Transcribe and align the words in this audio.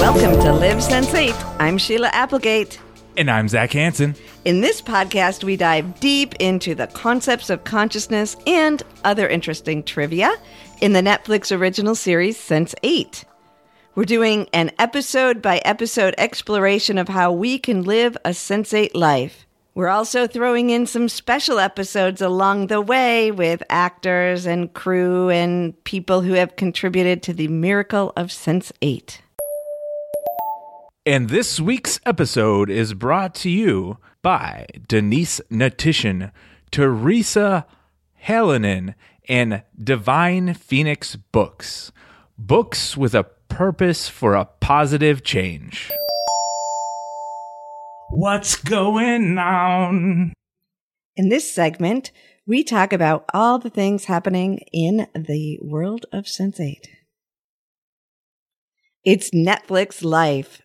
Welcome 0.00 0.40
to 0.40 0.52
Live 0.52 0.78
Sense8. 0.78 1.56
I'm 1.60 1.78
Sheila 1.78 2.08
Applegate. 2.12 2.80
And 3.16 3.30
I'm 3.30 3.48
Zac 3.48 3.72
Hansen. 3.72 4.14
In 4.44 4.60
this 4.60 4.80
podcast, 4.80 5.44
we 5.44 5.56
dive 5.56 5.98
deep 6.00 6.34
into 6.36 6.74
the 6.74 6.86
concepts 6.86 7.50
of 7.50 7.64
consciousness 7.64 8.36
and 8.46 8.82
other 9.04 9.28
interesting 9.28 9.82
trivia 9.82 10.34
in 10.80 10.92
the 10.92 11.00
Netflix 11.00 11.56
original 11.56 11.94
series 11.94 12.38
Sense8. 12.38 13.24
We're 13.94 14.04
doing 14.04 14.48
an 14.52 14.70
episode 14.78 15.42
by 15.42 15.58
episode 15.58 16.14
exploration 16.18 16.98
of 16.98 17.08
how 17.08 17.32
we 17.32 17.58
can 17.58 17.82
live 17.82 18.16
a 18.24 18.30
Sense8 18.30 18.90
life. 18.94 19.44
We're 19.74 19.88
also 19.88 20.26
throwing 20.26 20.70
in 20.70 20.86
some 20.86 21.08
special 21.08 21.58
episodes 21.58 22.20
along 22.20 22.68
the 22.68 22.80
way 22.80 23.32
with 23.32 23.62
actors 23.68 24.46
and 24.46 24.72
crew 24.72 25.30
and 25.30 25.82
people 25.84 26.20
who 26.20 26.34
have 26.34 26.56
contributed 26.56 27.22
to 27.24 27.32
the 27.32 27.48
miracle 27.48 28.12
of 28.16 28.28
Sense8. 28.28 29.18
And 31.04 31.28
this 31.28 31.58
week's 31.58 31.98
episode 32.06 32.70
is 32.70 32.94
brought 32.94 33.34
to 33.36 33.50
you 33.50 33.98
by 34.22 34.66
Denise 34.86 35.40
Natishan, 35.50 36.30
Teresa 36.70 37.66
Halonen, 38.26 38.94
and 39.28 39.62
Divine 39.82 40.54
Phoenix 40.54 41.16
Books. 41.16 41.92
Books 42.38 42.96
with 42.96 43.14
a 43.14 43.24
purpose 43.48 44.08
for 44.08 44.34
a 44.34 44.46
positive 44.46 45.22
change. 45.22 45.90
What's 48.10 48.56
going 48.56 49.36
on? 49.38 50.32
In 51.16 51.28
this 51.28 51.52
segment, 51.52 52.10
we 52.46 52.64
talk 52.64 52.92
about 52.92 53.24
all 53.34 53.58
the 53.58 53.70
things 53.70 54.06
happening 54.06 54.60
in 54.72 55.06
the 55.14 55.58
world 55.62 56.06
of 56.12 56.24
Sense8. 56.24 56.86
It's 59.04 59.30
Netflix 59.30 60.02
Life 60.02 60.62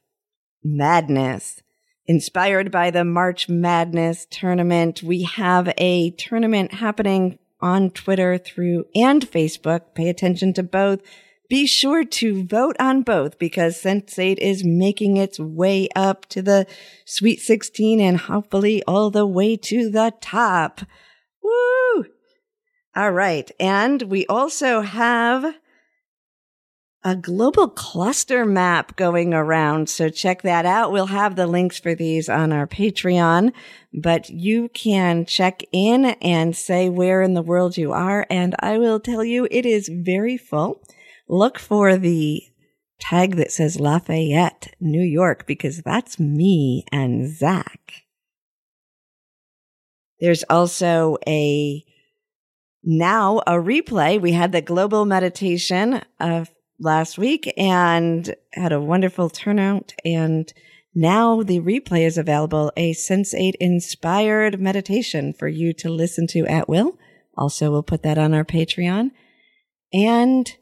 Madness. 0.63 1.61
Inspired 2.05 2.71
by 2.71 2.91
the 2.91 3.03
March 3.03 3.49
Madness 3.49 4.27
tournament, 4.29 5.01
we 5.03 5.23
have 5.23 5.73
a 5.77 6.11
tournament 6.11 6.73
happening 6.73 7.39
on 7.63 7.89
Twitter 7.89 8.37
through 8.37 8.85
and 8.93 9.23
Facebook. 9.23 9.95
Pay 9.95 10.09
attention 10.09 10.53
to 10.53 10.61
both. 10.61 10.99
Be 11.49 11.65
sure 11.65 12.03
to 12.03 12.43
vote 12.45 12.75
on 12.79 13.03
both 13.03 13.39
because 13.39 13.81
Sense8 13.81 14.37
is 14.37 14.63
making 14.63 15.17
its 15.17 15.39
way 15.39 15.87
up 15.95 16.25
to 16.29 16.41
the 16.41 16.67
Sweet 17.05 17.39
16 17.39 17.99
and 17.99 18.17
hopefully 18.17 18.83
all 18.87 19.09
the 19.09 19.25
way 19.25 19.55
to 19.57 19.89
the 19.89 20.13
top. 20.19 20.81
Woo! 21.41 22.05
All 22.95 23.11
right. 23.11 23.49
And 23.59 24.03
we 24.03 24.25
also 24.27 24.81
have 24.81 25.55
a 27.03 27.15
global 27.15 27.67
cluster 27.67 28.45
map 28.45 28.95
going 28.95 29.33
around. 29.33 29.89
So 29.89 30.09
check 30.09 30.41
that 30.43 30.65
out. 30.65 30.91
We'll 30.91 31.07
have 31.07 31.35
the 31.35 31.47
links 31.47 31.79
for 31.79 31.93
these 31.93 32.29
on 32.29 32.53
our 32.53 32.65
Patreon, 32.65 33.51
but 33.93 34.29
you 34.29 34.69
can 34.69 35.25
check 35.25 35.63
in 35.71 36.05
and 36.05 36.55
say 36.55 36.89
where 36.89 37.21
in 37.21 37.33
the 37.33 37.41
world 37.41 37.77
you 37.77 37.91
are. 37.91 38.25
And 38.29 38.55
I 38.59 38.77
will 38.77 38.99
tell 38.99 39.23
you 39.23 39.47
it 39.51 39.65
is 39.65 39.89
very 39.89 40.37
full. 40.37 40.81
Look 41.27 41.59
for 41.59 41.97
the 41.97 42.43
tag 42.99 43.35
that 43.35 43.51
says 43.51 43.79
Lafayette, 43.79 44.73
New 44.79 45.03
York, 45.03 45.45
because 45.45 45.81
that's 45.81 46.19
me 46.19 46.85
and 46.91 47.29
Zach. 47.29 48.03
There's 50.21 50.43
also 50.49 51.17
a 51.27 51.83
now 52.81 53.39
a 53.39 53.53
replay. 53.53 54.21
We 54.21 54.31
had 54.31 54.53
the 54.53 54.61
global 54.61 55.05
meditation 55.05 56.01
of 56.19 56.49
last 56.79 57.17
week 57.17 57.51
and 57.57 58.35
had 58.53 58.71
a 58.71 58.81
wonderful 58.81 59.29
turnout. 59.29 59.93
And 60.03 60.51
now 60.95 61.41
the 61.41 61.59
replay 61.59 62.05
is 62.05 62.17
available, 62.17 62.71
a 62.77 62.93
Sense8 62.93 63.53
inspired 63.59 64.59
meditation 64.59 65.33
for 65.33 65.47
you 65.47 65.73
to 65.73 65.89
listen 65.89 66.27
to 66.27 66.45
at 66.45 66.69
will. 66.69 66.97
Also, 67.35 67.71
we'll 67.71 67.83
put 67.83 68.03
that 68.03 68.17
on 68.17 68.33
our 68.33 68.43
Patreon. 68.43 69.11
And 69.91 70.55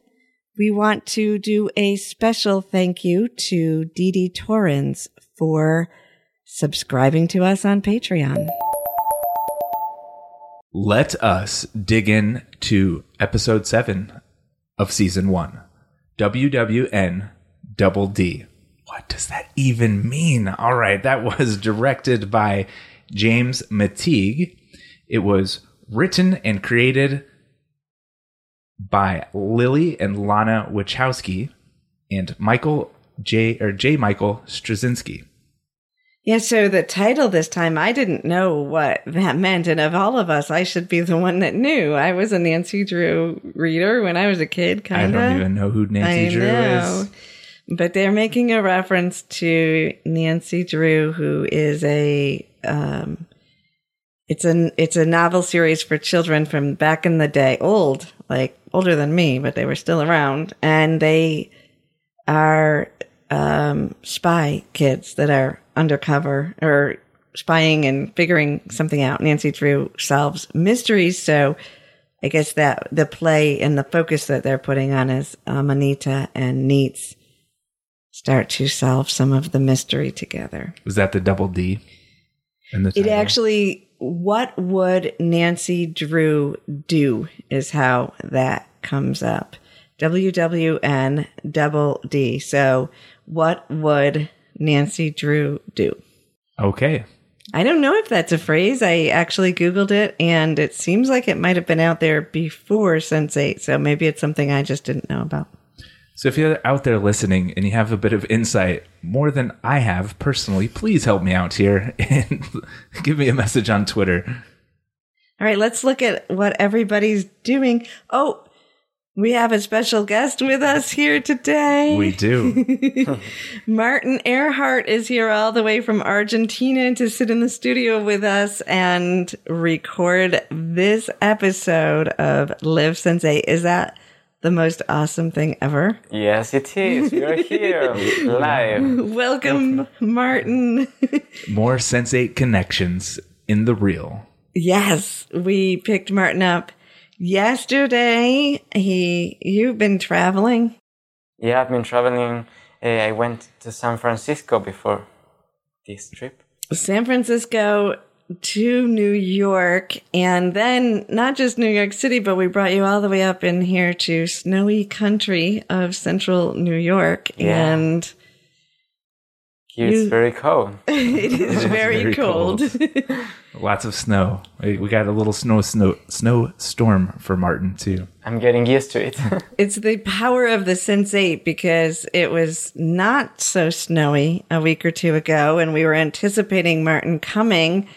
we 0.58 0.72
want 0.72 1.06
to 1.08 1.40
do 1.40 1.70
a 1.76 1.96
special 1.96 2.62
thank 2.62 3.04
you 3.04 3.28
to 3.28 3.86
Dee 3.86 4.12
Dee 4.12 4.30
Torrens 4.30 5.08
for 5.38 5.90
subscribing 6.46 7.28
to 7.30 7.44
us 7.44 7.66
on 7.66 7.82
Patreon. 7.82 8.50
Let 10.74 11.22
us 11.22 11.64
dig 11.64 12.08
in 12.08 12.44
to 12.62 13.04
episode 13.20 13.66
seven 13.66 14.22
of 14.78 14.92
season 14.92 15.30
one. 15.30 15.62
WWN 16.22 17.32
double 17.76 18.06
D. 18.06 18.46
What 18.86 19.10
does 19.10 19.26
that 19.26 19.50
even 19.56 20.08
mean? 20.08 20.48
All 20.48 20.76
right, 20.76 21.02
that 21.02 21.24
was 21.24 21.58
directed 21.58 22.30
by 22.30 22.68
James 23.12 23.64
McTeigue. 23.72 24.56
It 25.08 25.20
was 25.20 25.62
written 25.90 26.36
and 26.46 26.62
created 26.62 27.26
by 28.78 29.26
Lily 29.34 30.00
and 30.00 30.28
Lana 30.28 30.70
Wachowski 30.72 31.50
and 32.12 32.36
Michael 32.38 32.92
J 33.20 33.58
or 33.60 33.72
J. 33.72 33.98
Michael 33.98 34.44
Straczynski. 34.46 35.26
Yeah, 36.24 36.38
so 36.38 36.68
the 36.70 36.84
title 36.84 37.30
this 37.30 37.48
time, 37.48 37.80
I 37.80 37.92
didn't 37.92 38.24
know 38.26 38.62
what 38.62 39.02
that 39.08 39.36
meant. 39.38 39.66
And 39.66 39.80
of 39.80 39.96
all 39.96 40.20
of 40.20 40.30
us, 40.30 40.52
I 40.52 40.64
should 40.64 40.88
be 40.88 41.02
the 41.02 41.18
one 41.18 41.40
that 41.40 41.56
knew. 41.56 41.94
I 41.94 42.14
was 42.14 42.32
a 42.32 42.38
Nancy 42.38 42.84
Drew 42.84 43.42
reader 43.56 44.04
when 44.04 44.18
I 44.18 44.28
was 44.28 44.40
a 44.40 44.46
kid, 44.46 44.84
kind 44.84 45.16
of. 45.16 45.22
I 45.22 45.30
don't 45.30 45.38
even 45.38 45.56
know 45.56 45.72
who 45.72 45.88
Nancy 45.88 46.28
I 46.28 46.30
Drew 46.30 46.42
know. 46.46 47.02
is. 47.02 47.10
But 47.76 47.94
they're 47.94 48.12
making 48.12 48.52
a 48.52 48.62
reference 48.62 49.24
to 49.24 49.94
Nancy 50.06 50.64
Drew, 50.64 51.12
who 51.12 51.48
is 51.52 51.84
a, 51.84 52.48
um, 52.64 53.26
it's 54.28 54.46
an, 54.46 54.72
it's 54.78 54.98
a 54.98 55.06
novel 55.06 55.42
series 55.42 55.82
for 55.82 55.98
children 55.98 56.46
from 56.46 56.76
back 56.76 57.08
in 57.08 57.18
the 57.18 57.28
day, 57.28 57.58
old, 57.60 58.12
like 58.30 58.60
older 58.74 58.96
than 58.96 59.16
me, 59.16 59.40
but 59.40 59.56
they 59.56 59.66
were 59.66 59.76
still 59.76 60.04
around. 60.04 60.54
And 60.62 61.02
they 61.02 61.50
are, 62.28 62.92
um, 63.32 63.96
spy 64.04 64.64
kids 64.74 65.16
that 65.16 65.30
are 65.30 65.60
undercover 65.76 66.54
or 66.62 66.98
spying 67.36 67.86
and 67.86 68.14
figuring 68.16 68.62
something 68.70 69.02
out. 69.02 69.22
Nancy 69.22 69.52
Drew 69.52 69.92
solves 69.98 70.48
mysteries. 70.54 71.18
So 71.18 71.56
I 72.22 72.28
guess 72.28 72.54
that 72.54 72.88
the 72.92 73.06
play 73.06 73.60
and 73.62 73.78
the 73.78 73.86
focus 73.86 74.28
that 74.28 74.44
they're 74.44 74.58
putting 74.60 74.92
on 74.92 75.10
is 75.10 75.36
um, 75.48 75.70
Anita 75.70 76.30
and 76.36 76.70
Neets 76.70 77.16
start 78.12 78.50
to 78.50 78.68
solve 78.68 79.10
some 79.10 79.32
of 79.32 79.52
the 79.54 79.60
mystery 79.60 80.12
together. 80.12 80.76
Was 80.86 80.96
that 80.96 81.14
the 81.14 81.22
double 81.22 81.48
D? 81.48 81.80
In 82.74 82.84
the 82.84 82.90
It 82.90 83.04
title? 83.04 83.14
actually, 83.14 83.90
what 83.98 84.58
would 84.58 85.14
Nancy 85.20 85.86
Drew 85.88 86.58
do 86.88 87.30
is 87.50 87.72
how 87.72 88.14
that 88.24 88.68
comes 88.82 89.24
up. 89.24 89.56
WWN 90.00 91.28
double 91.50 92.02
D. 92.08 92.40
So 92.40 92.90
what 93.32 93.70
would 93.72 94.30
Nancy 94.60 95.10
Drew 95.10 95.60
do? 95.74 96.00
Okay. 96.60 97.06
I 97.54 97.64
don't 97.64 97.82
know 97.82 97.96
if 97.96 98.10
that's 98.10 98.32
a 98.32 98.38
phrase. 98.38 98.82
I 98.82 99.06
actually 99.06 99.54
Googled 99.54 99.92
it 99.92 100.16
and 100.20 100.60
it 100.60 100.76
seems 100.76 101.10
like 101.10 101.28
it 101.28 101.38
might 101.38 101.56
have 101.56 101.66
been 101.66 101.80
out 101.80 102.02
there 102.02 102.22
before 102.22 102.98
Sense8. 102.98 103.62
So 103.62 103.78
maybe 103.78 104.06
it's 104.06 104.22
something 104.22 104.52
I 104.52 104.64
just 104.64 104.84
didn't 104.84 105.10
know 105.10 105.22
about. 105.22 105.48
So 106.16 106.28
if 106.28 106.38
you're 106.38 106.60
out 106.66 106.84
there 106.84 107.00
listening 107.00 107.54
and 107.56 107.66
you 107.66 107.72
have 107.72 107.92
a 107.92 107.98
bit 107.98 108.14
of 108.14 108.26
insight, 108.26 108.84
more 109.02 109.32
than 109.32 109.54
I 109.64 109.80
have 109.80 110.20
personally, 110.20 110.68
please 110.68 111.06
help 111.06 111.24
me 111.24 111.34
out 111.34 111.54
here 111.54 111.96
and 111.98 112.44
give 113.04 113.18
me 113.18 113.30
a 113.30 113.34
message 113.34 113.70
on 113.70 113.86
Twitter. 113.86 114.24
All 115.40 115.48
right, 115.48 115.58
let's 115.58 115.84
look 115.84 116.02
at 116.02 116.30
what 116.30 116.60
everybody's 116.60 117.24
doing. 117.44 117.88
Oh, 118.12 118.44
we 119.16 119.32
have 119.34 119.52
a 119.52 119.60
special 119.60 120.06
guest 120.06 120.42
with 120.42 120.62
us 120.62 120.90
here 120.92 121.20
today. 121.20 121.98
We 121.98 122.12
do. 122.12 123.20
Martin 123.68 124.22
Erhardt 124.26 124.88
is 124.88 125.08
here 125.08 125.30
all 125.30 125.52
the 125.52 125.64
way 125.64 125.82
from 125.82 126.02
Argentina 126.02 126.96
to 126.96 127.10
sit 127.10 127.30
in 127.30 127.42
the 127.42 127.50
studio 127.50 128.02
with 128.02 128.24
us 128.24 128.62
and 128.62 129.34
record 129.48 130.42
this 130.50 131.10
episode 131.22 132.08
of 132.10 132.54
Live 132.64 132.94
Sense8. 132.94 133.44
Is 133.48 133.64
that 133.64 134.00
the 134.42 134.52
most 134.52 134.82
awesome 134.88 135.30
thing 135.30 135.58
ever? 135.62 136.00
Yes, 136.10 136.54
it 136.54 136.76
is. 136.78 137.12
We 137.12 137.24
are 137.24 137.36
here 137.36 137.94
live. 138.24 139.12
Welcome, 139.12 139.88
Martin. 140.00 140.88
More 141.50 141.78
Sense8 141.78 142.36
connections 142.38 143.20
in 143.50 143.66
the 143.66 143.76
real. 143.76 144.26
yes, 144.56 145.28
we 145.34 145.78
picked 145.78 146.12
Martin 146.12 146.42
up 146.42 146.72
yesterday. 147.22 148.62
He, 148.74 149.38
you've 149.42 149.78
been 149.78 150.00
traveling. 150.00 150.76
Yeah, 151.38 151.62
I've 151.62 151.70
been 151.70 151.84
traveling. 151.84 152.48
Uh, 152.84 152.88
I 152.88 153.12
went 153.12 153.48
to 153.62 153.72
San 153.72 153.98
Francisco 153.98 154.60
before 154.60 155.06
this 155.86 156.10
trip. 156.10 156.42
San 156.74 157.06
Francisco 157.06 158.00
to 158.42 158.88
New 158.88 159.12
York, 159.12 160.00
and 160.14 160.54
then 160.54 161.06
not 161.10 161.36
just 161.36 161.58
New 161.58 161.70
York 161.70 161.94
City, 161.94 162.20
but 162.20 162.36
we 162.36 162.48
brought 162.48 162.74
you 162.74 162.86
all 162.86 163.02
the 163.02 163.10
way 163.10 163.24
up 163.24 163.44
in 163.44 163.62
here 163.62 163.94
to 163.94 164.26
snowy 164.26 164.86
country 164.86 165.64
of 165.70 165.96
central 165.96 166.54
New 166.54 166.76
York. 166.76 167.30
Yeah. 167.38 167.74
And 167.74 168.14
Here 169.74 169.88
it's 169.88 170.10
very 170.10 170.34
cold. 170.34 170.76
it 170.88 171.32
is 171.32 171.64
very, 171.64 172.04
very 172.04 172.14
cold. 172.14 172.62
Lots 173.54 173.86
of 173.86 173.96
snow. 173.96 174.42
We 174.60 174.78
we 174.78 174.90
got 174.90 175.08
a 175.08 175.14
little 175.14 175.32
snow 175.32 175.62
snow 175.62 175.98
snow 176.10 176.52
storm 176.58 177.14
for 177.20 177.38
Martin 177.38 177.76
too. 177.76 178.06
I'm 178.26 178.40
getting 178.40 178.66
used 178.66 178.92
to 178.92 179.06
it. 179.06 179.18
it's 179.58 179.78
the 179.78 179.96
power 180.00 180.46
of 180.48 180.66
the 180.66 180.76
Sense 180.76 181.14
8 181.14 181.46
because 181.46 182.06
it 182.14 182.32
was 182.32 182.74
not 182.76 183.40
so 183.40 183.70
snowy 183.70 184.44
a 184.52 184.60
week 184.60 184.84
or 184.84 184.92
two 184.92 185.16
ago, 185.16 185.58
and 185.58 185.74
we 185.74 185.86
were 185.86 185.96
anticipating 185.96 186.84
Martin 186.84 187.18
coming. 187.20 187.88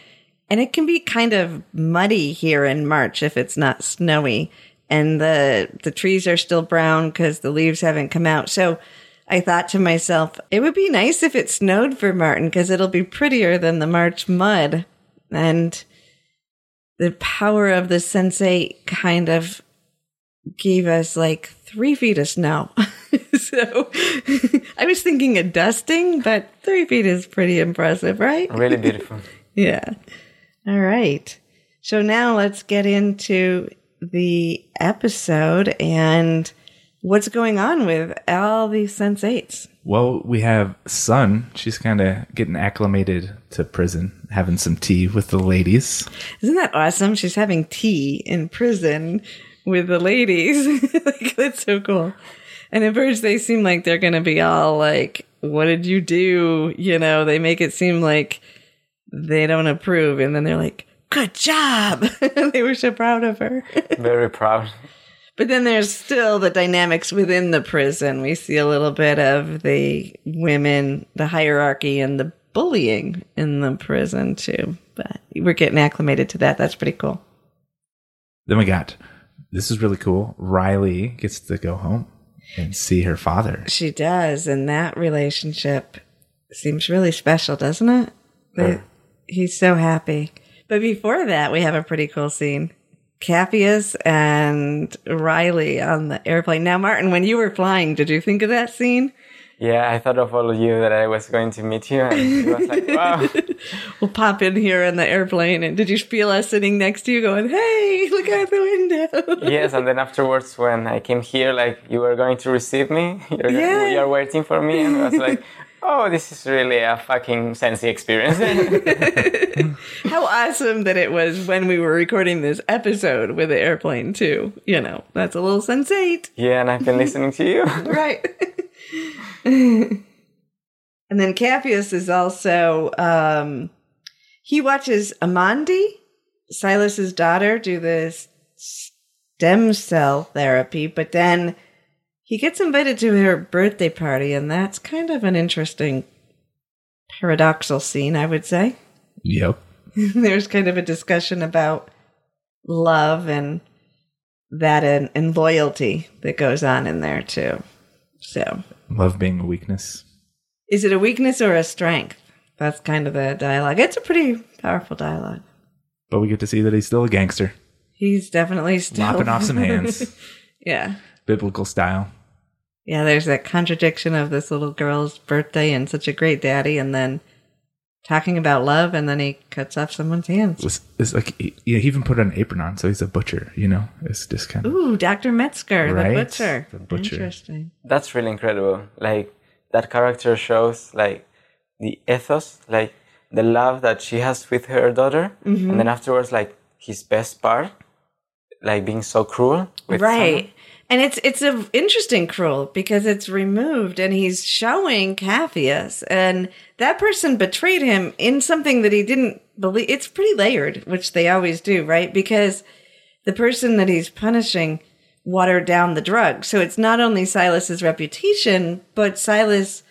And 0.51 0.61
it 0.61 0.73
can 0.73 0.87
be 0.87 1.01
kind 1.01 1.33
of 1.33 1.65
muddy 1.73 2.33
here 2.33 2.65
in 2.65 2.87
March 2.87 3.21
if 3.21 3.37
it's 3.37 3.57
not 3.57 3.83
snowy. 3.83 4.53
And 4.89 5.21
the, 5.21 5.71
the 5.83 5.91
trees 5.91 6.29
are 6.29 6.37
still 6.37 6.63
brown 6.63 7.09
because 7.09 7.41
the 7.41 7.51
leaves 7.51 7.81
haven't 7.81 8.11
come 8.11 8.27
out. 8.27 8.49
So 8.49 8.79
I 9.29 9.41
thought 9.41 9.69
to 9.71 9.79
myself, 9.79 10.39
it 10.51 10.61
would 10.61 10.75
be 10.75 10.91
nice 10.91 11.23
if 11.23 11.35
it 11.35 11.49
snowed 11.51 11.97
for 11.99 12.13
Martin 12.13 12.47
because 12.47 12.71
it'll 12.71 12.89
be 12.89 13.03
prettier 13.03 13.57
than 13.57 13.79
the 13.79 13.87
March 13.87 14.29
mud. 14.29 14.85
And 15.31 15.85
the 16.99 17.13
power 17.13 17.71
of 17.71 17.89
the 17.89 17.97
Sense8 17.97 18.87
kind 18.87 19.29
of 19.29 19.63
gave 20.59 20.87
us 20.87 21.17
like 21.17 21.49
three 21.49 21.95
feet 21.95 22.19
of 22.19 22.29
snow. 22.29 22.71
so 23.35 23.91
I 24.79 24.85
was 24.87 25.03
thinking 25.03 25.39
a 25.39 25.43
dusting, 25.43 26.21
but 26.21 26.49
three 26.63 26.85
feet 26.85 27.07
is 27.07 27.27
pretty 27.27 27.61
impressive, 27.61 28.21
right? 28.21 28.53
really 28.55 28.77
beautiful. 28.79 29.19
Yeah. 29.55 29.95
All 30.67 30.79
right. 30.79 31.39
So 31.81 32.03
now 32.03 32.37
let's 32.37 32.63
get 32.63 32.87
into 32.87 33.69
the 34.01 34.65
episode 34.81 35.75
and 35.81 36.51
what's 37.05 37.29
going 37.29 37.59
on 37.59 37.85
with 37.85 38.19
all 38.27 38.67
these 38.67 38.99
sensates. 38.99 39.69
Well, 39.85 40.23
we 40.25 40.41
have 40.41 40.75
Sun. 40.87 41.51
She's 41.55 41.77
kind 41.77 42.01
of 42.01 42.25
getting 42.35 42.57
acclimated 42.57 43.37
to 43.51 43.63
prison, 43.63 44.27
having 44.31 44.57
some 44.57 44.77
tea 44.77 45.07
with 45.07 45.29
the 45.29 45.39
ladies. 45.39 46.09
Isn't 46.41 46.55
that 46.55 46.75
awesome? 46.75 47.15
She's 47.15 47.35
having 47.35 47.67
tea 47.67 48.23
in 48.25 48.49
prison 48.49 49.21
with 49.67 49.89
the 49.89 49.99
ladies. 49.99 50.67
like, 51.05 51.37
that's 51.37 51.63
so 51.63 51.79
cool. 51.79 52.15
And 52.73 52.83
at 52.83 52.95
first 52.95 53.21
they 53.21 53.37
seem 53.37 53.63
like 53.63 53.85
they're 53.85 53.99
going 53.99 54.15
to 54.15 54.23
be 54.23 54.41
all 54.41 54.79
like, 54.79 55.27
what 55.41 55.67
did 55.67 55.85
you 55.85 56.01
do? 56.01 56.75
You 56.79 56.99
know, 56.99 57.27
they 57.27 57.39
make 57.39 57.61
it 57.61 57.75
seem 57.75 58.01
like 58.01 58.41
they 59.13 59.47
don't 59.47 59.67
approve. 59.67 60.21
And 60.21 60.35
then 60.35 60.45
they're 60.45 60.57
like, 60.57 60.87
good 61.11 61.35
job. 61.35 62.01
they 62.53 62.63
were 62.63 62.75
so 62.75 62.93
proud 62.93 63.25
of 63.25 63.41
her. 63.41 63.63
Very 63.99 64.31
proud. 64.31 64.71
But 65.37 65.49
then 65.49 65.65
there's 65.65 65.93
still 65.93 66.39
the 66.39 66.51
dynamics 66.51 67.11
within 67.13 67.51
the 67.51 67.61
prison. 67.61 68.23
We 68.23 68.35
see 68.37 68.57
a 68.57 68.67
little 68.67 68.93
bit 68.93 69.19
of 69.19 69.63
the 69.63 70.15
women, 70.25 71.07
the 71.17 71.27
hierarchy, 71.27 71.99
and 72.01 72.21
the 72.21 72.33
bullying 72.53 73.25
in 73.37 73.61
the 73.61 73.73
prison 73.77 74.37
too. 74.37 74.77
But 74.95 75.21
we're 75.35 75.55
getting 75.55 75.79
acclimated 75.79 76.29
to 76.31 76.39
that. 76.39 76.57
That's 76.57 76.77
pretty 76.77 76.93
cool. 76.93 77.21
Then 78.47 78.59
we 78.59 78.65
got 78.65 78.97
this 79.51 79.71
is 79.71 79.81
really 79.83 79.97
cool. 79.97 80.35
Riley 80.39 81.09
gets 81.09 81.41
to 81.41 81.59
go 81.59 81.77
home 81.77 82.07
and 82.57 82.75
see 82.77 83.03
her 83.03 83.17
father. 83.17 83.65
She 83.69 83.91
does, 83.91 84.47
and 84.47 84.69
that 84.69 84.97
relationship 84.97 85.97
seems 86.53 86.89
really 86.89 87.11
special, 87.13 87.57
doesn't 87.57 87.89
it? 87.89 88.13
They- 88.57 88.81
He's 89.27 89.59
so 89.59 89.75
happy. 89.77 90.33
But 90.69 90.81
before 90.83 91.25
that, 91.27 91.51
we 91.51 91.63
have 91.63 91.75
a 91.75 91.83
pretty 91.83 92.07
cool 92.09 92.29
scene. 92.29 92.73
Capheus 93.29 93.97
and 94.05 94.95
Riley 95.07 95.81
on 95.81 96.09
the 96.09 96.27
airplane. 96.29 96.63
Now, 96.63 96.77
Martin, 96.79 97.11
when 97.11 97.25
you 97.25 97.37
were 97.39 97.51
flying, 97.51 97.95
did 97.95 98.11
you 98.11 98.21
think 98.21 98.43
of 98.43 98.51
that 98.51 98.69
scene? 98.71 99.13
Yeah, 99.59 99.91
I 99.91 99.99
thought 100.01 100.19
of 100.19 100.35
all 100.35 100.51
of 100.51 100.59
you 100.59 100.79
that 100.81 100.93
I 100.93 101.07
was 101.07 101.29
going 101.29 101.51
to 101.53 101.63
meet 101.63 101.91
you, 101.91 102.01
and 102.03 102.19
it 102.21 102.59
was 102.59 102.69
like, 102.69 102.89
wow. 102.89 103.27
We'll 104.01 104.11
pop 104.11 104.43
in 104.43 104.57
here 104.57 104.83
in 104.83 104.97
the 104.97 105.07
airplane. 105.09 105.63
And 105.63 105.77
did 105.77 105.89
you 105.89 105.97
feel 105.97 106.29
us 106.29 106.49
sitting 106.51 106.77
next 106.77 107.03
to 107.03 107.13
you 107.13 107.23
going, 107.23 107.49
hey, 107.49 108.09
look 108.11 108.29
out 108.29 108.51
the 108.51 108.61
window? 108.61 109.47
yes, 109.49 109.73
and 109.73 109.87
then 109.87 109.99
afterwards, 109.99 110.59
when 110.59 110.87
I 110.87 110.99
came 111.01 111.23
here, 111.23 111.53
like 111.53 111.79
you 111.89 112.01
were 112.01 112.17
going 112.17 112.37
to 112.39 112.51
receive 112.51 112.91
me, 112.91 113.23
you're, 113.31 113.51
Yeah. 113.51 113.89
you're 113.91 114.09
waiting 114.09 114.45
for 114.45 114.61
me, 114.61 114.81
and 114.83 114.97
I 114.97 115.05
was 115.09 115.15
like, 115.15 115.43
oh, 115.85 116.11
this 116.11 116.33
is 116.33 116.47
really 116.47 116.79
a 116.79 116.97
fucking 116.97 117.53
sensey 117.53 117.85
experience. 117.85 118.39
How 120.05 120.25
awesome 120.25 120.85
that 120.85 120.97
it 120.97 121.13
was 121.13 121.47
when 121.47 121.69
we 121.69 121.79
were 121.79 121.93
recording 121.93 122.41
this 122.41 122.61
episode 122.69 123.33
with 123.33 123.51
the 123.51 123.61
airplane, 123.61 124.13
too. 124.13 124.53
You 124.67 124.81
know, 124.81 125.05
that's 125.13 125.37
a 125.37 125.41
little 125.41 125.61
sensate. 125.61 126.31
yeah, 126.37 126.61
and 126.61 126.71
I've 126.71 126.85
been 126.85 126.97
listening 126.97 127.33
to 127.33 127.45
you. 127.45 127.63
right. 127.85 128.27
and 129.45 130.05
then 131.11 131.35
Capheus 131.35 131.93
is 131.93 132.09
also 132.09 132.91
um 132.99 133.71
he 134.43 134.61
watches 134.61 135.13
Amondi, 135.23 135.87
Silas's 136.53 137.13
daughter, 137.13 137.59
do 137.59 137.79
this 137.81 138.29
stem 138.57 139.73
cell 139.73 140.25
therapy, 140.25 140.87
but 140.87 141.13
then 141.13 141.57
he 142.25 142.39
gets 142.39 142.59
invited 142.61 142.99
to 142.99 143.13
her 143.23 143.37
birthday 143.37 143.89
party, 143.91 144.33
and 144.33 144.51
that's 144.51 144.79
kind 144.79 145.11
of 145.11 145.23
an 145.25 145.37
interesting 145.37 146.05
paradoxal 147.21 147.81
scene, 147.81 148.17
I 148.17 148.27
would 148.27 148.45
say. 148.45 148.77
Yep. 149.23 149.59
There's 149.97 150.47
kind 150.47 150.67
of 150.69 150.77
a 150.77 150.83
discussion 150.83 151.43
about 151.43 151.91
love 152.67 153.29
and 153.29 153.61
that 154.51 154.85
and, 154.85 155.11
and 155.15 155.37
loyalty 155.37 156.09
that 156.23 156.37
goes 156.37 156.63
on 156.65 156.87
in 156.87 157.01
there 157.01 157.23
too. 157.23 157.63
So, 158.21 158.63
Love 158.91 159.19
being 159.19 159.41
a 159.41 159.47
weakness. 159.47 160.05
is 160.71 160.85
it 160.85 160.93
a 160.93 160.99
weakness 160.99 161.41
or 161.41 161.55
a 161.55 161.65
strength? 161.65 162.17
That's 162.57 162.81
kind 162.81 163.07
of 163.07 163.15
the 163.15 163.37
dialogue. 163.39 163.79
It's 163.79 163.97
a 163.97 164.01
pretty 164.01 164.37
powerful 164.59 164.97
dialogue. 164.97 165.43
But 166.11 166.21
we 166.21 166.29
get 166.29 166.41
to 166.41 166.47
see 166.47 166.61
that 166.63 166.73
he's 166.73 166.87
still 166.87 167.05
a 167.05 167.09
gangster, 167.09 167.53
He's 167.97 168.29
definitely 168.31 168.79
still 168.81 169.07
lopping 169.07 169.29
off 169.29 169.45
some 169.45 169.57
hands, 169.57 170.15
yeah. 170.61 170.97
Biblical 171.27 171.65
style. 171.65 172.11
Yeah, 172.85 173.05
there's 173.05 173.25
that 173.25 173.45
contradiction 173.45 174.15
of 174.15 174.31
this 174.31 174.51
little 174.51 174.73
girl's 174.73 175.19
birthday 175.19 175.73
and 175.73 175.89
such 175.89 176.07
a 176.07 176.13
great 176.13 176.43
daddy, 176.43 176.77
and 176.77 176.95
then 176.95 177.21
talking 178.05 178.37
about 178.37 178.65
love, 178.65 178.95
and 178.95 179.09
then 179.09 179.19
he 179.19 179.39
cuts 179.51 179.77
off 179.77 179.93
someone's 179.93 180.27
hands. 180.27 180.63
It's, 180.63 180.81
it's 180.99 181.15
like 181.15 181.35
he, 181.41 181.55
he 181.65 181.77
even 181.77 182.03
put 182.03 182.19
an 182.19 182.33
apron 182.37 182.61
on, 182.61 182.77
so 182.77 182.89
he's 182.89 183.03
a 183.03 183.07
butcher. 183.07 183.53
You 183.57 183.69
know, 183.69 183.89
it's 184.03 184.27
just 184.27 184.49
kind 184.51 184.67
of 184.67 184.73
Ooh, 184.73 184.97
Dr. 184.97 185.33
Metzger, 185.33 185.93
Right, 185.93 186.09
the 186.11 186.25
butcher. 186.25 186.69
the 186.71 186.79
butcher. 186.79 187.15
Interesting. 187.17 187.71
That's 187.85 188.15
really 188.15 188.31
incredible. 188.31 188.87
Like 188.99 189.35
that 189.73 189.91
character 189.91 190.37
shows 190.37 190.93
like 190.95 191.27
the 191.81 191.99
ethos, 192.07 192.61
like 192.69 192.93
the 193.33 193.43
love 193.43 193.81
that 193.81 194.01
she 194.03 194.19
has 194.19 194.51
with 194.51 194.67
her 194.67 194.93
daughter, 194.93 195.33
and 195.45 195.57
mm-hmm. 195.57 195.77
then 195.79 195.89
afterwards, 195.89 196.31
like 196.31 196.57
his 196.79 197.03
best 197.03 197.41
part, 197.41 197.73
like 198.63 198.85
being 198.85 199.03
so 199.03 199.25
cruel. 199.25 199.69
With 199.87 200.01
right 200.01 200.37
someone. 200.37 200.54
And 200.91 201.01
it's 201.01 201.19
it's 201.25 201.43
a 201.43 201.67
interesting 201.73 202.27
cruel 202.27 202.67
because 202.67 203.07
it's 203.07 203.29
removed 203.29 203.99
and 203.99 204.13
he's 204.13 204.45
showing 204.45 205.17
Capheus 205.17 206.03
and 206.09 206.49
that 206.79 206.99
person 206.99 207.37
betrayed 207.37 207.83
him 207.83 208.13
in 208.19 208.41
something 208.41 208.83
that 208.83 208.93
he 208.93 209.03
didn't 209.03 209.41
believe. 209.59 209.87
It's 209.89 210.09
pretty 210.09 210.35
layered 210.35 210.85
which 210.87 211.13
they 211.13 211.29
always 211.29 211.61
do 211.61 211.85
right? 211.85 212.13
Because 212.13 212.63
the 213.25 213.33
person 213.33 213.77
that 213.79 213.89
he's 213.89 214.11
punishing 214.11 214.81
watered 215.25 215.65
down 215.65 215.95
the 215.95 216.03
drug. 216.03 216.45
So 216.45 216.61
it's 216.61 216.77
not 216.77 217.01
only 217.01 217.25
silas's 217.25 217.83
reputation 217.83 218.83
but 218.95 219.19
silas 219.19 219.83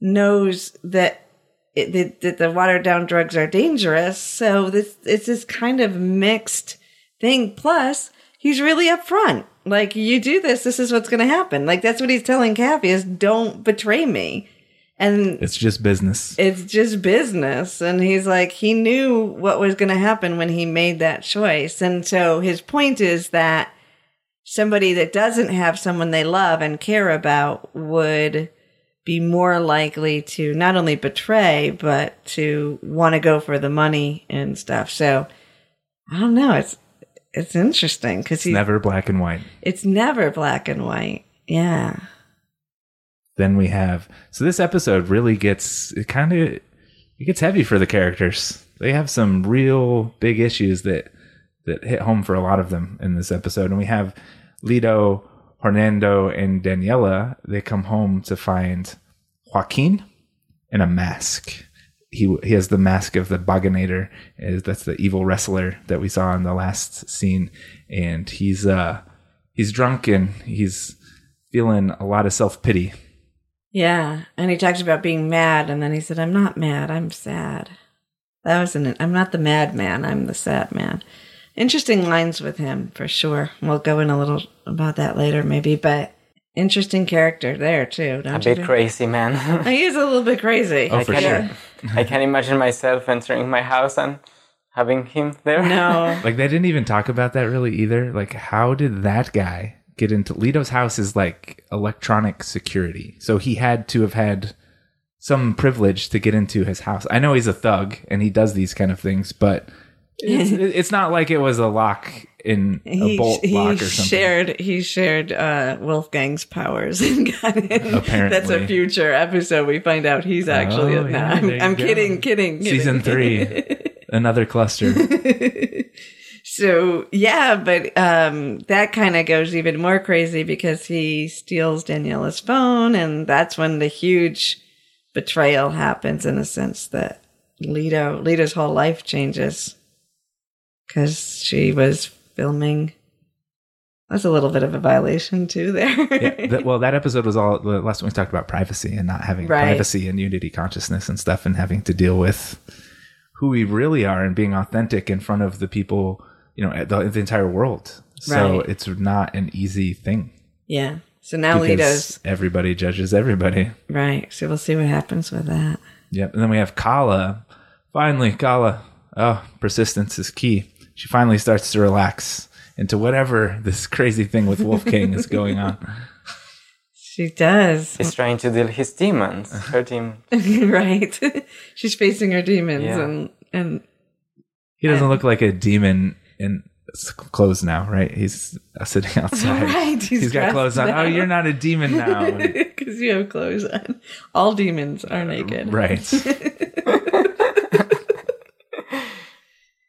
knows 0.00 0.76
that 0.82 1.26
it, 1.74 1.92
that, 1.92 2.20
that 2.22 2.38
the 2.38 2.50
watered 2.50 2.82
down 2.82 3.06
drugs 3.06 3.36
are 3.36 3.46
dangerous. 3.46 4.18
So 4.18 4.70
this 4.70 4.96
it's 5.04 5.26
this 5.26 5.44
kind 5.44 5.80
of 5.80 5.94
mixed 5.96 6.78
thing. 7.20 7.54
Plus 7.54 8.10
he's 8.38 8.60
really 8.60 8.86
upfront. 8.86 9.44
Like, 9.68 9.96
you 9.96 10.20
do 10.20 10.40
this, 10.40 10.64
this 10.64 10.78
is 10.78 10.92
what's 10.92 11.08
going 11.08 11.20
to 11.20 11.26
happen. 11.26 11.66
Like, 11.66 11.82
that's 11.82 12.00
what 12.00 12.10
he's 12.10 12.22
telling 12.22 12.54
Kathy 12.54 12.88
is 12.88 13.04
don't 13.04 13.62
betray 13.62 14.06
me. 14.06 14.48
And 15.00 15.40
it's 15.40 15.56
just 15.56 15.82
business. 15.82 16.36
it's 16.38 16.64
just 16.64 17.02
business. 17.02 17.80
And 17.80 18.02
he's 18.02 18.26
like, 18.26 18.50
he 18.50 18.74
knew 18.74 19.24
what 19.24 19.60
was 19.60 19.76
going 19.76 19.90
to 19.90 19.98
happen 19.98 20.38
when 20.38 20.48
he 20.48 20.66
made 20.66 20.98
that 20.98 21.22
choice. 21.22 21.80
And 21.80 22.04
so 22.04 22.40
his 22.40 22.60
point 22.60 23.00
is 23.00 23.28
that 23.28 23.72
somebody 24.42 24.94
that 24.94 25.12
doesn't 25.12 25.50
have 25.50 25.78
someone 25.78 26.10
they 26.10 26.24
love 26.24 26.62
and 26.62 26.80
care 26.80 27.10
about 27.10 27.74
would 27.76 28.50
be 29.04 29.20
more 29.20 29.60
likely 29.60 30.20
to 30.20 30.52
not 30.54 30.74
only 30.74 30.96
betray, 30.96 31.70
but 31.70 32.24
to 32.24 32.78
want 32.82 33.14
to 33.14 33.20
go 33.20 33.38
for 33.38 33.58
the 33.58 33.70
money 33.70 34.26
and 34.28 34.58
stuff. 34.58 34.90
So 34.90 35.28
I 36.10 36.18
don't 36.18 36.34
know. 36.34 36.54
It's, 36.54 36.76
it's 37.32 37.54
interesting 37.54 38.22
because 38.22 38.42
he's 38.42 38.52
never 38.54 38.78
black 38.78 39.08
and 39.08 39.20
white. 39.20 39.40
it's 39.62 39.84
never 39.84 40.30
black 40.30 40.68
and 40.68 40.84
white. 40.84 41.24
Yeah. 41.46 41.98
Then 43.36 43.56
we 43.56 43.68
have 43.68 44.08
so 44.30 44.44
this 44.44 44.58
episode 44.60 45.08
really 45.08 45.36
gets 45.36 45.92
it 45.92 46.08
kind 46.08 46.32
of 46.32 46.38
it 47.18 47.24
gets 47.24 47.40
heavy 47.40 47.62
for 47.64 47.78
the 47.78 47.86
characters. 47.86 48.64
They 48.80 48.92
have 48.92 49.10
some 49.10 49.44
real 49.44 50.14
big 50.20 50.40
issues 50.40 50.82
that 50.82 51.12
that 51.66 51.84
hit 51.84 52.00
home 52.00 52.22
for 52.22 52.34
a 52.34 52.40
lot 52.40 52.60
of 52.60 52.70
them 52.70 52.98
in 53.02 53.14
this 53.14 53.30
episode. 53.30 53.70
And 53.70 53.78
we 53.78 53.84
have 53.84 54.14
Lito, 54.64 55.22
Hernando, 55.60 56.28
and 56.28 56.62
Daniela. 56.62 57.36
They 57.46 57.60
come 57.60 57.84
home 57.84 58.22
to 58.22 58.36
find 58.36 58.94
Joaquin 59.54 60.02
in 60.70 60.80
a 60.80 60.86
mask. 60.86 61.66
He 62.10 62.36
he 62.42 62.52
has 62.52 62.68
the 62.68 62.78
mask 62.78 63.16
of 63.16 63.28
the 63.28 63.38
Baganator. 63.38 64.08
Is 64.38 64.62
that's 64.62 64.84
the 64.84 64.96
evil 65.00 65.24
wrestler 65.24 65.78
that 65.88 66.00
we 66.00 66.08
saw 66.08 66.34
in 66.34 66.42
the 66.42 66.54
last 66.54 67.08
scene, 67.08 67.50
and 67.90 68.28
he's 68.28 68.66
uh 68.66 69.02
he's 69.52 69.72
drunk 69.72 70.08
and 70.08 70.30
he's 70.44 70.96
feeling 71.52 71.90
a 71.90 72.06
lot 72.06 72.26
of 72.26 72.32
self 72.32 72.62
pity. 72.62 72.92
Yeah, 73.70 74.22
and 74.36 74.50
he 74.50 74.56
talked 74.56 74.80
about 74.80 75.02
being 75.02 75.28
mad, 75.28 75.68
and 75.68 75.82
then 75.82 75.92
he 75.92 76.00
said, 76.00 76.18
"I'm 76.18 76.32
not 76.32 76.56
mad. 76.56 76.90
I'm 76.90 77.10
sad." 77.10 77.70
That 78.44 78.60
was 78.60 78.74
an. 78.74 78.96
I'm 78.98 79.12
not 79.12 79.32
the 79.32 79.38
mad 79.38 79.74
man. 79.74 80.04
I'm 80.04 80.26
the 80.26 80.34
sad 80.34 80.72
man. 80.72 81.02
Interesting 81.54 82.08
lines 82.08 82.40
with 82.40 82.56
him 82.56 82.92
for 82.94 83.08
sure. 83.08 83.50
We'll 83.60 83.80
go 83.80 83.98
in 83.98 84.10
a 84.10 84.18
little 84.18 84.42
about 84.64 84.96
that 84.96 85.16
later, 85.16 85.42
maybe, 85.42 85.76
but 85.76 86.12
interesting 86.58 87.06
character 87.06 87.56
there 87.56 87.86
too. 87.86 88.22
Don't 88.22 88.26
A 88.26 88.32
you 88.36 88.38
bit 88.38 88.56
think? 88.56 88.66
crazy, 88.66 89.06
man. 89.06 89.64
He 89.64 89.84
is 89.84 89.94
a 89.94 90.04
little 90.04 90.22
bit 90.22 90.40
crazy. 90.40 90.88
Oh, 90.90 91.02
for 91.04 91.14
I 91.14 91.20
sure. 91.20 91.50
can, 91.78 91.98
I 91.98 92.04
can't 92.04 92.22
imagine 92.22 92.58
myself 92.58 93.08
entering 93.08 93.48
my 93.48 93.62
house 93.62 93.96
and 93.98 94.18
having 94.70 95.06
him 95.06 95.34
there. 95.44 95.62
No. 95.62 96.20
Like 96.24 96.36
they 96.36 96.48
didn't 96.48 96.66
even 96.66 96.84
talk 96.84 97.08
about 97.08 97.32
that 97.32 97.42
really 97.44 97.74
either. 97.76 98.12
Like 98.12 98.32
how 98.34 98.74
did 98.74 99.02
that 99.02 99.32
guy 99.32 99.76
get 99.96 100.12
into 100.12 100.32
Lito's 100.34 100.68
house 100.68 100.98
is 100.98 101.16
like 101.16 101.64
electronic 101.72 102.42
security. 102.44 103.16
So 103.20 103.38
he 103.38 103.56
had 103.56 103.88
to 103.88 104.02
have 104.02 104.14
had 104.14 104.54
some 105.18 105.54
privilege 105.54 106.08
to 106.10 106.18
get 106.20 106.34
into 106.34 106.64
his 106.64 106.80
house. 106.80 107.06
I 107.10 107.18
know 107.18 107.34
he's 107.34 107.48
a 107.48 107.52
thug 107.52 107.96
and 108.08 108.22
he 108.22 108.30
does 108.30 108.54
these 108.54 108.74
kind 108.74 108.92
of 108.92 109.00
things, 109.00 109.32
but 109.32 109.68
it's, 110.18 110.50
it's 110.78 110.92
not 110.92 111.10
like 111.10 111.30
it 111.30 111.38
was 111.38 111.58
a 111.58 111.66
lock 111.66 112.08
in 112.44 112.80
a 112.86 113.16
bolt 113.16 113.44
he 113.44 113.52
lock 113.52 113.74
or 113.74 113.84
something. 113.84 114.04
shared 114.04 114.60
he 114.60 114.80
shared 114.80 115.32
uh, 115.32 115.76
Wolfgang's 115.80 116.44
powers 116.44 117.00
and 117.02 117.32
got 117.40 117.56
in. 117.56 117.94
Apparently. 117.94 118.38
that's 118.38 118.50
a 118.50 118.66
future 118.66 119.12
episode. 119.12 119.66
We 119.66 119.80
find 119.80 120.06
out 120.06 120.24
he's 120.24 120.48
actually. 120.48 120.96
Oh, 120.96 121.02
no, 121.02 121.08
yeah, 121.08 121.32
I'm, 121.32 121.50
I'm 121.60 121.76
kidding, 121.76 122.20
kidding, 122.20 122.58
kidding. 122.58 122.62
Season 122.62 123.00
three, 123.02 123.76
another 124.08 124.46
cluster. 124.46 124.94
So 126.50 127.06
yeah, 127.12 127.56
but 127.56 127.96
um, 127.98 128.60
that 128.60 128.92
kind 128.92 129.16
of 129.16 129.26
goes 129.26 129.54
even 129.54 129.80
more 129.80 129.98
crazy 129.98 130.44
because 130.44 130.86
he 130.86 131.28
steals 131.28 131.84
Daniela's 131.84 132.40
phone, 132.40 132.94
and 132.94 133.26
that's 133.26 133.58
when 133.58 133.80
the 133.80 133.86
huge 133.86 134.60
betrayal 135.14 135.70
happens. 135.70 136.24
In 136.24 136.38
a 136.38 136.44
sense 136.44 136.88
that 136.88 137.22
Lito, 137.62 138.24
Lito's 138.24 138.54
whole 138.54 138.72
life 138.72 139.04
changes 139.04 139.76
because 140.86 141.38
she 141.38 141.72
was 141.72 142.10
filming. 142.38 142.92
That's 144.08 144.24
a 144.24 144.30
little 144.30 144.48
bit 144.50 144.62
of 144.62 144.74
a 144.74 144.78
violation 144.78 145.46
too. 145.48 145.72
There, 145.72 145.88
yeah, 145.90 146.46
that, 146.50 146.64
well, 146.64 146.78
that 146.78 146.94
episode 146.94 147.26
was 147.26 147.36
all 147.36 147.58
the 147.58 147.80
last 147.82 148.00
one 148.00 148.08
we 148.08 148.12
talked 148.14 148.30
about 148.32 148.48
privacy 148.48 148.94
and 148.96 149.06
not 149.06 149.22
having 149.22 149.46
Right. 149.48 149.64
privacy 149.64 150.08
and 150.08 150.18
unity 150.18 150.48
consciousness 150.48 151.08
and 151.10 151.20
stuff, 151.20 151.44
and 151.44 151.56
having 151.56 151.82
to 151.82 151.92
deal 151.92 152.18
with 152.18 152.58
who 153.34 153.48
we 153.48 153.64
really 153.64 154.06
are 154.06 154.24
and 154.24 154.34
being 154.34 154.54
authentic 154.54 155.10
in 155.10 155.20
front 155.20 155.42
of 155.42 155.58
the 155.58 155.68
people, 155.68 156.24
you 156.54 156.64
know, 156.66 156.84
the, 156.84 157.08
the 157.10 157.20
entire 157.20 157.46
world. 157.48 158.02
So 158.20 158.58
Right. 158.60 158.68
it's 158.68 158.86
not 158.86 159.34
an 159.34 159.50
easy 159.52 159.92
thing 159.94 160.30
yeah. 160.70 160.98
So 161.22 161.36
now 161.38 161.60
Lito's 161.60 162.20
everybody 162.26 162.74
judges 162.74 163.12
everybody. 163.14 163.70
right. 163.90 164.30
So 164.32 164.48
we'll 164.48 164.58
see 164.58 164.76
what 164.76 164.84
happens 164.86 165.30
with 165.32 165.46
that. 165.46 165.80
Yep. 166.10 166.34
And 166.34 166.42
then 166.42 166.50
we 166.50 166.56
have 166.58 166.74
Kala. 166.74 167.44
Finally, 167.92 168.32
Kala. 168.32 168.82
Oh, 169.16 169.42
persistence 169.60 170.18
is 170.18 170.30
key. 170.30 170.70
She 170.98 171.06
finally 171.06 171.38
starts 171.38 171.70
to 171.72 171.80
relax 171.80 172.48
into 172.76 172.98
whatever 172.98 173.56
this 173.62 173.86
crazy 173.96 174.24
thing 174.24 174.46
with 174.46 174.58
Wolfgang 174.58 175.14
is 175.14 175.26
going 175.26 175.56
on. 175.56 175.78
She 176.92 177.30
does. 177.30 177.96
He's 177.96 178.14
trying 178.14 178.36
to 178.38 178.50
deal 178.50 178.66
his 178.66 178.92
demons, 178.94 179.52
her 179.68 179.82
demons. 179.92 180.18
right. 180.32 181.46
She's 181.76 181.94
facing 181.94 182.32
her 182.32 182.42
demons 182.42 182.82
Yeah. 182.84 182.98
and 183.04 183.30
and 183.52 183.80
He 184.76 184.88
doesn't 184.88 185.08
look 185.08 185.22
like 185.22 185.40
a 185.40 185.52
demon 185.52 186.16
in 186.40 186.64
s- 186.94 187.10
clothes 187.12 187.62
now, 187.62 187.88
right? 187.88 188.10
He's 188.10 188.58
uh, 188.80 188.84
sitting 188.84 189.22
outside. 189.22 189.62
Right, 189.62 190.02
he's 190.02 190.20
he's 190.22 190.32
got 190.32 190.50
clothes 190.50 190.78
on. 190.78 190.88
now. 190.88 191.02
Oh, 191.02 191.06
you're 191.06 191.26
not 191.26 191.46
a 191.46 191.52
demon 191.52 191.96
now. 191.96 192.28
because 192.30 193.00
you 193.00 193.14
have 193.16 193.28
clothes 193.28 193.64
on. 193.64 194.00
All 194.34 194.52
demons 194.54 195.04
are 195.04 195.24
naked. 195.24 195.72
right. 195.72 196.02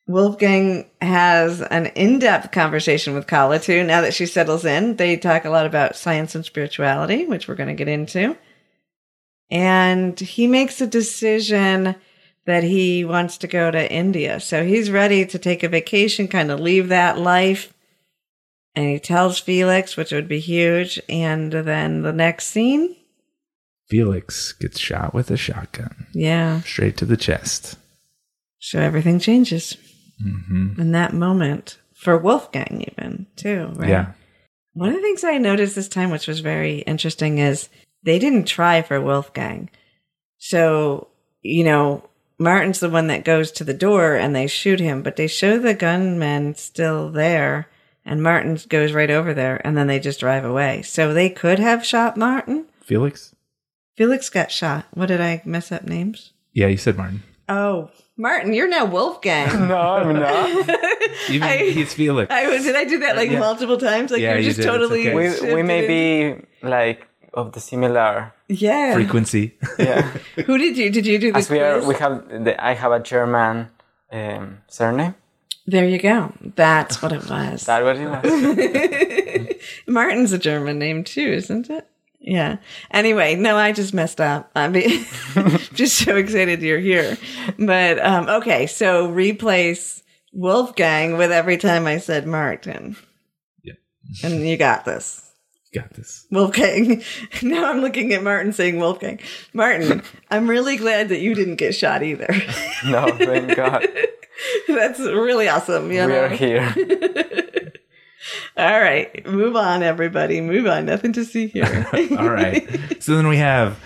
Wolfgang 0.10 0.90
has 1.02 1.62
an 1.62 1.86
in-depth 1.86 2.52
conversation 2.52 3.14
with 3.14 3.28
Kala 3.28 3.60
too. 3.60 3.84
Now 3.84 4.02
that 4.02 4.16
she 4.16 4.26
settles 4.26 4.66
in, 4.66 4.96
they 4.96 5.18
talk 5.18 5.46
a 5.46 5.52
lot 5.52 5.68
about 5.68 5.96
science 5.96 6.34
and 6.34 6.44
spirituality, 6.44 7.28
which 7.28 7.48
we're 7.48 7.54
going 7.54 7.70
to 7.70 7.76
get 7.76 7.88
into. 7.88 8.36
And 9.52 10.20
he 10.20 10.48
makes 10.48 10.82
a 10.82 10.88
decision 10.88 11.96
that 12.48 12.64
he 12.64 13.06
wants 13.06 13.38
to 13.38 13.48
go 13.48 13.70
to 13.70 13.92
India. 13.92 14.40
So 14.40 14.66
he's 14.66 14.90
ready 14.90 15.28
to 15.28 15.38
take 15.38 15.62
a 15.62 15.70
vacation, 15.70 16.28
kind 16.28 16.50
of 16.50 16.60
leave 16.60 16.88
that 16.88 17.20
life. 17.20 17.72
And 18.74 18.90
he 18.90 18.98
tells 18.98 19.38
Felix, 19.38 19.96
which 19.96 20.12
would 20.12 20.28
be 20.28 20.40
huge. 20.40 21.00
And 21.08 21.52
then 21.52 22.02
the 22.02 22.14
next 22.14 22.48
scene, 22.48 22.96
Felix 23.88 24.54
gets 24.54 24.80
shot 24.80 25.14
with 25.14 25.30
a 25.30 25.38
shotgun 25.38 26.08
yeah. 26.14 26.62
straight 26.62 26.98
to 26.98 27.06
the 27.06 27.18
chest. 27.18 27.78
So 28.58 28.80
everything 28.80 29.20
changes 29.20 29.78
hmm 30.22 30.80
in 30.80 30.92
that 30.92 31.14
moment 31.14 31.78
for 31.94 32.18
Wolfgang, 32.18 32.86
even 32.92 33.26
too. 33.36 33.72
Right? 33.76 33.90
Yeah. 33.90 34.12
One 34.74 34.90
of 34.90 34.96
the 34.96 35.02
things 35.02 35.24
I 35.24 35.38
noticed 35.38 35.76
this 35.76 35.90
time, 35.90 36.12
which 36.12 36.28
was 36.28 36.40
very 36.40 36.80
interesting, 36.80 37.40
is 37.40 37.70
they 38.04 38.20
didn't 38.20 38.46
try 38.46 38.82
for 38.82 39.02
Wolfgang. 39.02 39.70
So, 40.38 41.10
you 41.42 41.64
know, 41.64 42.10
Martin's 42.38 42.80
the 42.80 42.90
one 42.90 43.08
that 43.08 43.26
goes 43.26 43.52
to 43.52 43.64
the 43.66 43.74
door 43.74 44.16
and 44.16 44.34
they 44.34 44.48
shoot 44.48 44.80
him, 44.80 45.02
but 45.02 45.18
they 45.18 45.28
show 45.28 45.60
the 45.60 45.74
gunman 45.74 46.56
still 46.56 47.10
there 47.10 47.68
and 48.06 48.24
Martin 48.24 48.58
goes 48.70 48.94
right 48.94 49.12
over 49.12 49.34
there 49.34 49.62
and 49.66 49.78
then 49.78 49.88
they 49.88 50.00
just 50.00 50.22
drive 50.22 50.46
away. 50.46 50.82
So 50.82 51.14
they 51.14 51.30
could 51.30 51.60
have 51.60 51.86
shot 51.86 52.16
Martin. 52.16 52.66
Felix? 52.82 53.36
Felix 53.98 54.30
got 54.30 54.52
shot. 54.52 54.86
What 54.94 55.08
did 55.08 55.20
I 55.20 55.42
mess 55.44 55.72
up 55.72 55.84
names? 55.84 56.32
Yeah, 56.54 56.68
you 56.68 56.78
said 56.78 56.98
Martin. 56.98 57.24
Oh, 57.50 57.92
Martin, 58.20 58.54
you're 58.54 58.68
now 58.68 58.84
Wolfgang. 58.86 59.68
No, 59.70 59.78
I'm 59.80 60.14
not. 60.14 60.50
Even 61.30 61.44
I- 61.48 61.72
he's 61.72 61.94
Felix. 61.94 62.30
I 62.32 62.48
was, 62.50 62.64
did 62.64 62.76
I 62.76 62.84
do 62.84 63.00
that 63.00 63.16
like 63.16 63.32
Yeah. 63.32 63.40
multiple 63.40 63.78
times? 63.78 64.12
Like 64.12 64.22
Yeah, 64.22 64.32
you're 64.34 64.40
you 64.40 64.44
just 64.52 64.58
did. 64.58 64.66
It's 64.66 64.72
totally. 64.74 65.02
okay. 65.08 65.16
we 65.16 65.24
we 65.24 65.30
shifted 65.32 65.66
may 65.66 65.88
be 65.88 66.36
like 66.62 67.08
of 67.34 67.54
the 67.54 67.60
similar. 67.62 68.34
Yeah. 68.50 68.94
Frequency. 68.94 69.58
Yeah, 69.80 70.02
Who 70.48 70.58
did 70.58 70.78
you? 70.78 70.90
Did 70.92 71.06
you 71.08 71.18
do 71.20 71.32
the 71.32 71.38
as 71.40 71.50
we 71.50 71.60
are, 71.60 71.76
quiz? 71.82 71.88
we 71.88 71.96
have. 71.96 72.44
The, 72.46 72.54
I 72.64 72.74
have 72.74 72.92
a 72.92 73.00
German 73.00 73.70
um, 74.12 74.58
surname. 74.68 75.16
There 75.68 75.86
you 75.88 76.00
go. 76.00 76.34
That's 76.56 77.02
what 77.02 77.12
it 77.14 77.30
was. 77.30 77.66
That 77.68 77.84
what 77.84 77.96
it 78.00 78.10
was. 78.10 79.56
Martin's 79.88 80.32
a 80.34 80.40
German 80.40 80.80
name 80.80 81.04
too, 81.04 81.22
isn't 81.42 81.70
it? 81.70 81.88
Yeah. 82.22 82.58
Anyway, 82.92 83.36
no, 83.36 83.58
I 83.58 83.72
just 83.72 83.94
messed 83.94 84.20
up. 84.22 84.52
I 84.56 84.68
mean, 84.68 84.90
just 85.74 85.98
so 85.98 86.16
excited 86.18 86.62
you're 86.62 86.80
here. 86.80 87.18
But 87.58 88.04
um, 88.06 88.28
okay, 88.28 88.68
so 88.68 89.10
replace 89.10 90.04
Wolfgang 90.34 91.18
with 91.18 91.32
every 91.32 91.58
time 91.58 91.88
I 91.88 91.98
said 91.98 92.28
Martin, 92.28 92.96
Yeah. 93.64 93.74
and 94.24 94.48
you 94.48 94.58
got 94.58 94.86
this. 94.86 95.26
Got 95.72 95.94
this. 95.94 96.26
Wolfgang. 96.32 97.04
Now 97.44 97.70
I'm 97.70 97.82
looking 97.82 98.12
at 98.14 98.24
Martin 98.24 98.54
saying 98.54 98.80
Wolfgang. 98.80 99.20
Martin, 99.54 100.02
I'm 100.32 100.50
really 100.50 100.78
glad 100.78 101.10
that 101.10 101.20
you 101.20 101.36
didn't 101.36 101.58
get 101.58 101.76
shot 101.76 102.02
either. 102.02 102.28
no, 102.88 103.06
thank 103.18 103.56
God, 103.56 103.86
That's 104.68 105.00
really 105.00 105.48
awesome. 105.48 105.92
You 105.92 106.02
we 106.02 106.08
know? 106.08 106.24
are 106.24 106.30
here. 106.30 106.74
All 108.58 108.80
right, 108.80 109.26
move 109.28 109.56
on, 109.56 109.84
everybody. 109.84 110.42
Move 110.42 110.68
on. 110.68 110.86
Nothing 110.86 111.14
to 111.14 111.26
see 111.26 111.48
here. 111.48 111.88
All 112.18 112.30
right. 112.30 112.68
So 113.02 113.16
then 113.16 113.28
we 113.28 113.38
have 113.38 113.80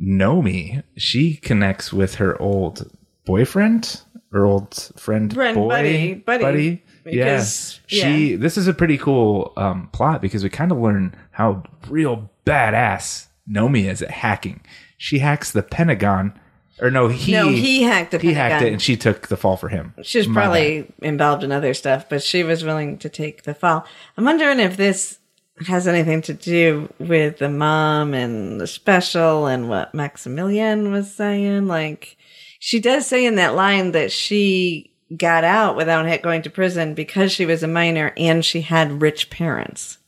Nomi. 0.00 0.82
She 0.96 1.34
connects 1.36 1.92
with 1.92 2.14
her 2.16 2.40
old 2.40 2.90
boyfriend 3.26 4.00
her 4.34 4.44
old 4.44 4.74
friend, 4.96 5.32
Friend, 5.32 5.54
boy, 5.54 5.68
buddy, 5.68 6.14
buddy. 6.14 6.82
Because- 7.04 7.80
yeah. 7.88 8.04
She. 8.04 8.34
This 8.34 8.56
is 8.58 8.66
a 8.66 8.74
pretty 8.74 8.98
cool 8.98 9.52
um, 9.56 9.88
plot 9.92 10.20
because 10.20 10.42
we 10.42 10.50
kind 10.50 10.72
of 10.72 10.78
learn 10.78 11.14
how 11.30 11.62
real 11.88 12.28
badass 12.44 13.28
Nomi 13.48 13.88
is 13.88 14.02
at 14.02 14.10
hacking. 14.10 14.60
She 14.98 15.20
hacks 15.20 15.52
the 15.52 15.62
Pentagon, 15.62 16.38
or 16.80 16.90
no, 16.90 17.08
he 17.08 17.32
no, 17.32 17.48
he 17.48 17.82
hacked 17.82 18.10
the 18.10 18.18
he 18.18 18.32
hacked 18.32 18.62
it, 18.64 18.72
and 18.72 18.82
she 18.82 18.96
took 18.96 19.28
the 19.28 19.36
fall 19.36 19.56
for 19.56 19.68
him. 19.68 19.94
She 20.02 20.18
was 20.18 20.28
My 20.28 20.34
bad. 20.34 20.40
probably 20.46 20.92
involved 21.02 21.44
in 21.44 21.52
other 21.52 21.74
stuff, 21.74 22.08
but 22.08 22.22
she 22.22 22.42
was 22.42 22.64
willing 22.64 22.98
to 22.98 23.08
take 23.08 23.44
the 23.44 23.54
fall. 23.54 23.86
I'm 24.16 24.24
wondering 24.24 24.60
if 24.60 24.76
this 24.76 25.18
has 25.66 25.86
anything 25.86 26.20
to 26.22 26.34
do 26.34 26.92
with 26.98 27.38
the 27.38 27.48
mom 27.48 28.12
and 28.12 28.60
the 28.60 28.66
special 28.66 29.46
and 29.46 29.68
what 29.68 29.94
Maximilian 29.94 30.90
was 30.90 31.14
saying. 31.14 31.68
Like, 31.68 32.16
she 32.58 32.80
does 32.80 33.06
say 33.06 33.24
in 33.24 33.36
that 33.36 33.54
line 33.54 33.92
that 33.92 34.10
she 34.10 34.90
got 35.16 35.44
out 35.44 35.76
without 35.76 36.22
going 36.22 36.42
to 36.42 36.50
prison 36.50 36.94
because 36.94 37.30
she 37.30 37.46
was 37.46 37.62
a 37.62 37.68
minor 37.68 38.12
and 38.16 38.44
she 38.44 38.62
had 38.62 39.00
rich 39.00 39.30
parents. 39.30 39.98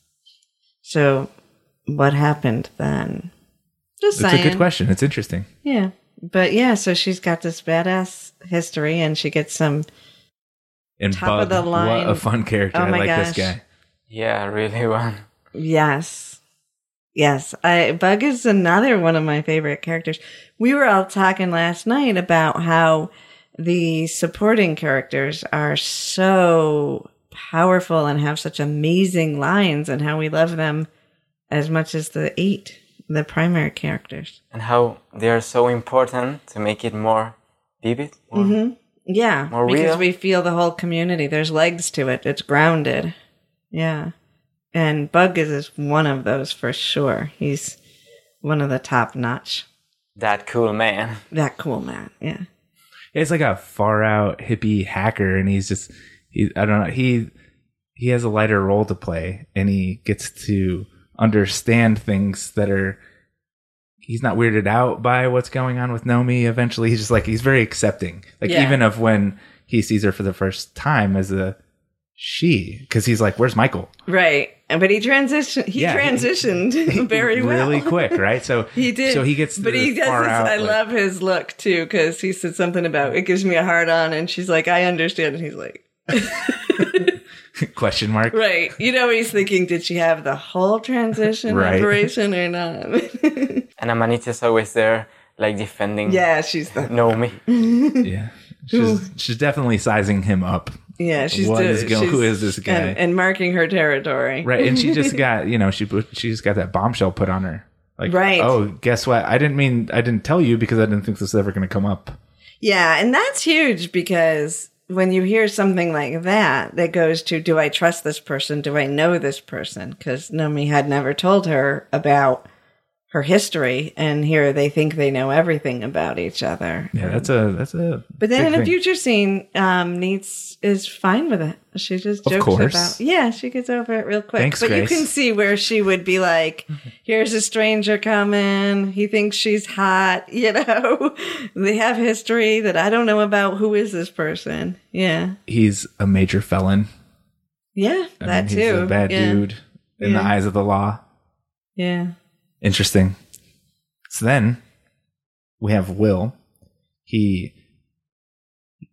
So, 0.82 1.30
what 1.87 2.12
happened 2.12 2.70
then? 2.76 3.30
Just 4.00 4.20
It's 4.20 4.32
a 4.32 4.42
good 4.42 4.56
question. 4.56 4.88
It's 4.88 5.02
interesting. 5.02 5.44
Yeah. 5.62 5.90
But 6.23 6.52
yeah, 6.52 6.75
so 6.75 6.94
she's 6.94 7.20
got 7.20 7.42
this 7.42 7.61
badass 7.62 8.32
history 8.44 9.00
and 9.00 9.16
she 9.16 9.30
gets 9.30 9.54
some 9.54 9.85
And 10.99 11.12
Top 11.12 11.28
Bug, 11.28 11.42
of 11.42 11.49
the 11.50 11.62
line. 11.70 12.06
what 12.06 12.08
a 12.08 12.14
fun 12.14 12.44
character. 12.44 12.80
Oh 12.80 12.85
I 12.85 12.90
like 12.90 13.06
gosh. 13.06 13.26
this 13.28 13.37
guy. 13.37 13.62
Yeah, 14.08 14.46
really 14.46 14.87
one. 14.87 15.16
Yes. 15.52 16.40
Yes. 17.14 17.54
I 17.62 17.92
Bug 17.92 18.23
is 18.23 18.46
another 18.46 18.99
one 18.99 19.16
of 19.16 19.25
my 19.25 19.42
favorite 19.42 19.82
characters. 19.82 20.18
We 20.58 20.75
were 20.75 20.87
all 20.87 21.04
talking 21.06 21.50
last 21.50 21.87
night 21.87 22.16
about 22.16 22.62
how 22.62 23.11
the 23.58 24.06
supporting 24.06 24.76
characters 24.76 25.44
are 25.52 25.76
so 25.76 27.11
powerful 27.30 28.06
and 28.06 28.20
have 28.20 28.38
such 28.38 28.61
amazing 28.61 29.38
lines 29.38 29.88
and 29.88 30.00
how 30.02 30.18
we 30.18 30.28
love 30.28 30.56
them 30.56 30.88
as 31.50 31.70
much 31.70 31.94
as 31.94 32.11
the 32.11 32.32
eight, 32.40 32.78
the 33.08 33.25
primary 33.25 33.70
characters. 33.70 34.42
And 34.52 34.62
how 34.62 34.98
they 35.14 35.30
are 35.30 35.40
so 35.40 35.68
important 35.68 36.46
to 36.48 36.60
make 36.60 36.84
it 36.84 36.94
more 36.94 37.36
vivid. 37.82 38.16
More, 38.30 38.44
mm-hmm. 38.44 38.72
Yeah. 39.06 39.48
More 39.50 39.66
because 39.66 39.84
real. 39.84 39.98
we 39.98 40.12
feel 40.12 40.42
the 40.42 40.52
whole 40.52 40.72
community. 40.72 41.26
There's 41.26 41.50
legs 41.50 41.90
to 41.92 42.08
it. 42.08 42.26
It's 42.26 42.42
grounded. 42.42 43.14
Yeah. 43.70 44.12
And 44.72 45.10
Bug 45.10 45.38
is 45.38 45.50
is 45.50 45.76
one 45.76 46.06
of 46.06 46.25
those 46.25 46.52
for 46.52 46.72
sure. 46.72 47.30
He's 47.38 47.78
one 48.40 48.60
of 48.60 48.70
the 48.70 48.78
top 48.78 49.14
notch. 49.14 49.64
That 50.16 50.46
cool 50.46 50.72
man. 50.72 51.16
That 51.32 51.56
cool 51.56 51.80
man. 51.80 52.10
Yeah. 52.20 52.42
It's 53.14 53.30
like 53.30 53.40
a 53.40 53.56
far 53.56 54.04
out 54.04 54.38
hippie 54.40 54.84
hacker, 54.84 55.36
and 55.36 55.48
he's 55.48 55.68
just 55.68 55.90
he. 56.28 56.50
I 56.54 56.66
don't 56.66 56.84
know. 56.84 56.90
He 56.90 57.30
he 57.94 58.08
has 58.08 58.25
a 58.25 58.28
lighter 58.28 58.62
role 58.62 58.84
to 58.84 58.94
play, 58.94 59.46
and 59.54 59.70
he 59.70 60.02
gets 60.04 60.30
to 60.46 60.84
understand 61.18 61.99
things 61.99 62.52
that 62.52 62.70
are. 62.70 62.99
He's 63.99 64.23
not 64.23 64.37
weirded 64.37 64.68
out 64.68 65.02
by 65.02 65.26
what's 65.26 65.49
going 65.49 65.78
on 65.78 65.92
with 65.92 66.04
Nomi. 66.04 66.44
Eventually, 66.44 66.90
he's 66.90 67.00
just 67.00 67.11
like 67.11 67.26
he's 67.26 67.40
very 67.42 67.61
accepting. 67.62 68.25
Like 68.40 68.50
Yeah. 68.50 68.62
even 68.64 68.80
of 68.82 69.00
when 69.00 69.38
he 69.66 69.82
sees 69.82 70.04
her 70.04 70.12
for 70.12 70.23
the 70.23 70.32
first 70.32 70.76
time 70.76 71.16
as 71.16 71.32
a 71.32 71.56
she, 72.14 72.78
because 72.80 73.04
he's 73.04 73.20
like, 73.20 73.38
"Where's 73.38 73.56
Michael?" 73.56 73.90
Right. 74.06 74.50
But 74.68 74.90
he 74.90 75.00
transitioned. 75.00 75.66
He 75.66 75.80
Yeah, 75.82 75.92
he- 75.92 75.99
transitioned 76.16 77.08
very 77.08 77.42
well. 77.42 77.68
really 77.68 77.80
quick, 77.82 78.12
right? 78.12 78.44
So 78.44 78.62
He 78.75 78.92
did. 78.92 79.12
So 79.12 79.23
he 79.25 79.35
gets, 79.35 79.58
but 79.58 79.75
he 79.75 79.88
does. 79.88 79.96
This, 79.96 80.08
out, 80.08 80.46
I 80.46 80.56
like- 80.56 80.68
love 80.68 80.88
his 80.90 81.20
look 81.20 81.56
too 81.58 81.85
because 81.85 82.20
he 82.20 82.32
said 82.32 82.54
something 82.54 82.87
about 82.87 83.16
it 83.16 83.23
gives 83.23 83.44
me 83.44 83.56
a 83.56 83.64
hard 83.64 83.88
on, 83.88 84.12
and 84.12 84.30
she's 84.30 84.49
like, 84.49 84.68
"I 84.68 84.85
understand," 84.85 85.35
and 85.35 85.44
he's 85.44 85.54
like, 85.56 85.82
question 87.75 88.10
mark. 88.10 88.32
"Right." 88.34 88.72
You 88.78 88.92
know, 88.92 89.08
he's 89.10 89.30
thinking, 89.30 89.66
did 89.66 89.84
she 89.84 89.96
have 89.96 90.25
the 90.25 90.36
whole 90.36 90.80
transition 90.80 91.54
Right. 91.56 91.76
operation 91.80 92.34
or 92.34 92.48
not? 92.48 92.86
And 93.78 93.90
Amanita's 93.90 94.42
always 94.42 94.72
there, 94.72 95.06
like 95.38 95.56
defending 95.58 96.10
yeah, 96.10 96.40
she's 96.40 96.70
the 96.70 96.82
Nomi. 96.82 97.30
Yeah, 98.06 98.30
she's 98.66 99.10
she's 99.16 99.36
definitely 99.36 99.78
sizing 99.78 100.22
him 100.22 100.42
up. 100.42 100.70
Yeah, 100.98 101.26
she's 101.26 101.46
What 101.46 101.58
do- 101.58 101.64
is 101.68 101.84
go- 101.84 102.00
she's- 102.00 102.10
who 102.10 102.22
is 102.22 102.40
this 102.40 102.58
guy? 102.58 102.72
And, 102.72 102.98
and 102.98 103.16
marking 103.16 103.52
her 103.52 103.68
territory. 103.68 104.42
Right, 104.44 104.66
and 104.66 104.78
she 104.78 104.94
just 104.94 105.14
got 105.16 105.46
you 105.46 105.58
know 105.58 105.70
she 105.70 105.86
she 106.12 106.30
just 106.30 106.42
got 106.42 106.56
that 106.56 106.72
bombshell 106.72 107.12
put 107.12 107.28
on 107.28 107.42
her. 107.44 107.66
Like, 107.98 108.12
Right. 108.12 108.40
Oh, 108.42 108.66
guess 108.66 109.06
what? 109.06 109.25
I 109.25 109.36
didn't 109.38 109.56
mean 109.56 109.90
I 109.92 110.00
didn't 110.00 110.25
tell 110.25 110.40
you 110.40 110.56
because 110.58 110.78
I 110.78 110.86
didn't 110.86 111.02
think 111.02 111.19
this 111.19 111.32
was 111.32 111.34
ever 111.34 111.50
going 111.52 111.69
to 111.69 111.73
come 111.73 111.84
up. 111.86 112.10
Yeah, 112.60 112.97
and 112.99 113.12
that's 113.12 113.42
huge 113.42 113.92
because 113.92 114.71
when 114.88 115.12
you 115.12 115.22
hear 115.22 115.49
something 115.49 115.92
like 115.92 116.22
that, 116.22 116.76
that 116.76 116.92
goes 116.92 117.22
to 117.22 117.40
do 117.40 117.58
I 117.58 117.68
trust 117.68 118.04
this 118.04 118.20
person? 118.20 118.60
Do 118.60 118.76
I 118.76 118.86
know 118.86 119.18
this 119.18 119.40
person? 119.40 119.90
Because 119.90 120.30
Nomi 120.30 120.68
had 120.68 120.88
never 120.88 121.12
told 121.12 121.46
her 121.46 121.88
about 121.92 122.46
her 123.16 123.22
history, 123.22 123.94
and 123.96 124.22
here 124.26 124.52
they 124.52 124.68
think 124.68 124.94
they 124.94 125.10
know 125.10 125.30
everything 125.30 125.82
about 125.82 126.18
each 126.18 126.42
other. 126.42 126.90
Yeah, 126.92 127.08
that's 127.08 127.30
a 127.30 127.50
that's 127.52 127.72
a. 127.72 128.04
But 128.18 128.28
then 128.28 128.44
in 128.44 128.52
a 128.52 128.58
thing. 128.58 128.66
future 128.66 128.94
scene, 128.94 129.48
um, 129.54 129.96
Neets 129.98 130.58
is 130.60 130.86
fine 130.86 131.30
with 131.30 131.40
it. 131.40 131.58
She 131.76 131.96
just 131.96 132.26
jokes 132.26 132.46
about. 132.46 133.00
Yeah, 133.00 133.30
she 133.30 133.48
gets 133.48 133.70
over 133.70 133.94
it 133.94 134.04
real 134.04 134.20
quick. 134.20 134.42
Thanks, 134.42 134.60
but 134.60 134.68
Grace. 134.68 134.90
you 134.90 134.94
can 134.94 135.06
see 135.06 135.32
where 135.32 135.56
she 135.56 135.80
would 135.80 136.04
be 136.04 136.18
like, 136.18 136.68
"Here's 137.04 137.32
a 137.32 137.40
stranger 137.40 137.96
coming. 137.96 138.92
He 138.92 139.06
thinks 139.06 139.34
she's 139.34 139.64
hot. 139.64 140.24
You 140.36 140.52
know, 140.52 141.16
they 141.54 141.78
have 141.78 141.96
history 141.96 142.60
that 142.60 142.76
I 142.76 142.90
don't 142.90 143.06
know 143.06 143.20
about. 143.20 143.56
Who 143.56 143.72
is 143.72 143.92
this 143.92 144.10
person? 144.10 144.76
Yeah, 144.92 145.36
he's 145.46 145.86
a 145.98 146.06
major 146.06 146.42
felon. 146.42 146.88
yeah, 147.72 148.08
I 148.20 148.26
that 148.26 148.46
mean, 148.48 148.54
too. 148.54 148.86
Bad 148.86 149.10
yeah. 149.10 149.32
dude 149.32 149.54
in 149.98 150.12
the 150.12 150.20
eyes 150.20 150.44
of 150.44 150.52
the 150.52 150.62
law. 150.62 151.00
Yeah, 151.76 152.08
Interesting. 152.60 153.16
So 154.08 154.25
then 154.25 154.62
we 155.60 155.73
have 155.73 155.90
Will. 155.90 156.34
He 157.04 157.54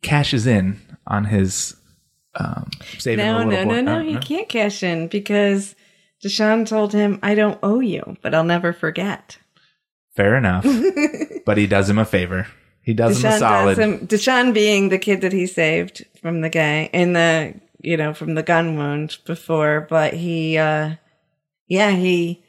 cashes 0.01 0.45
in 0.47 0.79
on 1.07 1.25
his 1.25 1.75
um, 2.35 2.69
saving 2.97 3.25
no, 3.25 3.39
the 3.39 3.45
little 3.45 3.65
no, 3.65 3.65
boy. 3.65 3.81
no, 3.81 3.81
no. 3.81 3.99
Oh, 3.99 4.03
He 4.03 4.17
can't 4.17 4.49
cash 4.49 4.83
in 4.83 5.07
because 5.07 5.75
Deshaun 6.23 6.67
told 6.67 6.93
him, 6.93 7.19
"I 7.23 7.35
don't 7.35 7.59
owe 7.63 7.79
you, 7.79 8.17
but 8.21 8.33
I'll 8.33 8.43
never 8.43 8.73
forget." 8.73 9.37
Fair 10.15 10.35
enough, 10.35 10.65
but 11.45 11.57
he 11.57 11.67
does 11.67 11.89
him 11.89 11.97
a 11.97 12.05
favor. 12.05 12.47
He 12.81 12.93
does 12.93 13.23
him 13.23 13.31
a 13.31 13.39
solid. 13.39 13.77
him. 13.77 14.07
Deshaun 14.07 14.53
being 14.53 14.89
the 14.89 14.99
kid 14.99 15.21
that 15.21 15.33
he 15.33 15.47
saved 15.47 16.05
from 16.21 16.41
the 16.41 16.49
gang 16.49 16.87
in 16.87 17.13
the 17.13 17.55
you 17.81 17.97
know 17.97 18.13
from 18.13 18.35
the 18.35 18.43
gun 18.43 18.77
wound 18.77 19.17
before, 19.25 19.87
but 19.89 20.13
he, 20.13 20.57
uh 20.57 20.95
yeah, 21.67 21.91
he 21.91 22.42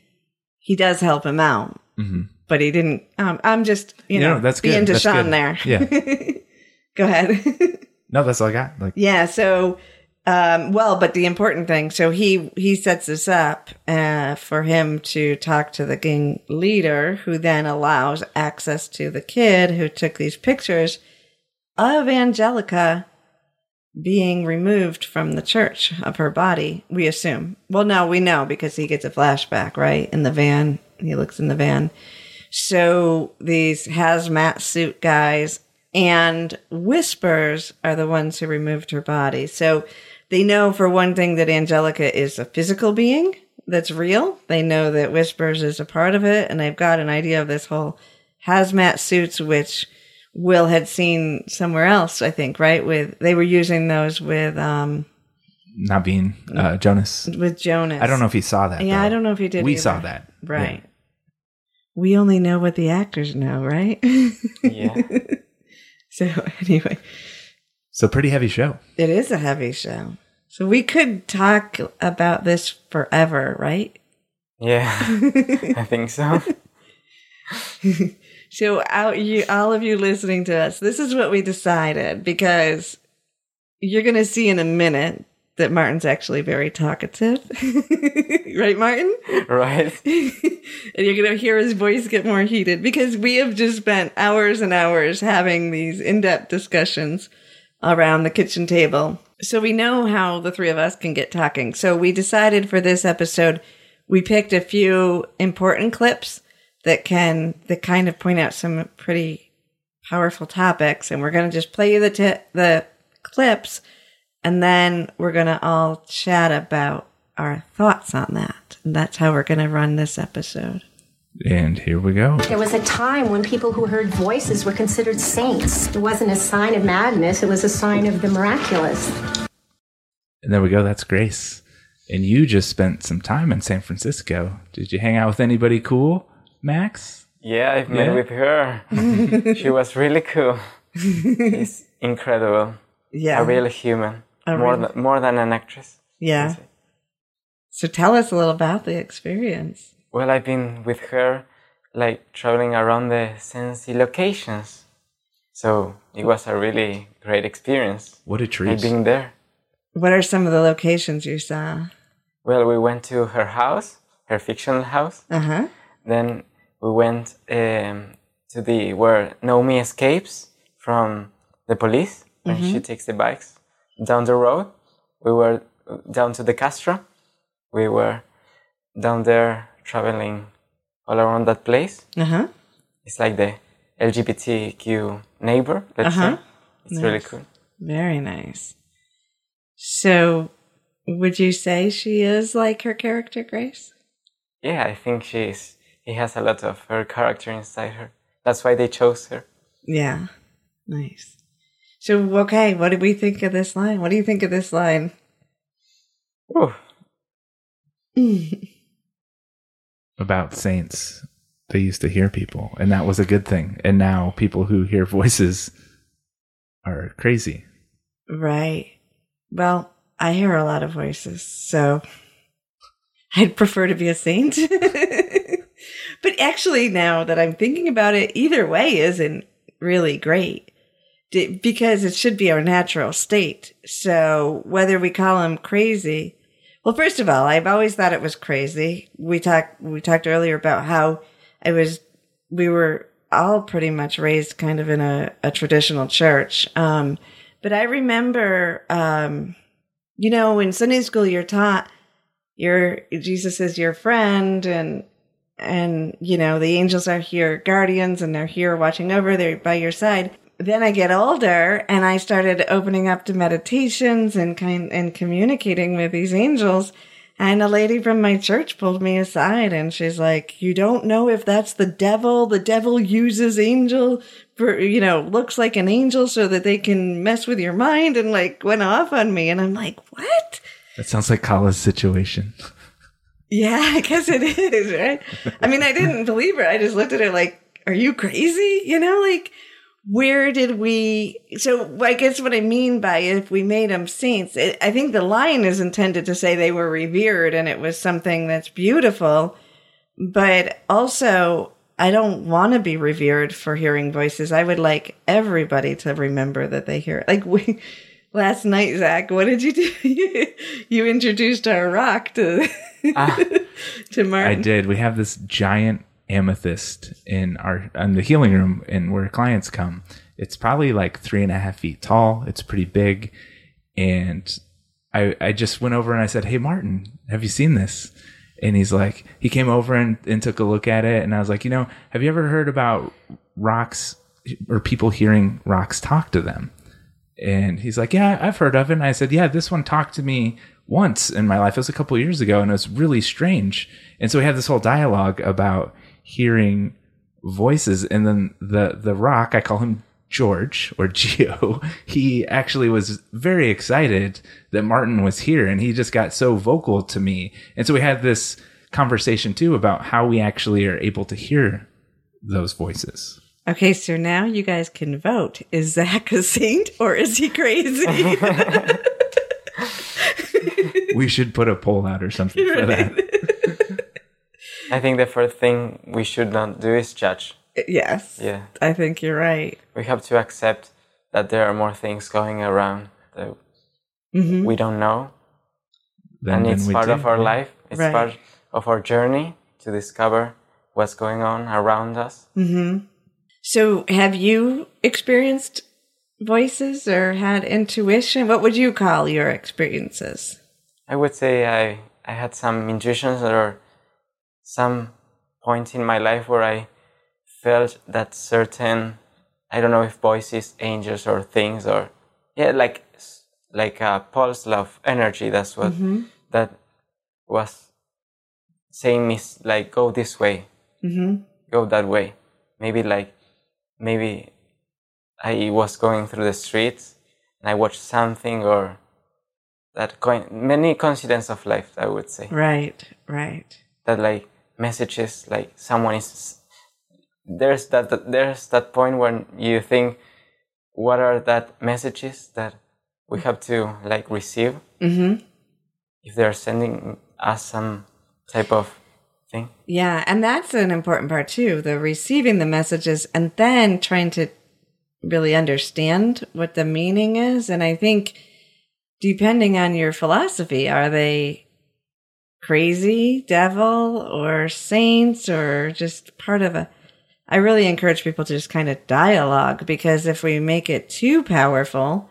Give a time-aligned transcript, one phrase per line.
[0.65, 2.29] he does help him out, Mhm.
[2.49, 3.03] but he didn't.
[3.19, 4.95] Um, I'm just you No, know that's being good.
[4.95, 5.33] That's Deshaun good.
[5.33, 5.59] there.
[5.65, 6.33] Yeah.
[6.97, 7.79] Go ahead.
[8.11, 8.75] No, that's all I got.
[8.79, 9.27] Like, Yeah.
[9.27, 9.77] So,
[10.25, 15.01] um, well, but the important thing, so he, he sets this up, uh, for him
[15.01, 20.17] to talk to the gang leader who then allows access to the kid who took
[20.19, 21.01] these pictures
[21.77, 23.05] of Angelica
[24.01, 27.57] being removed from the church of her body, we assume.
[27.69, 30.09] Well, no, we know because he gets a flashback, right?
[30.13, 30.79] In the van.
[30.99, 31.91] He looks in the van.
[32.51, 35.61] So these hazmat suit guys
[35.93, 39.47] and Whispers are the ones who removed her body.
[39.47, 39.87] So
[40.29, 44.39] they know for one thing that Angelica is a physical being that's real.
[44.49, 47.49] They know that Whispers is a part of it, and they've got an idea of
[47.49, 47.99] this whole
[48.47, 49.87] hazmat suits, which
[50.35, 52.85] Will had seen somewhere else, I think, right?
[52.85, 55.07] With they were using those with um
[55.77, 57.27] not being uh, Jonas.
[57.39, 58.03] with Jonas.
[58.03, 58.81] I don't know if he saw that.
[58.83, 59.07] Yeah, though.
[59.07, 59.65] I don't know if he did.
[59.65, 59.81] We either.
[59.81, 60.33] saw that.
[60.43, 60.83] Right.
[60.85, 60.91] Yeah.
[61.97, 63.99] We only know what the actors know, right?
[64.63, 64.95] Yeah.
[66.11, 66.27] so
[66.61, 66.99] anyway,
[67.93, 68.79] So pretty heavy show.
[68.97, 70.17] it is a heavy show.
[70.49, 73.97] So we could talk about this forever, right?
[74.61, 74.93] Yeah.
[75.77, 76.41] I think so.
[78.55, 82.97] So out you all of you listening to us, this is what we decided because
[83.81, 85.25] you're going to see in a minute
[85.57, 87.41] that Martin's actually very talkative.
[88.57, 89.13] right, Martin?
[89.49, 90.01] right?
[90.07, 90.53] and
[90.95, 94.61] you're going to hear his voice get more heated because we have just spent hours
[94.61, 97.29] and hours having these in-depth discussions
[97.83, 99.19] around the kitchen table.
[99.43, 101.75] So we know how the three of us can get talking.
[101.75, 103.61] So we decided for this episode,
[104.07, 106.41] we picked a few important clips
[106.85, 109.51] that can that kind of point out some pretty
[110.09, 112.87] powerful topics, and we're going to just play you the t- the
[113.23, 113.81] clips,
[114.43, 118.77] and then we're going to all chat about our thoughts on that.
[118.85, 120.83] And that's how we're going to run this episode.
[121.45, 122.37] And here we go.
[122.39, 125.89] There was a time when people who heard voices were considered saints.
[125.89, 129.11] It wasn't a sign of madness, it was a sign of the miraculous.
[130.43, 130.85] And there we go.
[130.85, 131.63] That's Grace.
[132.09, 134.61] And you just spent some time in San Francisco.
[134.73, 136.29] Did you hang out with anybody cool,
[136.65, 137.27] Max?
[137.41, 138.15] Yeah, I've met Yeah?
[138.15, 139.55] with her.
[139.61, 140.59] she was really cool.
[140.97, 142.75] She's incredible.
[143.13, 143.41] Yeah.
[143.41, 144.23] A real human.
[144.47, 145.99] A more real- than more than an actress.
[146.21, 146.57] yeah.
[147.71, 149.95] So tell us a little about the experience.
[150.13, 151.45] Well, I've been with her,
[151.93, 154.85] like traveling around the Sense8 locations.
[155.53, 158.21] So it was a really great experience.
[158.25, 158.81] What a treat.
[158.81, 159.33] being there.
[159.93, 161.87] What are some of the locations you saw?
[162.45, 165.25] Well, we went to her house, her fictional house.
[165.29, 165.67] Uh huh.
[166.07, 166.45] Then
[166.85, 167.97] we went um,
[168.53, 170.35] to the where Nomi escapes
[170.85, 171.33] from
[171.69, 173.49] the police when she takes the bikes
[174.09, 174.67] down the road.
[175.25, 175.63] We were
[176.19, 176.95] down to the Castro.
[177.73, 178.23] We were
[179.05, 180.47] down there traveling
[181.09, 182.05] all around that place.
[182.17, 182.47] Uh huh.
[183.07, 183.55] It's like the
[184.01, 185.85] LGBTQ neighbor.
[185.97, 186.37] Let's Uh-huh.
[186.37, 186.43] say
[186.87, 187.45] it's really cool.
[187.81, 188.75] Very nice.
[189.77, 190.51] So,
[191.07, 193.93] would you say she is like her character, Grace?
[194.63, 195.74] Yeah, I think she's.
[196.05, 198.13] He has a lot of her character inside her.
[198.45, 199.45] That's why they chose her.
[199.87, 200.27] Yeah.
[200.87, 201.37] Nice.
[201.99, 204.01] So, okay, what did we think of this line?
[204.01, 205.13] What do you think of this line?
[206.57, 206.75] Ooh.
[210.19, 211.27] about saints.
[211.71, 213.81] They used to hear people, and that was a good thing.
[213.83, 215.71] And now people who hear voices
[216.85, 217.65] are crazy.
[218.29, 218.93] Right.
[219.51, 222.03] Well, I hear a lot of voices, so
[223.37, 224.59] I'd prefer to be a saint.
[226.23, 229.45] but actually, now that I'm thinking about it, either way isn't
[229.81, 230.71] really great
[231.31, 233.75] because it should be our natural state.
[233.85, 236.37] So whether we call them crazy,
[236.85, 239.11] well, first of all, I've always thought it was crazy.
[239.17, 241.23] We talked, we talked earlier about how
[241.65, 242.01] it was,
[242.51, 246.69] we were all pretty much raised kind of in a, a traditional church.
[246.77, 247.19] Um,
[247.63, 249.57] but I remember, um,
[250.17, 251.91] you know, in Sunday school, you're taught
[252.57, 255.05] your Jesus is your friend and,
[255.59, 259.75] and, you know, the angels are here guardians and they're here watching over, they're by
[259.75, 260.37] your side.
[260.59, 265.97] Then I get older and I started opening up to meditations and kind and communicating
[265.97, 266.93] with these angels.
[267.37, 271.29] And a lady from my church pulled me aside and she's like, you don't know
[271.29, 272.47] if that's the devil.
[272.47, 274.23] The devil uses angel
[274.55, 278.17] for, you know, looks like an angel so that they can mess with your mind
[278.17, 279.51] and like went off on me.
[279.51, 280.61] And I'm like, what?
[280.97, 282.55] That sounds like Kala's situation.
[283.55, 285.23] Yeah, I guess it is, right?
[285.63, 286.67] I mean, I didn't believe her.
[286.67, 288.83] I just looked at her like, are you crazy?
[288.85, 289.53] You know, like,
[290.11, 291.39] where did we?
[291.57, 295.13] So I guess what I mean by if we made them saints, it, I think
[295.13, 299.57] the line is intended to say they were revered and it was something that's beautiful.
[300.19, 304.51] But also, I don't want to be revered for hearing voices.
[304.51, 307.29] I would like everybody to remember that they hear it.
[307.29, 307.79] Like we,
[308.35, 310.47] last night, Zac, what did you do?
[310.91, 312.69] you introduced our rock to
[313.17, 313.39] ah,
[314.11, 314.59] to Martin.
[314.59, 314.87] I did.
[314.87, 320.03] We have this giant amethyst in our in the healing room and where clients come.
[320.37, 322.45] It's probably like three and a half feet tall.
[322.47, 323.33] It's pretty big.
[323.97, 324.59] And
[325.15, 328.11] I I just went over and I said, Hey Martin, have you seen this?
[328.63, 331.39] And he's like, he came over and, and took a look at it and I
[331.39, 333.13] was like, you know, have you ever heard about
[333.57, 334.17] rocks
[334.69, 336.71] or people hearing rocks talk to them?
[337.43, 338.95] And he's like, Yeah, I've heard of it.
[338.95, 341.75] And I said, Yeah, this one talked to me once in my life.
[341.75, 343.89] It was a couple years ago and it was really strange.
[344.21, 346.95] And so we had this whole dialogue about hearing
[347.43, 348.05] voices.
[348.05, 353.71] And then the, the rock, I call him George or Geo, he actually was very
[353.71, 354.41] excited
[354.73, 357.53] that Martin was here and he just got so vocal to me.
[357.77, 358.57] And so we had this
[358.93, 361.89] conversation too about how we actually are able to hear
[362.43, 363.41] those voices.
[363.67, 365.63] Okay, so now you guys can vote.
[365.73, 368.07] Is Zac a saint or is he crazy?
[371.15, 373.13] we should put a poll out or something for that.
[374.91, 377.55] I think the first thing we should not do is judge.
[377.89, 378.39] yes.
[378.43, 378.63] Yeah.
[378.83, 379.79] I think you're right.
[379.95, 380.91] We have to accept
[381.33, 383.55] that there are more things going around that
[384.35, 384.65] Mm-hmm.
[384.65, 385.31] we don't know.
[386.43, 387.43] Then- and then it's part do, of our yeah.
[387.43, 387.71] life.
[387.89, 388.13] It's Right.
[388.13, 388.37] part
[388.73, 390.55] of our journey to discover
[390.93, 392.49] what's going on around us.
[392.57, 393.07] Mm-hmm.
[393.67, 395.81] So, have you experienced
[396.39, 398.47] voices or had intuition?
[398.47, 400.61] What would you call your experiences?
[401.09, 403.81] I would say I, I had some intuitions or
[404.63, 405.15] some
[405.63, 406.89] points in my life where I
[407.47, 409.19] felt that certain,
[409.71, 412.11] I don't know if voices, angels, or things, or
[412.57, 413.03] yeah, like
[413.73, 415.49] like a pulse of energy.
[415.49, 415.95] That's what
[416.51, 416.71] that
[417.49, 417.93] was
[418.91, 420.67] saying me like go this way,
[421.03, 421.45] Mm-hmm.
[421.71, 422.35] go that way.
[422.79, 423.35] Maybe like
[423.99, 424.51] maybe
[425.43, 427.15] I was going through the streets
[427.61, 428.99] and I watched something or
[429.95, 433.67] that coin many coincidence of life I would say Right, right.
[434.07, 436.59] that like messages like someone is
[437.47, 440.19] there's that, that there's that point when you think
[440.93, 442.75] what are that messages that
[443.29, 445.45] we have to like receive Mm-hmm.
[446.23, 448.07] if they're sending us some
[448.51, 448.99] type of
[449.55, 454.31] thing Yeah, and that's an important part too, the receiving the messages and then trying
[454.31, 454.49] to
[455.23, 457.71] really understand what the meaning is.
[457.71, 458.35] And I think
[459.21, 461.67] depending on your philosophy, are they
[462.63, 466.89] crazy, devil, or saints, or just part of a
[467.47, 471.43] I really encourage people to just kind of dialogue because if we make it too
[471.43, 472.31] powerful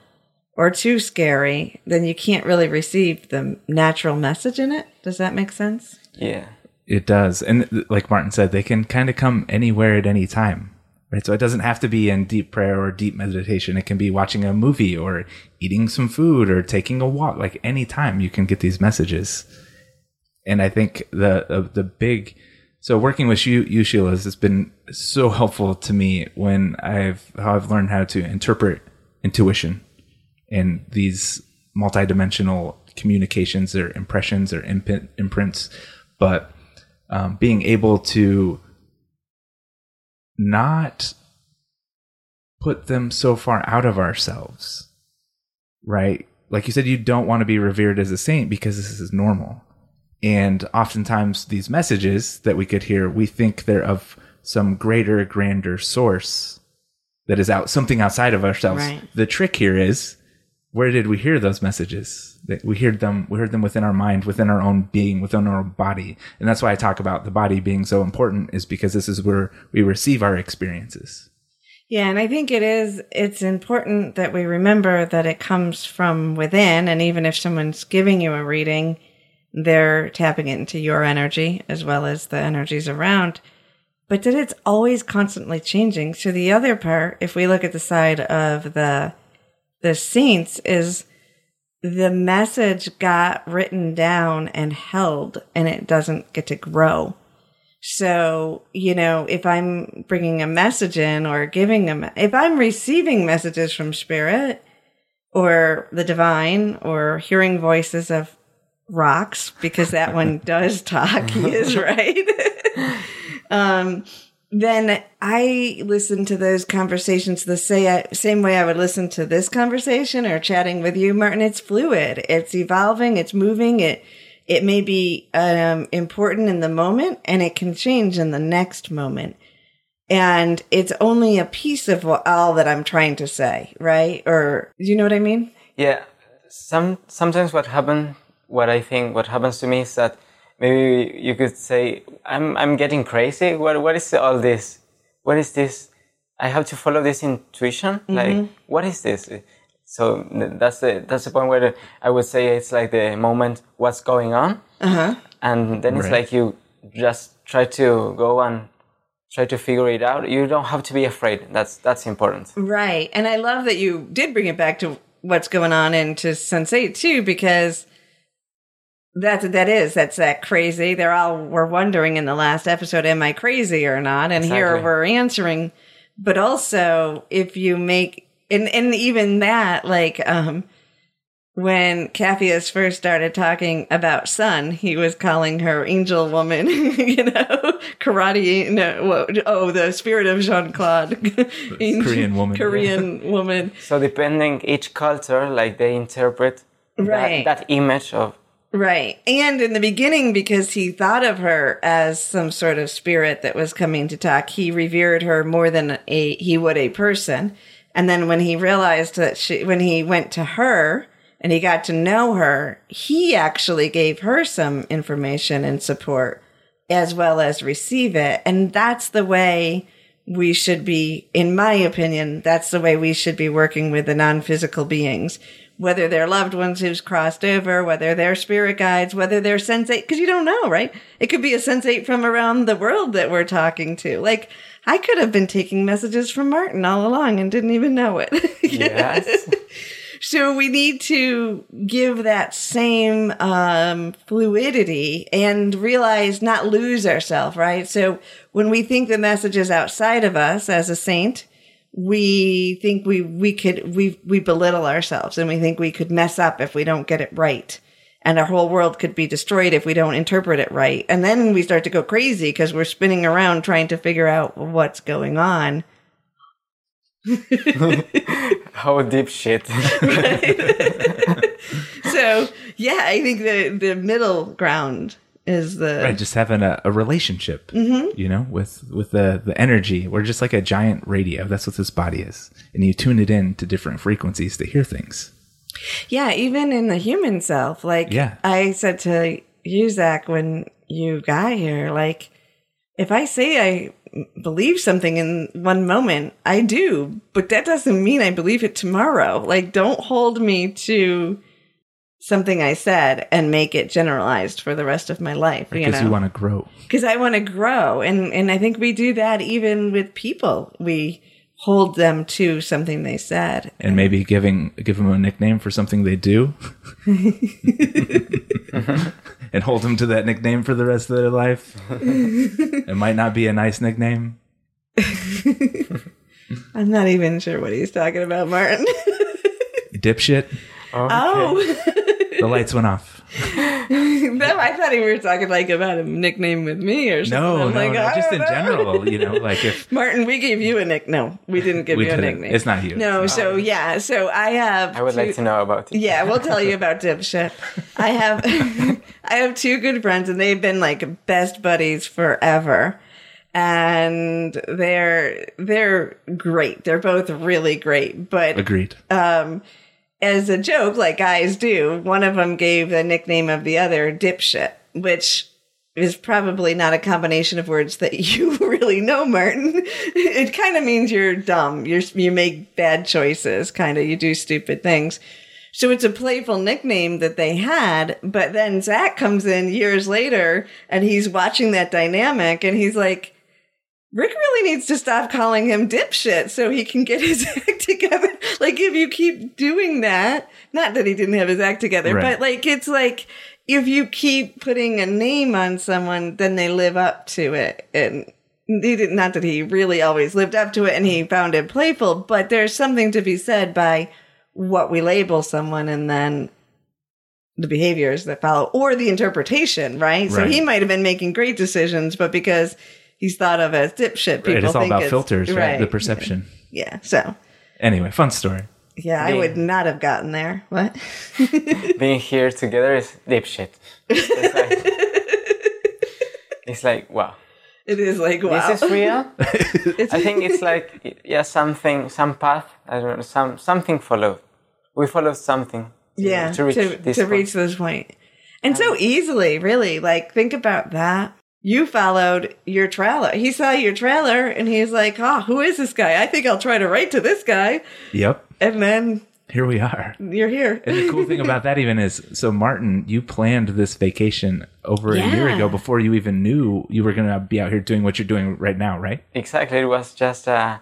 [0.58, 4.88] or too scary, then you can't really receive the natural message in it.
[5.04, 6.00] Does that make sense?
[6.16, 6.46] yeah
[6.86, 7.41] It does.
[7.41, 10.72] And like Martin said, they can kind of come anywhere at any time.
[11.12, 11.24] Right.
[11.24, 13.78] So it doesn't have to be in deep prayer or deep meditation.
[13.78, 15.26] It can be watching a movie or
[15.60, 17.38] eating some food or taking a walk.
[17.38, 19.46] Like any time you can get these messages.
[20.48, 22.36] And I think the, the, the big,
[22.80, 27.56] so working with you, you Sheila, has been so helpful to me when I've, how
[27.56, 28.82] I've learned how to interpret
[29.24, 29.86] intuition
[30.52, 31.43] and these
[31.78, 35.69] multidimensional communications or impressions or imp- imprints,
[36.17, 36.52] but
[37.10, 38.60] um, being able to
[40.38, 41.13] not
[42.62, 44.89] put them so far out of ourselves,
[45.86, 46.28] right?
[46.50, 49.12] Like you said, you don't want to be revered as a saint because this is
[49.12, 49.62] normal.
[50.22, 55.78] And oftentimes, these messages that we could hear, we think they're of some greater, grander
[55.78, 56.62] source
[57.28, 58.84] that is out something outside of ourselves.
[58.84, 59.02] Right.
[59.13, 60.16] The trick here is
[60.74, 62.40] where did we hear those messages?
[62.64, 65.60] We heard them, we heard them within our mind, within our own being, within our
[65.60, 66.18] own body.
[66.40, 69.22] And that's why I talk about the body being so important is because this is
[69.22, 71.30] where we receive our experiences.
[71.90, 76.34] Yeah, and I think it is it's important that we remember that it comes from
[76.34, 78.98] within and even if someone's giving you a reading,
[79.54, 83.42] they're tapping into your energy as well as the energies around.
[84.08, 86.16] But that it's always constantly changing.
[86.16, 89.14] So the other part, if we look at the side of the
[89.84, 91.06] the saints is
[91.84, 97.13] the message got written down and held and it doesn't get to grow.
[97.82, 103.26] So, you know, if I'm bringing a message in or giving them, if I'm receiving
[103.26, 104.63] messages from spirit
[105.34, 108.38] or the divine or hearing voices of
[108.89, 112.26] rocks, because that one does talk, he is right.
[113.52, 114.06] um,
[114.54, 119.50] then I listen to those conversations the say, same way I would listen to this
[119.50, 121.42] conversation or chatting with you, Martin.
[121.42, 122.24] It's fluid.
[122.30, 123.18] It's evolving.
[123.18, 123.80] It's moving.
[123.80, 124.06] It,
[124.46, 128.92] it may be um, important in the moment and it can change in the next
[128.92, 129.38] moment.
[130.10, 134.22] And it's only a piece of all that I'm trying to say, right?
[134.28, 135.52] Or do you know what I mean?
[135.78, 136.04] Yeah,
[136.50, 138.16] some sometimes what happen,
[138.48, 140.18] what I think, what happens to me is that
[140.63, 141.84] maybe you could say,
[142.26, 143.49] "I'm I'm getting crazy.
[143.63, 144.80] What what is all this?
[145.28, 145.89] What is this?
[146.39, 147.93] I have to follow this intuition.
[147.95, 148.15] Mm-hmm.
[148.19, 149.21] Like, what is this?"
[149.86, 150.04] So
[150.62, 154.34] that's the that's the point where I would say it's like the moment, what's going
[154.34, 155.15] on, uh-huh.
[155.41, 156.56] and then it's like you
[156.95, 158.56] just try to go and
[159.34, 160.30] try to figure it out.
[160.30, 161.39] You don't have to be afraid.
[161.52, 162.54] That's that's important.
[162.56, 163.10] Right.
[163.13, 166.95] And I love that you did bring it back to what's going on into Sense8
[166.95, 167.86] too, because
[169.15, 170.93] that's that is that's that crazy.
[170.95, 174.32] They're all were wondering in the last episode, am I crazy or not?
[174.32, 175.71] And here we're answering.
[176.17, 180.63] But also if you make and and even that, like um
[181.56, 187.80] when Capheus first started talking about Sun, he was calling her angel woman, you know,
[187.99, 191.15] karate, no, what- oh, the spirit of Jean Claude.
[191.80, 192.58] Korean woman.
[192.58, 193.71] Korean woman.
[193.80, 196.63] So depending each culture, like they interpret
[196.97, 197.43] Right.
[197.45, 198.36] that, that image of
[198.74, 199.22] Right.
[199.28, 203.56] And in the beginning, because he thought of her as some sort of spirit that
[203.56, 207.56] was coming to talk, he revered her more than a, he would a person.
[207.94, 211.06] And then when he realized that she, when he went to her
[211.40, 216.42] and he got to know her, he actually gave her some information and support
[216.90, 218.42] as well as receive it.
[218.44, 219.88] And that's the way
[220.26, 224.16] we should be, in my opinion, that's the way we should be working with the
[224.16, 225.38] non-physical beings.
[225.84, 230.17] Whether they're loved ones who's crossed over, whether they're spirit guides, whether they're sensate, because
[230.17, 230.93] you don't know, right?
[231.19, 234.19] It could be a sensate from around the world that we're talking to.
[234.22, 234.50] Like,
[234.86, 238.34] I could have been taking messages from Martin all along and didn't even know it.
[238.63, 239.50] Yes.
[240.26, 247.86] So we need to give that same um, fluidity and realize not lose ourselves, right?
[247.89, 248.19] So
[248.54, 251.46] when we think the message is outside of us as a saint,
[251.95, 256.39] we think we we could we we belittle ourselves and we think we could mess
[256.39, 257.79] up if we don't get it right.
[258.23, 261.06] And our whole world could be destroyed if we don't interpret it right.
[261.10, 264.58] And then we start to go crazy because we're spinning around trying to figure out
[264.58, 265.84] what's going on.
[268.73, 269.67] How deep shit.
[272.06, 276.91] so yeah, I think the the middle ground is the Right, just having a, a
[276.91, 278.17] relationship, mm-hmm.
[278.19, 280.08] you know, with with the the energy.
[280.08, 281.45] We're just like a giant radio.
[281.45, 284.84] That's what this body is, and you tune it in to different frequencies to hear
[284.84, 285.32] things.
[286.10, 286.32] yeah.
[286.32, 288.36] Even in the human self, like Yeah.
[288.43, 292.29] I said to you, Zac, when you got here, like
[292.97, 293.93] if I say I
[294.41, 299.39] believe something in one moment, I do, but that doesn't mean I believe it tomorrow.
[299.39, 301.39] Like, don't hold me to
[302.26, 305.68] something I said and make it generalized for the rest of my life.
[305.72, 306.04] You Because know?
[306.08, 306.68] you want to grow.
[306.84, 310.74] because I want to grow, and and I think we do that even with people.
[310.80, 311.22] We
[311.56, 313.72] hold them to something they said.
[313.80, 316.54] and maybe giving give them a nickname for something they do
[319.54, 323.34] and hold them to that nickname for the rest of their life it might not
[323.34, 324.38] be a nice nickname
[326.76, 328.86] I'm not even sure what he's talking about, Martin.
[329.96, 330.54] dipshit
[330.94, 331.74] oh,
[332.43, 333.21] the lights went off
[333.89, 337.41] no, I thought he were talking like about a nickname with me or something.
[337.41, 338.45] no I'm no, like, no just don't in know.
[338.47, 341.08] general you know like if Martin, we gave you a nick.
[341.08, 342.36] No, we didn't give We you a didn't.
[342.41, 342.53] nickname.
[342.56, 342.95] It's not you.
[342.95, 344.95] No, It's so yeah, so I have.
[344.95, 345.97] I would like to know about it.
[345.97, 347.51] Yeah, we'll tell you about dipshit.
[347.97, 348.41] I have
[349.25, 352.99] I have two good friends and they've been like best buddies forever.
[353.56, 356.84] And they're they're great.
[356.84, 358.29] They're both really great.
[358.29, 359.62] But agreed um,
[360.24, 364.16] as a joke, like guys do, one of them gave the nickname of the other
[364.16, 365.50] dipshit, which
[365.96, 369.74] is probably not a combination of words that you really know, Martin.
[370.16, 371.86] It kind of means you're dumb.
[371.86, 374.06] You're, you make bad choices, kind of.
[374.06, 375.20] You do stupid things.
[375.74, 380.68] So it's a playful nickname that they had, but then Zac comes in years later
[380.88, 383.36] and he's watching that dynamic and he's like,
[384.14, 388.33] Rick really needs to stop calling him dipshit so he can get his act together.
[388.63, 392.21] Like, if you keep doing that, not that he didn't have his act together, Right.
[392.21, 393.28] but like, it's like,
[393.67, 397.88] if you keep putting a name on someone, then they live up to it.
[397.93, 398.32] And
[398.65, 401.67] he did, not that he really always lived up to it and he found it
[401.67, 404.10] playful, but there's something to be said by
[404.54, 406.49] what we label someone and then
[407.58, 410.32] the behaviors that follow or the interpretation, right?
[410.32, 412.76] So he might have been making great decisions, but because
[413.17, 415.91] he's thought of as dipshit, people right it's all about filters right, the right.
[415.91, 416.99] perception Yeah.
[417.02, 417.36] So
[417.84, 418.63] anyway fun story
[418.96, 420.63] yeah, I would not have gotten there.
[420.69, 420.96] What?
[422.00, 423.69] Being here together is dipshit.
[424.08, 424.82] It's like,
[426.67, 427.36] it's like wow.
[427.86, 428.67] It is like wow.
[428.67, 429.32] This is real.
[429.39, 432.69] I think it's like yeah, something, some path.
[432.88, 434.39] I don't know, some something followed.
[434.96, 435.86] We followed something.
[435.86, 437.32] to- yeah to reach to, this to point.
[437.32, 438.15] reach this point
[438.62, 443.32] and so easily really like think about that you followed your trailer.
[443.32, 446.21] He saw your trailer and he's like oh who is this guy?
[446.21, 447.82] I think i'll try to write to this guy.
[448.12, 448.45] Yep.
[448.62, 450.15] And then here we are.
[450.19, 450.82] You're here.
[450.84, 455.13] And the cool thing about that even is, so Martin, you planned this vacation over
[455.13, 458.02] a year ago before you even knew you were going to be out here doing
[458.02, 459.23] what you're doing right now, right?
[459.34, 459.80] Exactly.
[459.80, 460.80] It was just uh,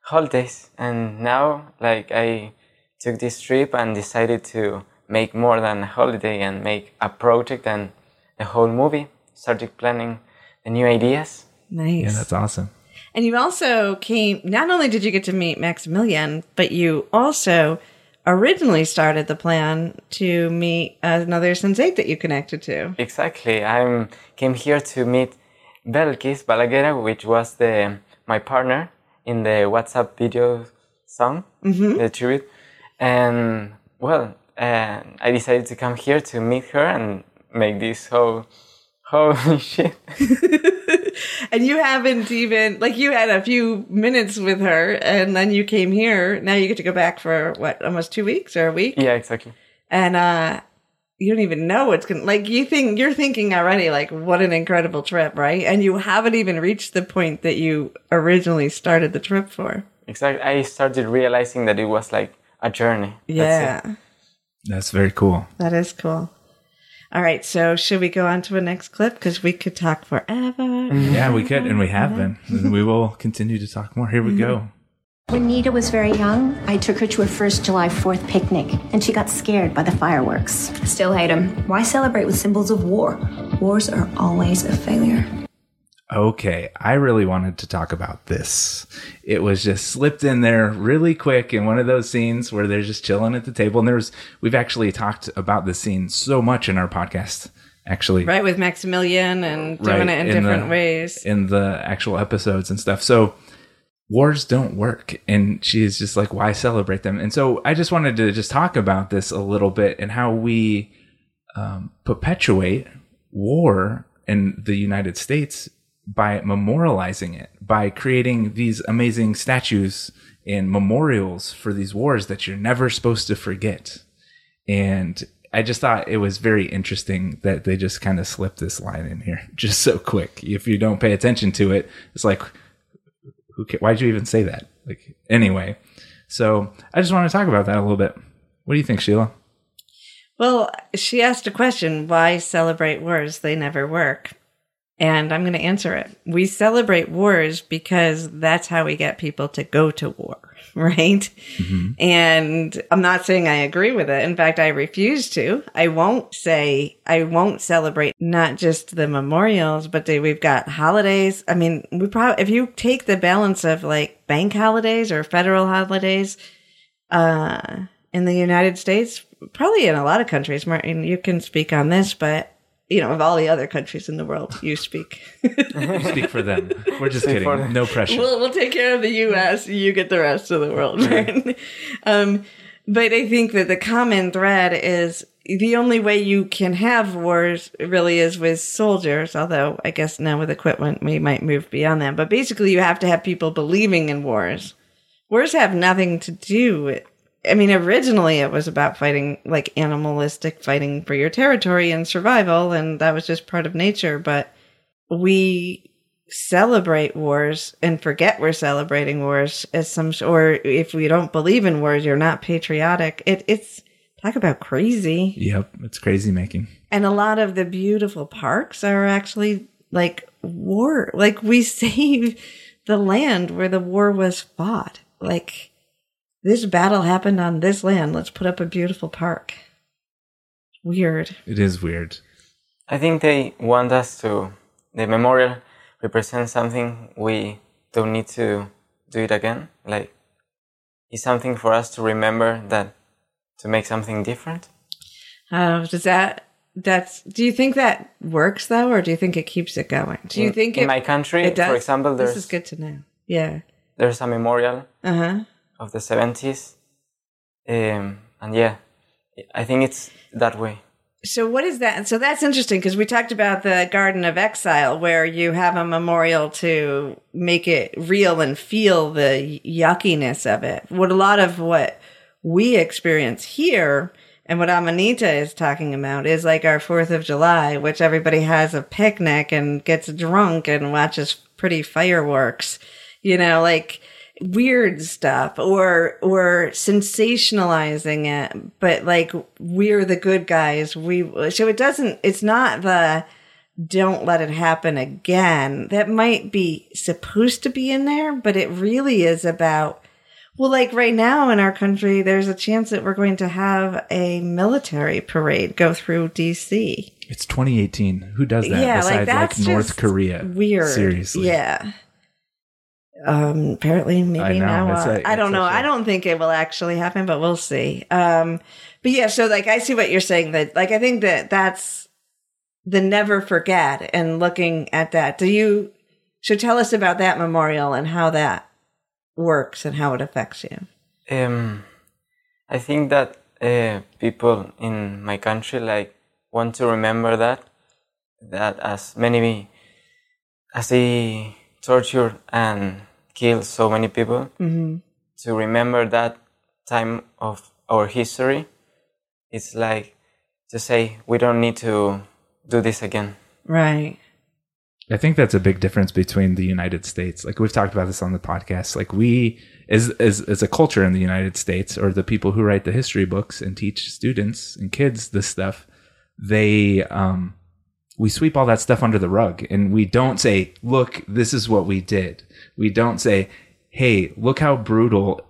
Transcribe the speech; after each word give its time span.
holidays, 0.00 0.70
and 0.78 1.20
now 1.20 1.72
like 1.78 2.10
I 2.10 2.52
took 3.00 3.18
this 3.18 3.40
trip 3.40 3.74
and 3.74 3.94
decided 3.94 4.44
to 4.44 4.84
make 5.08 5.34
more 5.34 5.60
than 5.60 5.82
a 5.82 5.86
holiday 5.86 6.40
and 6.40 6.64
make 6.64 6.94
a 7.00 7.10
project 7.10 7.66
and 7.66 7.90
a 8.38 8.44
whole 8.44 8.68
movie. 8.68 9.08
Started 9.36 9.76
planning 9.76 10.18
the 10.64 10.70
new 10.70 10.86
ideas. 10.86 11.44
nice 11.70 12.04
Yeah, 12.04 12.10
that's 12.10 12.32
awesome. 12.32 12.70
And 13.14 13.24
you 13.24 13.36
also 13.36 13.96
came, 13.96 14.40
not 14.44 14.68
only 14.68 14.88
did 14.88 15.04
you 15.04 15.10
get 15.10 15.24
to 15.24 15.32
meet 15.32 15.58
Maximilian, 15.58 16.42
but 16.54 16.72
you 16.72 17.06
also 17.12 17.78
originally 18.26 18.84
started 18.84 19.26
the 19.26 19.36
plan 19.36 19.94
to 20.10 20.50
meet 20.50 20.98
another 21.02 21.52
sensate 21.52 21.96
that 21.96 22.06
you 22.06 22.16
connected 22.16 22.60
to. 22.62 22.94
Exactly. 22.98 23.64
I 23.64 24.08
came 24.36 24.54
here 24.54 24.80
to 24.80 25.04
meet 25.06 25.34
Belkis 25.86 26.44
Balaguera, 26.44 26.92
which 27.02 27.24
was 27.24 27.54
the 27.54 27.98
my 28.26 28.38
partner 28.38 28.90
in 29.24 29.44
the 29.44 29.68
WhatsApp 29.74 30.16
video 30.16 30.66
song, 31.06 31.44
the 31.62 32.10
tribute. 32.12 32.48
And 32.98 33.74
well, 33.98 34.34
uh, 34.58 35.00
I 35.20 35.30
decided 35.30 35.66
to 35.66 35.76
come 35.76 35.96
here 35.96 36.20
to 36.20 36.40
meet 36.40 36.64
her 36.70 36.84
and 36.84 37.22
make 37.54 37.78
this 37.78 38.08
whole 38.08 38.46
holy 39.06 39.58
shit. 39.72 39.96
And 41.50 41.66
you 41.66 41.78
haven't 41.82 42.30
even, 42.30 42.78
like, 42.78 42.96
you 42.96 43.12
had 43.12 43.30
a 43.30 43.42
few 43.42 43.86
minutes 43.88 44.36
with 44.36 44.60
her 44.60 44.94
and 44.94 45.34
then 45.34 45.50
you 45.50 45.64
came 45.64 45.90
here. 45.92 46.40
Now 46.40 46.54
you 46.54 46.68
get 46.68 46.76
to 46.76 46.82
go 46.82 46.92
back 46.92 47.20
for 47.20 47.54
what, 47.56 47.82
almost 47.82 48.12
two 48.12 48.24
weeks 48.24 48.56
or 48.56 48.68
a 48.68 48.72
week? 48.72 48.94
yeah, 48.98 49.14
exactly. 49.14 49.52
And, 49.90 50.16
uh, 50.16 50.60
you 51.18 51.32
don't 51.32 51.42
even 51.42 51.66
know 51.66 51.86
what's 51.86 52.04
gonna, 52.04 52.24
like, 52.24 52.48
you 52.48 52.66
think, 52.66 52.98
you're 52.98 53.14
thinking 53.14 53.54
already, 53.54 53.88
like, 53.88 54.10
what 54.10 54.42
an 54.42 54.52
incredible 54.52 55.02
trip, 55.02 55.38
right? 55.38 55.64
And 55.64 55.82
you 55.82 55.96
haven't 55.96 56.34
even 56.34 56.60
reached 56.60 56.92
the 56.92 57.02
point 57.02 57.40
that 57.42 57.56
you 57.56 57.92
originally 58.12 58.68
started 58.68 59.14
the 59.14 59.20
trip 59.20 59.48
for. 59.48 59.84
Exactly. 60.06 60.42
I 60.42 60.62
started 60.62 61.06
realizing 61.06 61.64
that 61.66 61.78
it 61.78 61.86
was 61.86 62.12
like 62.12 62.34
a 62.60 62.68
journey. 62.70 63.14
That's. 63.26 63.38
Yeah. 63.38 63.94
That's 64.66 64.90
very 64.90 65.12
cool. 65.12 65.46
That 65.58 65.72
is 65.72 65.92
cool. 65.92 66.28
All 67.12 67.22
right, 67.22 67.44
so 67.44 67.76
should 67.76 68.00
we 68.00 68.08
go 68.08 68.26
on 68.26 68.42
to 68.42 68.56
a 68.56 68.60
next 68.60 68.88
clip 68.88 69.14
because 69.14 69.42
we 69.42 69.52
could 69.52 69.76
talk 69.76 70.04
forever? 70.04 70.62
Mm-hmm. 70.62 71.14
Yeah, 71.14 71.32
we 71.32 71.44
could, 71.44 71.66
and 71.66 71.78
we 71.78 71.88
have 71.88 72.16
been, 72.16 72.38
and 72.48 72.72
we 72.72 72.82
will 72.82 73.10
continue 73.10 73.58
to 73.58 73.66
talk 73.66 73.96
more. 73.96 74.08
Here 74.08 74.22
we 74.22 74.36
go. 74.36 74.56
Mm-hmm. 74.56 74.66
When 75.28 75.48
Neets 75.48 75.72
was 75.72 75.90
very 75.90 76.12
young, 76.12 76.56
I 76.68 76.76
took 76.76 76.98
her 76.98 77.06
to 77.08 77.22
her 77.22 77.28
first 77.28 77.64
July 77.64 77.88
4th 77.88 78.26
picnic, 78.28 78.72
and 78.92 79.02
she 79.02 79.12
got 79.12 79.28
scared 79.28 79.74
by 79.74 79.82
the 79.82 79.90
fireworks. 79.90 80.70
Still 80.88 81.12
hate 81.12 81.28
them. 81.28 81.48
Why 81.66 81.82
celebrate 81.82 82.26
with 82.26 82.36
symbols 82.36 82.70
of 82.70 82.84
war? 82.84 83.18
Wars 83.60 83.88
are 83.88 84.08
always 84.16 84.64
a 84.64 84.76
failure. 84.76 85.45
Okay, 86.14 86.70
I 86.80 86.92
really 86.92 87.26
wanted 87.26 87.58
to 87.58 87.66
talk 87.66 87.92
about 87.92 88.26
this. 88.26 88.86
It 89.24 89.42
was 89.42 89.64
just 89.64 89.88
slipped 89.88 90.22
in 90.22 90.40
there 90.40 90.70
really 90.70 91.16
quick 91.16 91.52
in 91.52 91.64
one 91.66 91.80
of 91.80 91.86
those 91.88 92.08
scenes 92.08 92.52
where 92.52 92.68
they're 92.68 92.82
just 92.82 93.04
chilling 93.04 93.34
at 93.34 93.44
the 93.44 93.50
table. 93.50 93.80
And 93.80 93.88
there's, 93.88 94.12
we've 94.40 94.54
actually 94.54 94.92
talked 94.92 95.28
about 95.34 95.66
this 95.66 95.80
scene 95.80 96.08
so 96.08 96.40
much 96.40 96.68
in 96.68 96.78
our 96.78 96.86
podcast, 96.86 97.50
actually. 97.88 98.24
Right, 98.24 98.44
with 98.44 98.56
Maximilian 98.56 99.42
and 99.42 99.80
doing 99.80 100.08
it 100.08 100.20
in, 100.20 100.28
in 100.28 100.42
different 100.44 100.64
the- 100.64 100.70
ways. 100.70 101.24
in 101.24 101.48
the 101.48 101.80
actual 101.84 102.18
episodes 102.18 102.70
and 102.70 102.78
stuff. 102.78 103.02
So 103.02 103.34
wars 104.08 104.44
don't 104.44 104.76
work. 104.76 105.20
And 105.26 105.64
she's 105.64 105.98
just 105.98 106.16
like, 106.16 106.32
why 106.32 106.52
celebrate 106.52 107.02
them? 107.02 107.18
And 107.18 107.32
so 107.32 107.60
I 107.64 107.74
just 107.74 107.90
wanted 107.90 108.16
to 108.18 108.30
just 108.30 108.52
talk 108.52 108.76
about 108.76 109.10
this 109.10 109.32
a 109.32 109.40
little 109.40 109.70
bit 109.70 109.98
and 109.98 110.12
how 110.12 110.32
we 110.32 110.92
um, 111.56 111.90
perpetuate 112.04 112.86
war 113.32 114.06
in 114.28 114.62
the 114.64 114.76
United 114.76 115.16
States 115.16 115.68
by 116.06 116.40
memorializing 116.40 117.40
it, 117.40 117.50
by 117.60 117.90
creating 117.90 118.54
these 118.54 118.80
amazing 118.86 119.34
statues 119.34 120.10
and 120.46 120.70
memorials 120.70 121.52
for 121.52 121.72
these 121.72 121.94
wars 121.94 122.28
that 122.28 122.46
you're 122.46 122.56
never 122.56 122.88
supposed 122.88 123.26
to 123.26 123.34
forget. 123.34 123.98
And 124.68 125.24
I 125.52 125.62
just 125.62 125.80
thought 125.80 126.08
it 126.08 126.18
was 126.18 126.38
very 126.38 126.66
interesting 126.66 127.40
that 127.42 127.64
they 127.64 127.76
just 127.76 128.00
kind 128.00 128.20
of 128.20 128.26
slipped 128.28 128.60
this 128.60 128.80
line 128.80 129.06
in 129.06 129.22
here 129.22 129.42
just 129.54 129.80
so 129.80 129.98
quick. 129.98 130.42
If 130.44 130.68
you 130.68 130.78
don't 130.78 131.00
pay 131.00 131.12
attention 131.12 131.50
to 131.52 131.72
it, 131.72 131.90
it's 132.14 132.24
like, 132.24 132.42
who? 133.54 133.64
Ca- 133.64 133.78
why'd 133.78 134.00
you 134.00 134.08
even 134.08 134.26
say 134.26 134.42
that? 134.44 134.68
Like, 134.86 135.16
anyway. 135.28 135.76
So 136.28 136.72
I 136.92 137.00
just 137.00 137.12
want 137.12 137.28
to 137.28 137.36
talk 137.36 137.48
about 137.48 137.66
that 137.66 137.78
a 137.78 137.80
little 137.80 137.96
bit. 137.96 138.14
What 138.64 138.74
do 138.74 138.78
you 138.78 138.84
think, 138.84 139.00
Sheila? 139.00 139.32
Well, 140.38 140.70
she 140.94 141.22
asked 141.22 141.46
a 141.46 141.50
question 141.50 142.06
why 142.08 142.38
celebrate 142.38 143.00
wars? 143.00 143.38
They 143.38 143.56
never 143.56 143.86
work. 143.86 144.32
And 144.98 145.30
I'm 145.30 145.42
going 145.42 145.52
to 145.52 145.58
answer 145.58 145.94
it. 145.94 146.10
We 146.24 146.46
celebrate 146.46 147.10
wars 147.10 147.60
because 147.60 148.30
that's 148.30 148.66
how 148.66 148.86
we 148.86 148.96
get 148.96 149.18
people 149.18 149.46
to 149.50 149.62
go 149.62 149.90
to 149.90 150.10
war, 150.10 150.54
right? 150.74 151.28
And 151.98 152.82
I'm 152.90 153.02
not 153.02 153.26
saying 153.26 153.46
I 153.46 153.56
agree 153.56 153.92
with 153.92 154.08
it. 154.08 154.24
In 154.24 154.36
fact, 154.36 154.58
I 154.58 154.68
refuse 154.68 155.28
to. 155.30 155.62
I 155.74 155.88
won't 155.88 156.34
say, 156.34 156.98
I 157.06 157.24
won't 157.24 157.60
celebrate 157.60 158.14
not 158.18 158.56
just 158.56 158.96
the 158.96 159.06
memorials, 159.06 159.86
but 159.86 160.06
they, 160.06 160.18
we've 160.18 160.40
got 160.40 160.68
holidays. 160.68 161.44
I 161.46 161.54
mean, 161.54 161.86
we 161.92 162.06
probably, 162.06 162.42
if 162.42 162.48
you 162.48 162.68
take 162.76 163.04
the 163.04 163.18
balance 163.18 163.64
of 163.64 163.84
like 163.84 164.26
bank 164.26 164.54
holidays 164.54 165.12
or 165.12 165.22
federal 165.24 165.66
holidays, 165.66 166.38
uh, 167.10 167.84
in 168.16 168.24
the 168.24 168.34
United 168.34 168.78
States, 168.78 169.22
probably 169.52 169.86
in 169.86 169.94
a 169.94 170.04
lot 170.04 170.22
of 170.22 170.26
countries. 170.26 170.66
Martin, 170.66 171.04
you 171.04 171.18
can 171.18 171.40
speak 171.40 171.70
on 171.70 171.90
this, 171.90 172.14
but 172.14 172.55
you 172.88 173.00
know, 173.00 173.12
of 173.12 173.20
all 173.20 173.36
the 173.36 173.48
other 173.48 173.66
countries 173.66 174.08
in 174.08 174.16
the 174.16 174.24
world, 174.24 174.58
you 174.62 174.76
speak. 174.76 175.20
you 175.42 176.00
Speak 176.08 176.28
for 176.28 176.42
them. 176.42 176.70
We're 177.00 177.08
just 177.08 177.24
Speak 177.24 177.42
kidding. 177.42 177.72
No 177.72 177.86
pressure. 177.86 178.18
we'll, 178.18 178.38
we'll 178.38 178.50
take 178.50 178.72
care 178.72 178.94
of 178.94 179.02
the 179.02 179.10
U.S. 179.10 179.66
You 179.66 179.92
get 179.92 180.08
the 180.08 180.20
rest 180.20 180.50
of 180.50 180.60
the 180.60 180.72
world. 180.72 181.00
Right? 181.02 181.58
um, 182.04 182.44
but 182.86 183.12
I 183.12 183.28
think 183.28 183.52
that 183.52 183.66
the 183.66 183.76
common 183.76 184.30
thread 184.30 184.72
is 184.72 185.26
the 185.44 185.76
only 185.76 185.98
way 185.98 186.18
you 186.18 186.44
can 186.44 186.72
have 186.74 187.16
wars 187.16 187.70
really 187.80 188.20
is 188.20 188.38
with 188.38 188.60
soldiers. 188.60 189.34
Although 189.34 189.80
I 189.84 189.90
guess 189.90 190.20
now 190.20 190.38
with 190.38 190.50
equipment 190.50 191.02
we 191.02 191.18
might 191.18 191.42
move 191.42 191.68
beyond 191.70 192.02
that. 192.02 192.14
But 192.14 192.30
basically, 192.30 192.70
you 192.70 192.80
have 192.80 193.00
to 193.00 193.08
have 193.08 193.24
people 193.24 193.50
believing 193.50 194.08
in 194.10 194.22
wars. 194.22 194.74
Wars 195.28 195.52
have 195.52 195.74
nothing 195.74 196.20
to 196.20 196.30
do 196.30 196.84
with. 196.84 197.02
I 197.48 197.54
mean, 197.54 197.70
originally 197.70 198.40
it 198.40 198.50
was 198.50 198.68
about 198.68 198.96
fighting, 198.96 199.38
like 199.44 199.72
animalistic 199.76 200.62
fighting 200.62 201.04
for 201.04 201.14
your 201.14 201.30
territory 201.30 201.90
and 201.90 202.06
survival, 202.06 202.72
and 202.72 203.00
that 203.00 203.12
was 203.12 203.26
just 203.26 203.46
part 203.46 203.66
of 203.66 203.74
nature. 203.74 204.18
But 204.18 204.52
we 205.10 205.90
celebrate 206.28 207.14
wars 207.14 207.76
and 207.82 208.02
forget 208.02 208.40
we're 208.40 208.52
celebrating 208.52 209.20
wars 209.20 209.66
as 209.72 209.90
some, 209.90 210.12
or 210.24 210.52
if 210.64 210.92
we 210.92 211.08
don't 211.08 211.32
believe 211.32 211.64
in 211.64 211.80
wars, 211.80 212.04
you're 212.04 212.16
not 212.16 212.42
patriotic. 212.42 213.22
It, 213.26 213.44
it's 213.46 213.82
talk 214.20 214.36
about 214.36 214.60
crazy. 214.60 215.34
yep. 215.36 215.70
It's 215.82 215.98
crazy 215.98 216.32
making. 216.32 216.68
And 216.90 217.04
a 217.04 217.10
lot 217.10 217.38
of 217.38 217.54
the 217.54 217.64
beautiful 217.64 218.26
parks 218.26 218.82
are 218.82 219.06
actually 219.06 219.68
like 219.92 220.28
war, 220.42 221.10
like 221.14 221.42
we 221.42 221.62
save 221.62 222.40
the 222.86 222.96
land 222.96 223.50
where 223.50 223.68
the 223.68 223.80
war 223.80 224.10
was 224.10 224.40
fought. 224.40 225.00
Like 225.20 225.70
this 226.46 226.64
battle 226.64 227.02
happened 227.02 227.40
on 227.40 227.58
this 227.58 227.82
land. 227.82 228.12
Let's 228.12 228.30
put 228.30 228.46
up 228.46 228.60
a 228.60 228.66
beautiful 228.66 229.08
park. 229.08 229.54
Weird. 230.84 231.34
It 231.44 231.58
is 231.58 231.82
weird. 231.82 232.18
I 232.88 232.98
think 232.98 233.20
they 233.20 233.54
want 233.58 233.90
us 233.90 234.20
to. 234.20 234.52
The 234.94 235.08
memorial 235.08 235.56
represents 236.00 236.52
something 236.52 237.12
we 237.16 237.58
don't 237.92 238.12
need 238.12 238.28
to 238.28 238.70
do 239.10 239.20
it 239.26 239.32
again. 239.32 239.68
Like, 239.84 240.14
it's 241.10 241.24
something 241.24 241.56
for 241.56 241.72
us 241.72 241.90
to 241.96 242.02
remember 242.02 242.62
that 242.68 242.94
to 243.58 243.66
make 243.68 243.84
something 243.84 244.22
different. 244.22 244.68
Uh, 245.50 245.84
does 245.84 246.04
that 246.04 246.44
that's 246.76 247.22
do 247.22 247.42
you 247.44 247.52
think 247.52 247.74
that 247.74 248.14
works 248.20 248.66
though 248.68 248.90
or 248.92 249.00
do 249.02 249.10
you 249.10 249.16
think 249.16 249.36
it 249.36 249.46
keeps 249.46 249.78
it 249.78 249.88
going 249.88 250.18
do 250.26 250.42
you 250.42 250.48
in, 250.48 250.52
think 250.52 250.76
in 250.76 250.84
it, 250.84 250.86
my 250.86 251.00
country, 251.00 251.44
it 251.44 251.54
does 251.54 251.68
for 251.68 251.76
example, 251.76 252.14
there's 252.14 252.34
this 252.34 252.44
is 252.44 252.46
good 252.46 252.66
to 252.66 252.78
know 252.78 252.98
yeah 253.26 253.60
there's 253.96 254.20
a 254.20 254.26
memorial 254.26 254.84
uh-huh 255.02 255.44
of 255.78 255.92
the 255.92 255.98
70s, 255.98 256.74
um, 257.68 258.18
and 258.40 258.54
yeah, 258.54 258.76
I 259.54 259.64
think 259.64 259.84
it's 259.84 260.10
that 260.32 260.58
way. 260.58 260.78
so 261.24 261.48
what 261.48 261.64
is 261.64 261.78
that 261.80 262.06
so 262.06 262.18
that's 262.18 262.42
interesting 262.42 262.78
because 262.78 262.96
we 262.96 263.04
talked 263.04 263.32
about 263.32 263.62
the 263.62 263.88
garden 263.90 264.24
of 264.24 264.38
exile 264.38 264.98
where 264.98 265.24
you 265.24 265.52
have 265.52 265.76
a 265.76 265.84
memorial 265.84 266.50
to 266.50 267.20
make 267.32 267.66
it 267.66 267.92
real 267.96 268.40
and 268.40 268.56
feel 268.58 269.12
the 269.12 269.60
yuckiness 269.64 270.46
of 270.46 270.62
it. 270.62 270.84
What 270.88 271.10
a 271.10 271.14
lot 271.14 271.38
of 271.38 271.58
what 271.58 272.00
we 272.42 272.76
experience 272.76 273.42
here 273.44 274.12
and 274.48 274.60
what 274.60 274.70
Amanita 274.70 275.28
is 275.28 275.52
talking 275.52 275.92
about 275.92 276.26
is 276.26 276.44
like 276.44 276.64
our 276.64 276.78
Fourth 276.78 277.10
of 277.10 277.24
July, 277.24 277.76
which 277.76 278.00
everybody 278.00 278.40
has 278.42 278.74
a 278.74 278.82
picnic 278.82 279.52
and 279.52 279.84
gets 279.84 280.06
drunk 280.12 280.68
and 280.68 280.92
watches 280.92 281.34
pretty 281.56 281.82
fireworks, 281.82 282.78
you 283.22 283.36
know, 283.36 283.60
like 283.60 284.00
weird 284.40 285.02
stuff 285.02 285.58
or, 285.58 286.18
or 286.22 286.70
sensationalizing 286.72 288.26
it, 288.26 288.80
but 288.80 289.04
like 289.04 289.32
we're 289.58 290.04
the 290.04 290.16
good 290.16 290.46
guys. 290.46 290.94
We, 290.96 291.50
so 291.50 291.68
it 291.68 291.76
doesn't, 291.76 292.20
it's 292.22 292.42
not 292.42 292.82
the, 292.82 293.24
don't 293.84 294.24
let 294.24 294.40
it 294.40 294.50
happen 294.50 294.96
again. 294.96 295.88
That 295.88 296.08
might 296.08 296.50
be 296.50 296.88
supposed 296.94 297.62
to 297.64 297.68
be 297.68 297.90
in 297.90 298.06
there, 298.06 298.34
but 298.34 298.56
it 298.56 298.70
really 298.70 299.24
is 299.24 299.44
about, 299.44 300.02
well, 300.56 300.70
like 300.70 300.92
right 300.94 301.12
now 301.12 301.50
in 301.50 301.60
our 301.60 301.72
country, 301.72 302.22
there's 302.22 302.48
a 302.48 302.54
chance 302.54 302.88
that 302.90 303.04
we're 303.04 303.14
going 303.14 303.36
to 303.36 303.48
have 303.48 304.06
a 304.10 304.40
military 304.40 305.20
parade 305.20 305.76
go 305.76 305.92
through 305.92 306.30
DC. 306.30 307.12
It's 307.28 307.44
2018. 307.44 308.20
Who 308.36 308.46
does 308.46 308.66
that 308.68 308.80
yeah, 308.80 309.00
besides 309.00 309.28
like 309.28 309.58
like 309.58 309.68
North 309.68 309.96
Korea? 309.96 310.44
Weird. 310.44 310.88
Seriously. 310.88 311.46
Yeah. 311.46 311.92
Um, 313.24 313.70
apparently 313.70 314.22
maybe 314.22 314.42
I 314.44 314.52
know, 314.58 314.66
now, 314.66 314.92
it's 314.96 315.06
uh, 315.06 315.22
a- 315.24 315.28
I 315.28 315.36
don't 315.36 315.52
know. 315.52 315.64
such 315.64 315.72
a- 315.72 315.76
I 315.76 315.82
don't 315.82 316.04
think 316.04 316.26
it 316.26 316.38
will 316.38 316.50
actually 316.50 316.96
happen, 316.96 317.24
but 317.26 317.40
we'll 317.40 317.56
see. 317.56 318.04
Um, 318.10 318.60
but 319.02 319.12
yeah, 319.12 319.28
so 319.28 319.46
like 319.46 319.66
I 319.66 319.78
see 319.78 319.94
what 319.94 320.10
you're 320.10 320.20
saying 320.20 320.52
that 320.52 320.74
like 320.76 320.90
I 320.90 320.98
think 320.98 321.22
that 321.22 321.48
that's 321.50 322.08
the 322.84 323.00
never 323.00 323.40
forget 323.40 324.10
and 324.12 324.38
looking 324.38 324.92
at 324.92 325.12
that. 325.12 325.38
Do 325.38 325.46
you, 325.46 325.92
so 326.40 326.54
tell 326.54 326.78
us 326.78 326.92
about 326.92 327.18
that 327.18 327.38
memorial 327.38 327.94
and 327.94 328.08
how 328.08 328.30
that 328.30 328.68
works 329.36 329.84
and 329.84 329.96
how 329.96 330.14
it 330.14 330.20
affects 330.20 330.64
you. 330.64 330.86
Um, 331.30 331.84
I 332.68 332.78
think 332.78 333.10
that 333.10 333.36
uh, 333.60 334.00
people 334.20 334.70
in 334.78 335.22
my 335.24 335.36
country 335.38 335.80
like 335.80 336.14
want 336.52 336.74
to 336.76 336.86
remember 336.86 337.36
that 337.36 337.60
that 338.50 338.78
as 338.80 339.16
many 339.16 339.68
as 340.74 340.90
they 340.90 341.56
torture 341.86 342.30
and 342.48 343.00
kill 343.34 343.62
so 343.62 343.88
many 343.90 344.08
people 344.08 344.40
Mm-hmm. 344.58 344.96
to 345.42 345.54
remember 345.54 346.08
that 346.08 346.36
time 346.88 347.22
of 347.38 347.70
our 347.88 348.06
history 348.06 348.66
it's 349.50 349.74
like 349.74 350.06
to 350.70 350.78
say 350.78 351.18
we 351.26 351.38
don't 351.38 351.60
need 351.60 351.76
to 351.76 352.22
do 352.68 352.80
this 352.80 353.02
again 353.02 353.36
Right. 353.68 354.18
I 355.10 355.16
think 355.16 355.36
that's 355.36 355.54
a 355.54 355.60
big 355.60 355.80
difference 355.80 356.12
between 356.12 356.54
the 356.54 356.64
United 356.64 357.04
States. 357.04 357.44
Like 357.44 357.58
we've 357.58 357.72
talked 357.72 357.94
about 357.94 358.06
this 358.06 358.22
on 358.22 358.32
the 358.32 358.38
podcast. 358.38 358.94
Like 358.94 359.12
we, 359.12 359.58
as 359.88 360.10
as 360.20 360.40
as 360.42 360.62
a 360.62 360.68
culture 360.68 361.04
in 361.04 361.12
the 361.12 361.20
United 361.20 361.56
States, 361.56 361.98
or 361.98 362.12
the 362.12 362.22
people 362.22 362.52
who 362.52 362.62
write 362.62 362.84
the 362.84 362.92
history 362.92 363.24
books 363.24 363.60
and 363.60 363.76
teach 363.76 364.08
students 364.10 364.76
and 364.76 364.92
kids 364.92 365.30
this 365.30 365.48
stuff, 365.48 365.86
they 366.38 367.02
um, 367.04 367.54
we 368.18 368.28
sweep 368.28 368.56
all 368.56 368.66
that 368.66 368.80
stuff 368.80 369.02
under 369.02 369.18
the 369.18 369.28
rug, 369.28 369.66
and 369.70 369.92
we 369.92 370.04
don't 370.04 370.40
say, 370.40 370.72
"Look, 370.82 371.22
this 371.28 371.52
is 371.52 371.68
what 371.68 371.86
we 371.86 372.00
did." 372.00 372.42
We 372.76 372.90
don't 372.90 373.20
say, 373.20 373.48
"Hey, 373.90 374.32
look 374.36 374.58
how 374.60 374.76
brutal 374.76 375.42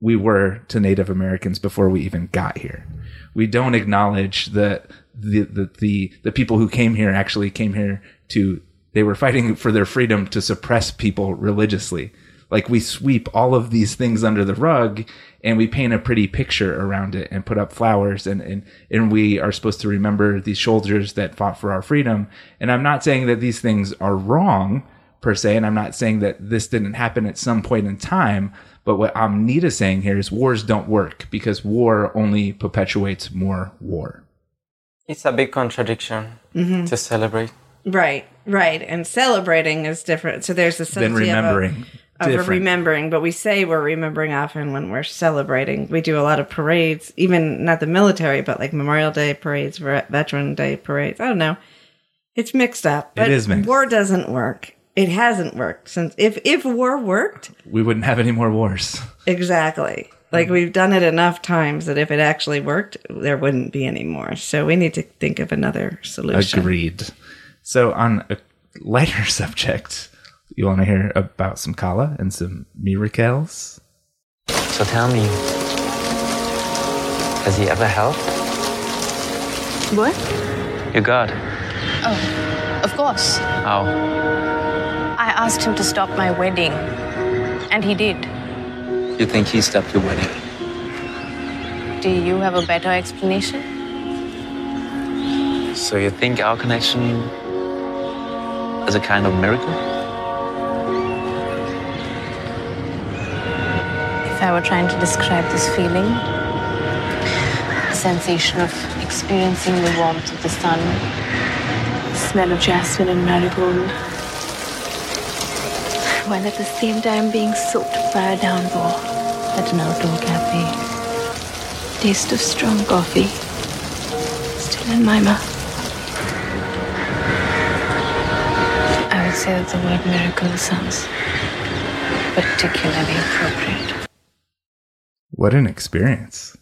we 0.00 0.16
were 0.16 0.60
to 0.68 0.80
Native 0.80 1.10
Americans 1.10 1.58
before 1.58 1.88
we 1.88 2.00
even 2.00 2.28
got 2.32 2.58
here." 2.58 2.86
We 3.34 3.46
don't 3.46 3.74
acknowledge 3.74 4.46
that 4.46 4.90
the 5.18 5.42
the 5.42 5.70
the, 5.78 6.12
the 6.22 6.32
people 6.32 6.58
who 6.58 6.68
came 6.68 6.94
here 6.94 7.10
actually 7.10 7.50
came 7.50 7.74
here 7.74 8.02
to 8.28 8.60
they 8.92 9.02
were 9.02 9.14
fighting 9.14 9.56
for 9.56 9.72
their 9.72 9.84
freedom 9.84 10.26
to 10.28 10.40
suppress 10.40 10.90
people 10.90 11.34
religiously. 11.34 12.12
Like 12.50 12.68
we 12.68 12.80
sweep 12.80 13.28
all 13.34 13.54
of 13.54 13.70
these 13.70 13.94
things 13.94 14.22
under 14.22 14.44
the 14.44 14.54
rug 14.54 15.08
and 15.42 15.58
we 15.58 15.66
paint 15.66 15.92
a 15.92 15.98
pretty 15.98 16.26
picture 16.26 16.80
around 16.80 17.14
it 17.14 17.28
and 17.30 17.44
put 17.46 17.58
up 17.58 17.72
flowers 17.72 18.26
and, 18.26 18.40
and, 18.40 18.62
and 18.90 19.10
we 19.10 19.38
are 19.38 19.52
supposed 19.52 19.80
to 19.80 19.88
remember 19.88 20.40
these 20.40 20.60
soldiers 20.60 21.14
that 21.14 21.34
fought 21.34 21.58
for 21.58 21.72
our 21.72 21.82
freedom. 21.82 22.28
And 22.60 22.70
I'm 22.70 22.82
not 22.82 23.04
saying 23.04 23.26
that 23.26 23.40
these 23.40 23.60
things 23.60 23.92
are 23.94 24.16
wrong 24.16 24.86
per 25.24 25.34
se. 25.34 25.56
And 25.56 25.66
I'm 25.66 25.74
not 25.74 25.94
saying 25.94 26.20
that 26.20 26.36
this 26.50 26.68
didn't 26.68 26.94
happen 26.94 27.26
at 27.26 27.38
some 27.38 27.62
point 27.62 27.86
in 27.86 27.96
time. 27.96 28.52
But 28.84 28.96
what 28.96 29.16
Amanita 29.16 29.68
is 29.68 29.76
saying 29.76 30.02
here 30.02 30.18
is 30.18 30.30
wars 30.30 30.62
don't 30.62 30.88
work 30.88 31.26
because 31.30 31.64
war 31.64 32.16
only 32.16 32.52
perpetuates 32.52 33.32
more 33.32 33.72
war. 33.80 34.22
It's 35.08 35.24
a 35.24 35.32
big 35.32 35.50
contradiction 35.50 36.38
mm-hmm. 36.54 36.84
to 36.84 36.96
celebrate. 36.96 37.52
Right, 37.86 38.26
right. 38.46 38.82
And 38.82 39.06
celebrating 39.06 39.86
is 39.86 40.02
different. 40.02 40.44
So 40.44 40.52
there's 40.52 40.80
a 40.80 40.84
sense 40.84 41.02
Then 41.02 41.14
remembering. 41.14 41.70
of 41.70 41.82
a 41.82 41.86
Different. 42.22 42.48
remembering, 42.48 43.10
but 43.10 43.20
we 43.22 43.30
say 43.32 43.64
we're 43.64 43.80
remembering 43.82 44.32
often 44.32 44.72
when 44.72 44.90
we're 44.90 45.02
celebrating. 45.02 45.88
We 45.88 46.00
do 46.00 46.18
a 46.18 46.22
lot 46.22 46.38
of 46.38 46.48
parades, 46.48 47.12
even 47.16 47.64
not 47.64 47.80
the 47.80 47.86
military, 47.86 48.40
but 48.40 48.60
like 48.60 48.72
Memorial 48.72 49.10
Day 49.10 49.34
parades, 49.34 49.78
Ve- 49.78 50.02
Veteran 50.08 50.54
Day 50.54 50.76
parades. 50.76 51.18
I 51.20 51.26
don't 51.28 51.38
know. 51.38 51.56
It's 52.36 52.54
mixed 52.54 52.86
up. 52.86 53.14
But 53.16 53.30
is 53.30 53.48
mixed. 53.48 53.66
War 53.68 53.86
doesn't 53.86 54.28
work. 54.28 54.74
It 54.96 55.08
hasn't 55.08 55.56
worked 55.56 55.88
since. 55.88 56.14
If 56.16 56.38
if 56.44 56.64
war 56.64 56.98
worked, 57.00 57.50
We 57.68 57.82
wouldn't 57.82 58.04
have 58.04 58.20
any 58.20 58.30
more 58.32 58.50
wars. 58.50 59.00
exactly. 59.26 60.08
Like 60.30 60.48
we've 60.48 60.72
done 60.72 60.92
it 60.92 61.02
enough 61.04 61.42
times 61.42 61.86
that 61.86 61.98
if 61.98 62.10
it 62.10 62.18
actually 62.18 62.60
worked, 62.60 62.96
there 63.08 63.36
wouldn't 63.36 63.72
be 63.72 63.84
any 63.86 64.02
more. 64.04 64.34
So 64.36 64.66
we 64.66 64.74
need 64.76 64.94
to 64.94 65.02
think 65.02 65.38
of 65.38 65.52
another 65.52 66.00
solution. 66.02 66.58
Agreed. 66.60 67.04
So 67.62 67.92
on 67.92 68.24
a 68.30 68.36
lighter 68.80 69.24
subject, 69.40 70.08
you 70.56 70.66
want 70.66 70.78
to 70.78 70.84
hear 70.84 71.12
about 71.14 71.58
some 71.58 71.74
kala 71.74 72.16
and 72.18 72.32
some 72.32 72.66
miracles? 72.78 73.80
So 74.48 74.84
tell 74.84 75.08
me, 75.08 75.26
has 77.44 77.56
he 77.56 77.68
ever 77.68 77.86
helped? 77.86 78.18
What? 79.96 80.14
Your 80.94 81.02
God. 81.02 81.30
Oh, 82.04 82.80
of 82.84 82.94
course. 82.96 83.38
How? 83.38 83.84
I 85.18 85.32
asked 85.36 85.62
him 85.62 85.74
to 85.74 85.84
stop 85.84 86.08
my 86.10 86.30
wedding, 86.30 86.72
and 87.70 87.84
he 87.84 87.94
did. 87.94 88.16
You 89.18 89.26
think 89.26 89.48
he 89.48 89.60
stopped 89.60 89.92
your 89.92 90.02
wedding? 90.02 90.28
Do 92.00 92.10
you 92.10 92.36
have 92.38 92.54
a 92.54 92.66
better 92.66 92.90
explanation? 92.90 93.62
So 95.74 95.96
you 95.96 96.10
think 96.10 96.40
our 96.40 96.56
connection 96.56 97.02
is 98.88 98.94
a 98.94 99.00
kind 99.00 99.26
of 99.26 99.34
miracle? 99.34 99.93
I 104.44 104.52
were 104.52 104.60
trying 104.60 104.88
to 104.88 105.00
describe 105.00 105.50
this 105.52 105.74
feeling, 105.74 106.04
the 107.88 107.94
sensation 107.94 108.60
of 108.60 108.70
experiencing 109.02 109.74
the 109.76 109.94
warmth 109.96 110.30
of 110.30 110.42
the 110.42 110.50
sun, 110.50 110.78
the 112.12 112.18
smell 112.18 112.52
of 112.52 112.60
jasmine 112.60 113.08
and 113.08 113.24
marigold, 113.24 113.88
while 116.28 116.46
at 116.46 116.56
the 116.56 116.64
same 116.78 117.00
time 117.00 117.30
being 117.30 117.54
soaked 117.54 117.96
by 118.12 118.32
a 118.32 118.36
downpour 118.38 118.92
at 119.56 119.72
an 119.72 119.80
outdoor 119.80 120.18
cafe, 120.18 120.64
taste 122.02 122.30
of 122.32 122.38
strong 122.38 122.84
coffee. 122.84 123.28
Still 124.60 124.92
in 124.92 125.06
my 125.06 125.20
mouth. 125.20 125.50
I 129.10 129.26
would 129.26 129.36
say 129.36 129.52
that 129.52 129.68
the 129.68 129.78
word 129.78 130.04
miracle 130.04 130.54
sounds 130.58 131.08
particularly 132.34 133.16
appropriate. 133.16 133.93
What 135.44 135.52
an 135.52 135.66
experience. 135.66 136.56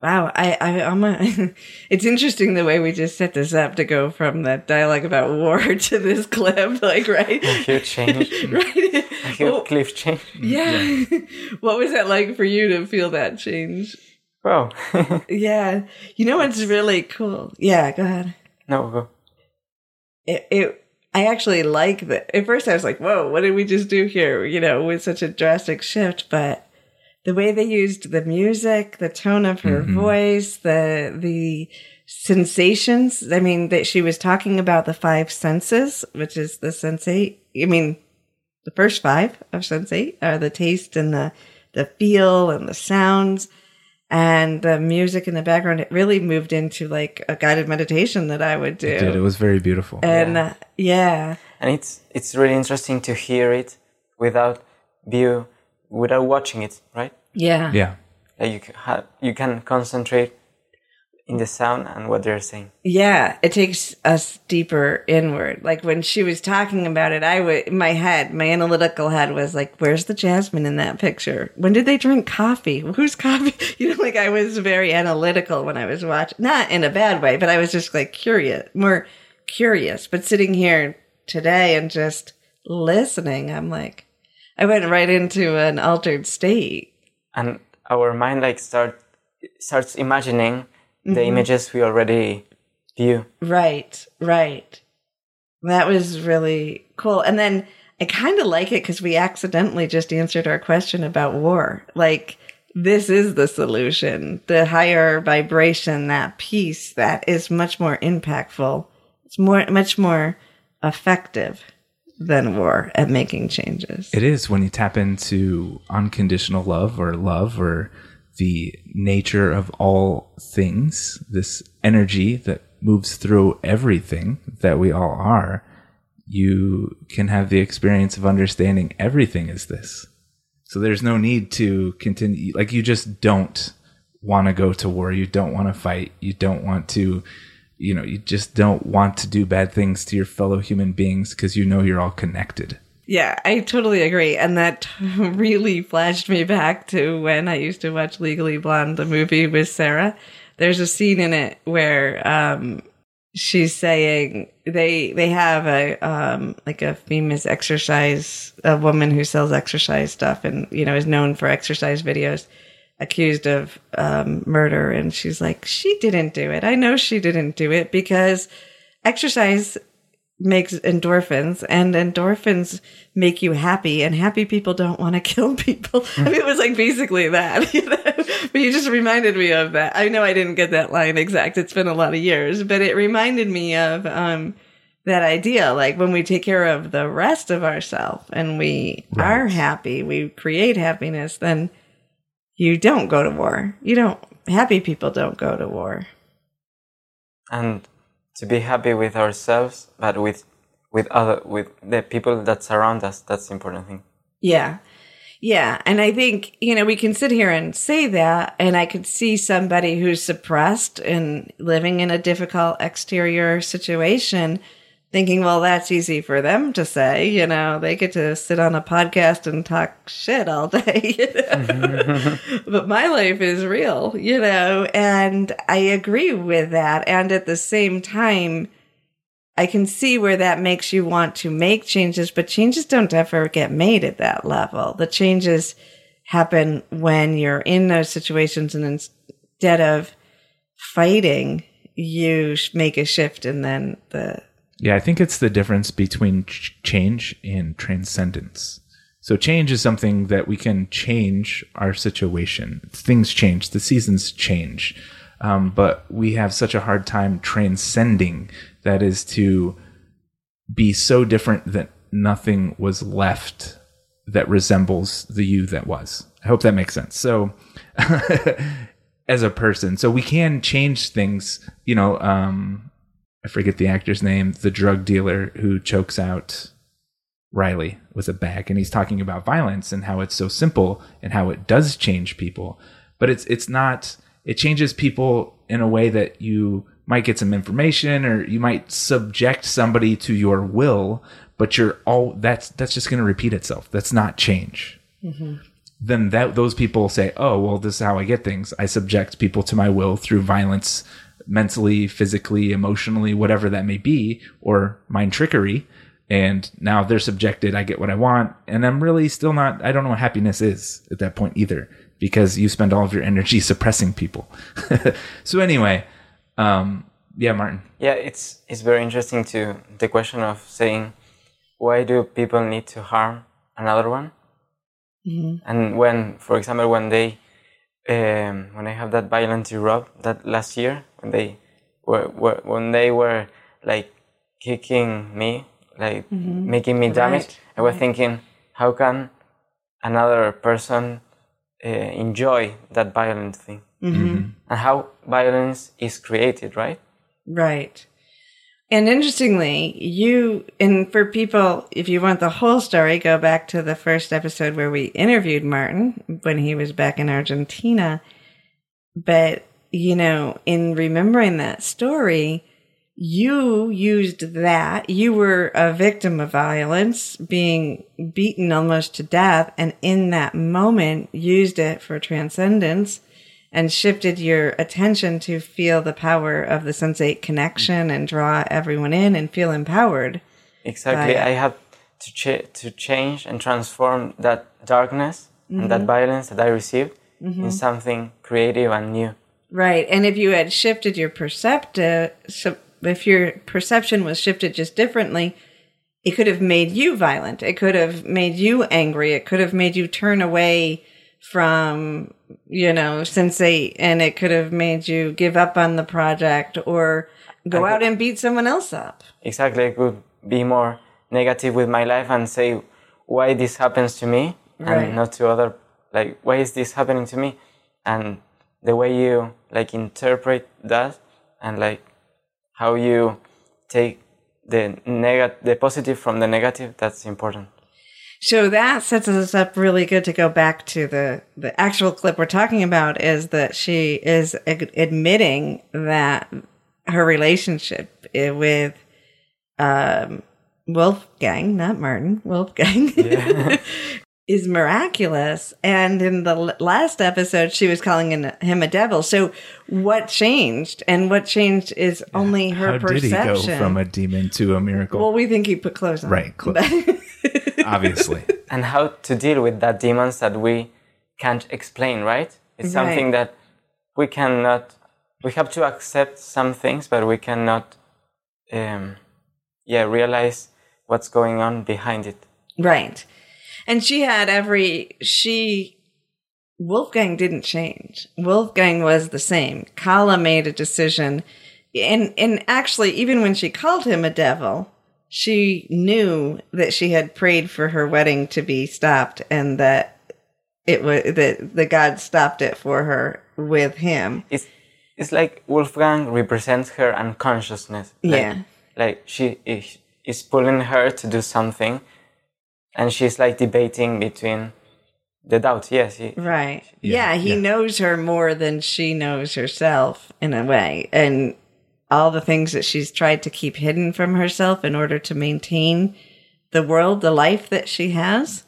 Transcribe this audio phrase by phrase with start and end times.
[0.00, 1.18] Wow, I, I, I'm a,
[1.90, 5.36] it's interesting the way we just set this up to go from that dialogue about
[5.36, 7.44] war to this clip, like, right?
[7.44, 8.32] Huge change.
[8.50, 8.74] right?
[8.74, 10.22] A huge Well, cliff change.
[10.40, 11.04] yeah.
[11.60, 13.94] what was that like for you to feel that change?
[14.42, 14.70] Wow.
[15.28, 15.82] Yeah.
[16.14, 17.52] You know what's really cool?
[17.58, 18.34] Yeah, go ahead.
[18.66, 19.08] no, go.
[20.24, 22.34] It, it, I actually like that.
[22.34, 24.46] At first I was like, whoa, what did we just do here?
[24.46, 26.65] You know, with such a drastic shift, but
[27.26, 31.68] the way they used the music, the tone of her voice, the, the
[32.06, 33.32] sensations.
[33.32, 37.44] I mean, that she was talking about the five senses, which is the sense eight.
[37.60, 37.96] I mean,
[38.64, 41.32] the first five of sense eight are the taste and the,
[41.72, 43.48] the feel and the sounds
[44.08, 45.80] and the music in the background.
[45.80, 48.86] It really moved into like a guided meditation that I would do.
[48.86, 49.16] It did.
[49.16, 49.98] It was very beautiful.
[50.04, 53.76] And uh, yeah, and it's it's really interesting to hear it
[54.16, 54.62] without
[55.04, 55.48] view
[55.88, 57.96] without watching it right yeah, yeah.
[58.38, 60.34] like you can ha- you can concentrate
[61.26, 63.36] in the sound and what they're saying yeah.
[63.42, 65.64] It takes us deeper inward.
[65.64, 69.56] Like when she was talking about it, I would my head, my analytical head was
[69.56, 71.50] like, "Where's the jasmine in that picture?
[71.56, 72.78] When did they drink coffee?
[72.78, 76.84] Who's coffee?" You know, like I was very analytical when I was watching, not in
[76.84, 79.06] a bad way, but I was just like curious, more
[79.46, 80.06] curious.
[80.06, 82.32] But sitting here today and just
[82.64, 84.05] listening, I'm like,
[84.58, 86.92] I went right into an altered state.
[87.34, 89.00] and our mind like start
[89.60, 90.66] starts imagining
[91.04, 91.28] the mm-hmm.
[91.28, 92.44] images we already
[92.96, 94.80] view Right, right.
[95.62, 97.20] That was really cool.
[97.20, 97.66] And then
[98.00, 101.84] I kind of like it because we accidentally just answered our question about war.
[101.94, 102.38] Like,
[102.74, 104.40] this is the solution.
[104.46, 108.86] The higher vibration, that peace, that is much more impactful.
[109.24, 110.36] It's more, much more
[110.82, 111.62] effective
[112.18, 114.10] than war at making changes.
[114.12, 117.90] It is when you tap into unconditional love or love or
[118.36, 125.64] the nature of all things, this energy that moves through everything that we all are,
[126.26, 130.06] you can have the experience of understanding everything is this.
[130.64, 132.52] So there's no need to continue.
[132.54, 133.72] Like you just don't
[134.20, 135.12] want to go to war.
[135.12, 136.12] You don't want to fight.
[136.20, 137.22] You don't want to
[137.78, 141.30] you know, you just don't want to do bad things to your fellow human beings
[141.30, 142.78] because you know you're all connected.
[143.06, 144.36] Yeah, I totally agree.
[144.36, 149.04] And that really flashed me back to when I used to watch Legally Blonde, the
[149.04, 150.16] movie with Sarah.
[150.56, 152.82] There's a scene in it where um,
[153.36, 159.52] she's saying they they have a um, like a famous exercise a woman who sells
[159.52, 162.46] exercise stuff and you know is known for exercise videos
[162.98, 167.54] accused of um, murder and she's like she didn't do it i know she didn't
[167.56, 168.48] do it because
[169.04, 169.76] exercise
[170.38, 172.80] makes endorphins and endorphins
[173.14, 176.04] make you happy and happy people don't want to kill people.
[176.18, 177.96] I mean, it was like basically that, you know?
[178.04, 179.96] but you just reminded me of that.
[179.96, 181.56] I know I didn't get that line exact.
[181.56, 184.54] It's been a lot of years, but it reminded me of, um,
[185.06, 185.72] that idea.
[185.72, 189.24] Like when we take care of the rest of ourselves and we Right.
[189.40, 191.70] are happy, we create happiness, then
[192.56, 193.76] you don't go to war.
[193.82, 196.06] You don't, happy people don't go to war.
[197.50, 197.86] and
[198.36, 200.44] to be happy with ourselves, but with
[200.92, 203.20] with other with the people that surround us.
[203.20, 204.02] That's the important thing.
[204.40, 204.78] Yeah.
[205.40, 205.82] Yeah.
[205.84, 209.06] And I think, you know, we can sit here and say that, and I could
[209.06, 214.60] see somebody who's suppressed and living in a difficult exterior situation
[215.16, 217.26] thinking, well, that's easy for them to say.
[217.26, 221.14] You know, they get to sit on a podcast and talk shit all day.
[221.18, 222.38] you know?
[222.66, 227.08] but my life is real, you know, and I agree with that.
[227.08, 228.68] And at the same time,
[229.56, 233.48] I can see where that makes you want to make changes, but changes don't ever
[233.48, 234.92] get made at that level.
[234.92, 235.76] The changes
[236.26, 240.14] happen when you're in those situations and instead of
[240.76, 241.64] fighting,
[241.94, 244.42] you make a shift and then the,
[244.78, 248.80] Yeah, I think it's the difference between ch- change and transcendence.
[249.20, 252.88] So change is something that we can change our situation.
[252.92, 254.94] Things change, the seasons change,
[255.40, 258.50] um, but we have such a hard time transcending.
[258.84, 259.76] That is to
[260.72, 263.78] be so different that nothing was left
[264.26, 266.26] that resembles the you that was.
[266.44, 267.18] I hope that makes sense.
[267.18, 267.52] So,
[269.28, 271.68] as a person, so we can change things.
[271.84, 272.90] You know, um,
[273.46, 276.72] I forget the actor's name, the drug dealer who chokes out
[277.52, 281.32] Riley with a bag, and he's talking about violence and how it's so simple and
[281.32, 282.76] how it does change people,
[283.20, 284.16] but it's it's not.
[284.44, 288.90] It changes people in a way that you might get some information or you might
[288.90, 291.22] subject somebody to your will,
[291.56, 293.88] but you're all that's that's just going to repeat itself.
[293.92, 295.58] That's not change mm-hmm.
[296.00, 298.74] then that those people say, "Oh, well, this is how I get things.
[298.76, 301.04] I subject people to my will through violence,
[301.46, 305.86] mentally, physically, emotionally, whatever that may be, or mind trickery."
[306.28, 307.74] And now they're subjected.
[307.74, 309.84] I get what I want, and I'm really still not.
[309.84, 311.88] I don't know what happiness is at that point either,
[312.18, 314.48] because you spend all of your energy suppressing people.
[315.44, 316.04] so anyway,
[316.58, 317.04] um,
[317.36, 317.82] yeah, Martin.
[317.98, 321.12] Yeah, it's it's very interesting to the question of saying
[321.78, 323.44] why do people need to harm
[323.76, 324.32] another one?
[325.26, 327.38] And when, for example, when they
[328.08, 331.58] um, when I have that violent Europe that last year when they
[332.04, 333.48] were, were when they were
[333.84, 334.12] like
[334.60, 335.66] kicking me,
[335.98, 336.70] like mm-hmm.
[336.70, 338.40] making me damage, I was thinking,
[338.72, 339.30] how can
[340.02, 341.20] another person
[341.84, 343.82] uh, enjoy that violent thing?
[344.02, 344.26] Mm-hmm.
[344.26, 344.50] Mm-hmm.
[344.68, 347.00] And how violence is created, right?
[347.46, 348.06] Right.
[348.88, 353.82] And interestingly, you, and for people, if you want the whole story, go back to
[353.82, 358.22] the first episode where we interviewed Martin when he was back in Argentina.
[359.16, 359.64] But,
[359.96, 362.64] you know, in remembering that story,
[363.14, 365.08] you used that.
[365.08, 371.30] You were a victim of violence, being beaten almost to death, and in that moment
[371.32, 373.20] used it for transcendence
[373.72, 379.12] and shifted your attention to feel the power of the sensate connection and draw everyone
[379.12, 380.40] in and feel empowered.
[380.84, 381.36] Exactly.
[381.36, 381.74] I had
[382.20, 386.06] to ch- to change and transform that darkness and that mm-hmm.
[386.06, 387.70] violence that I received in mm-hmm.
[387.70, 389.34] something creative and new.
[389.70, 390.06] Right.
[390.08, 395.56] And if you had shifted your perceptive, so if your perception was shifted just differently,
[396.24, 397.62] it could have made you violent.
[397.62, 399.32] It could have made you angry.
[399.32, 401.04] It could have made you turn away
[401.40, 402.32] from,
[402.68, 407.28] you know, sensate and it could have made you give up on the project or
[407.68, 409.22] go out and beat someone else up.
[409.42, 409.86] Exactly.
[409.86, 410.98] I could be more
[411.30, 412.80] negative with my life and say
[413.26, 415.04] why this happens to me Right.
[415.04, 415.74] and not to other
[416.12, 417.58] like why is this happening to me
[418.04, 418.38] and
[418.86, 421.18] the way you like interpret that
[421.60, 422.02] and like
[422.74, 423.36] how you
[423.88, 424.22] take
[424.66, 427.68] the negative the positive from the negative that's important.
[428.40, 432.38] So that sets us up really good to go back to the the actual clip
[432.38, 436.52] we're talking about is that she is ad- admitting that
[437.06, 438.94] her relationship with
[439.78, 440.42] um,
[440.86, 443.12] Wolfgang, not Martin, Wolfgang,
[444.48, 445.74] is miraculous.
[445.82, 449.22] And in the last episode, she was calling him, him a devil.
[449.22, 449.52] So
[449.88, 451.02] what changed?
[451.08, 453.30] And what changed is only her How perception.
[453.30, 455.18] did he go from a demon to a miracle?
[455.20, 456.30] well, we think he put clothes on.
[456.30, 456.74] Right, clo-
[457.84, 458.42] Obviously.
[458.70, 460.90] and how to deal with that demons that we
[461.38, 462.56] can't explain, right?
[462.78, 463.32] It's something Right.
[463.48, 463.54] that
[464.16, 464.94] we cannot.
[465.44, 467.96] We have to accept some things, but we cannot,
[468.72, 469.16] um,
[469.84, 470.68] yeah, realize
[471.06, 472.46] what's going on behind it.
[472.78, 473.24] Right.
[473.86, 475.98] And she had every, she,
[476.78, 478.28] Wolfgang didn't change.
[478.36, 479.86] Wolfgang was the same.
[479.96, 481.42] Kala made a decision.
[481.94, 484.90] And, and actually, even when she called him a devil,
[485.28, 490.18] she knew that she had prayed for her wedding to be stopped and that
[490.86, 494.44] it was, that the God stopped it for her with him.
[494.50, 494.66] It's
[495.16, 498.12] it's like Wolfgang represents her unconsciousness.
[498.22, 498.62] Like, Yeah.
[498.96, 502.00] Like she is, is pulling her to do something,
[502.96, 504.72] and she's like debating between
[505.44, 505.92] the doubt.
[505.92, 506.82] Yes, he, Right.
[507.00, 507.60] Yeah, Yeah, he yeah.
[507.60, 511.08] knows her more than she knows herself in a way.
[511.12, 511.54] And
[512.10, 516.14] all the things that she's tried to keep hidden from herself in order to maintain
[516.72, 518.64] the world, the life that she has,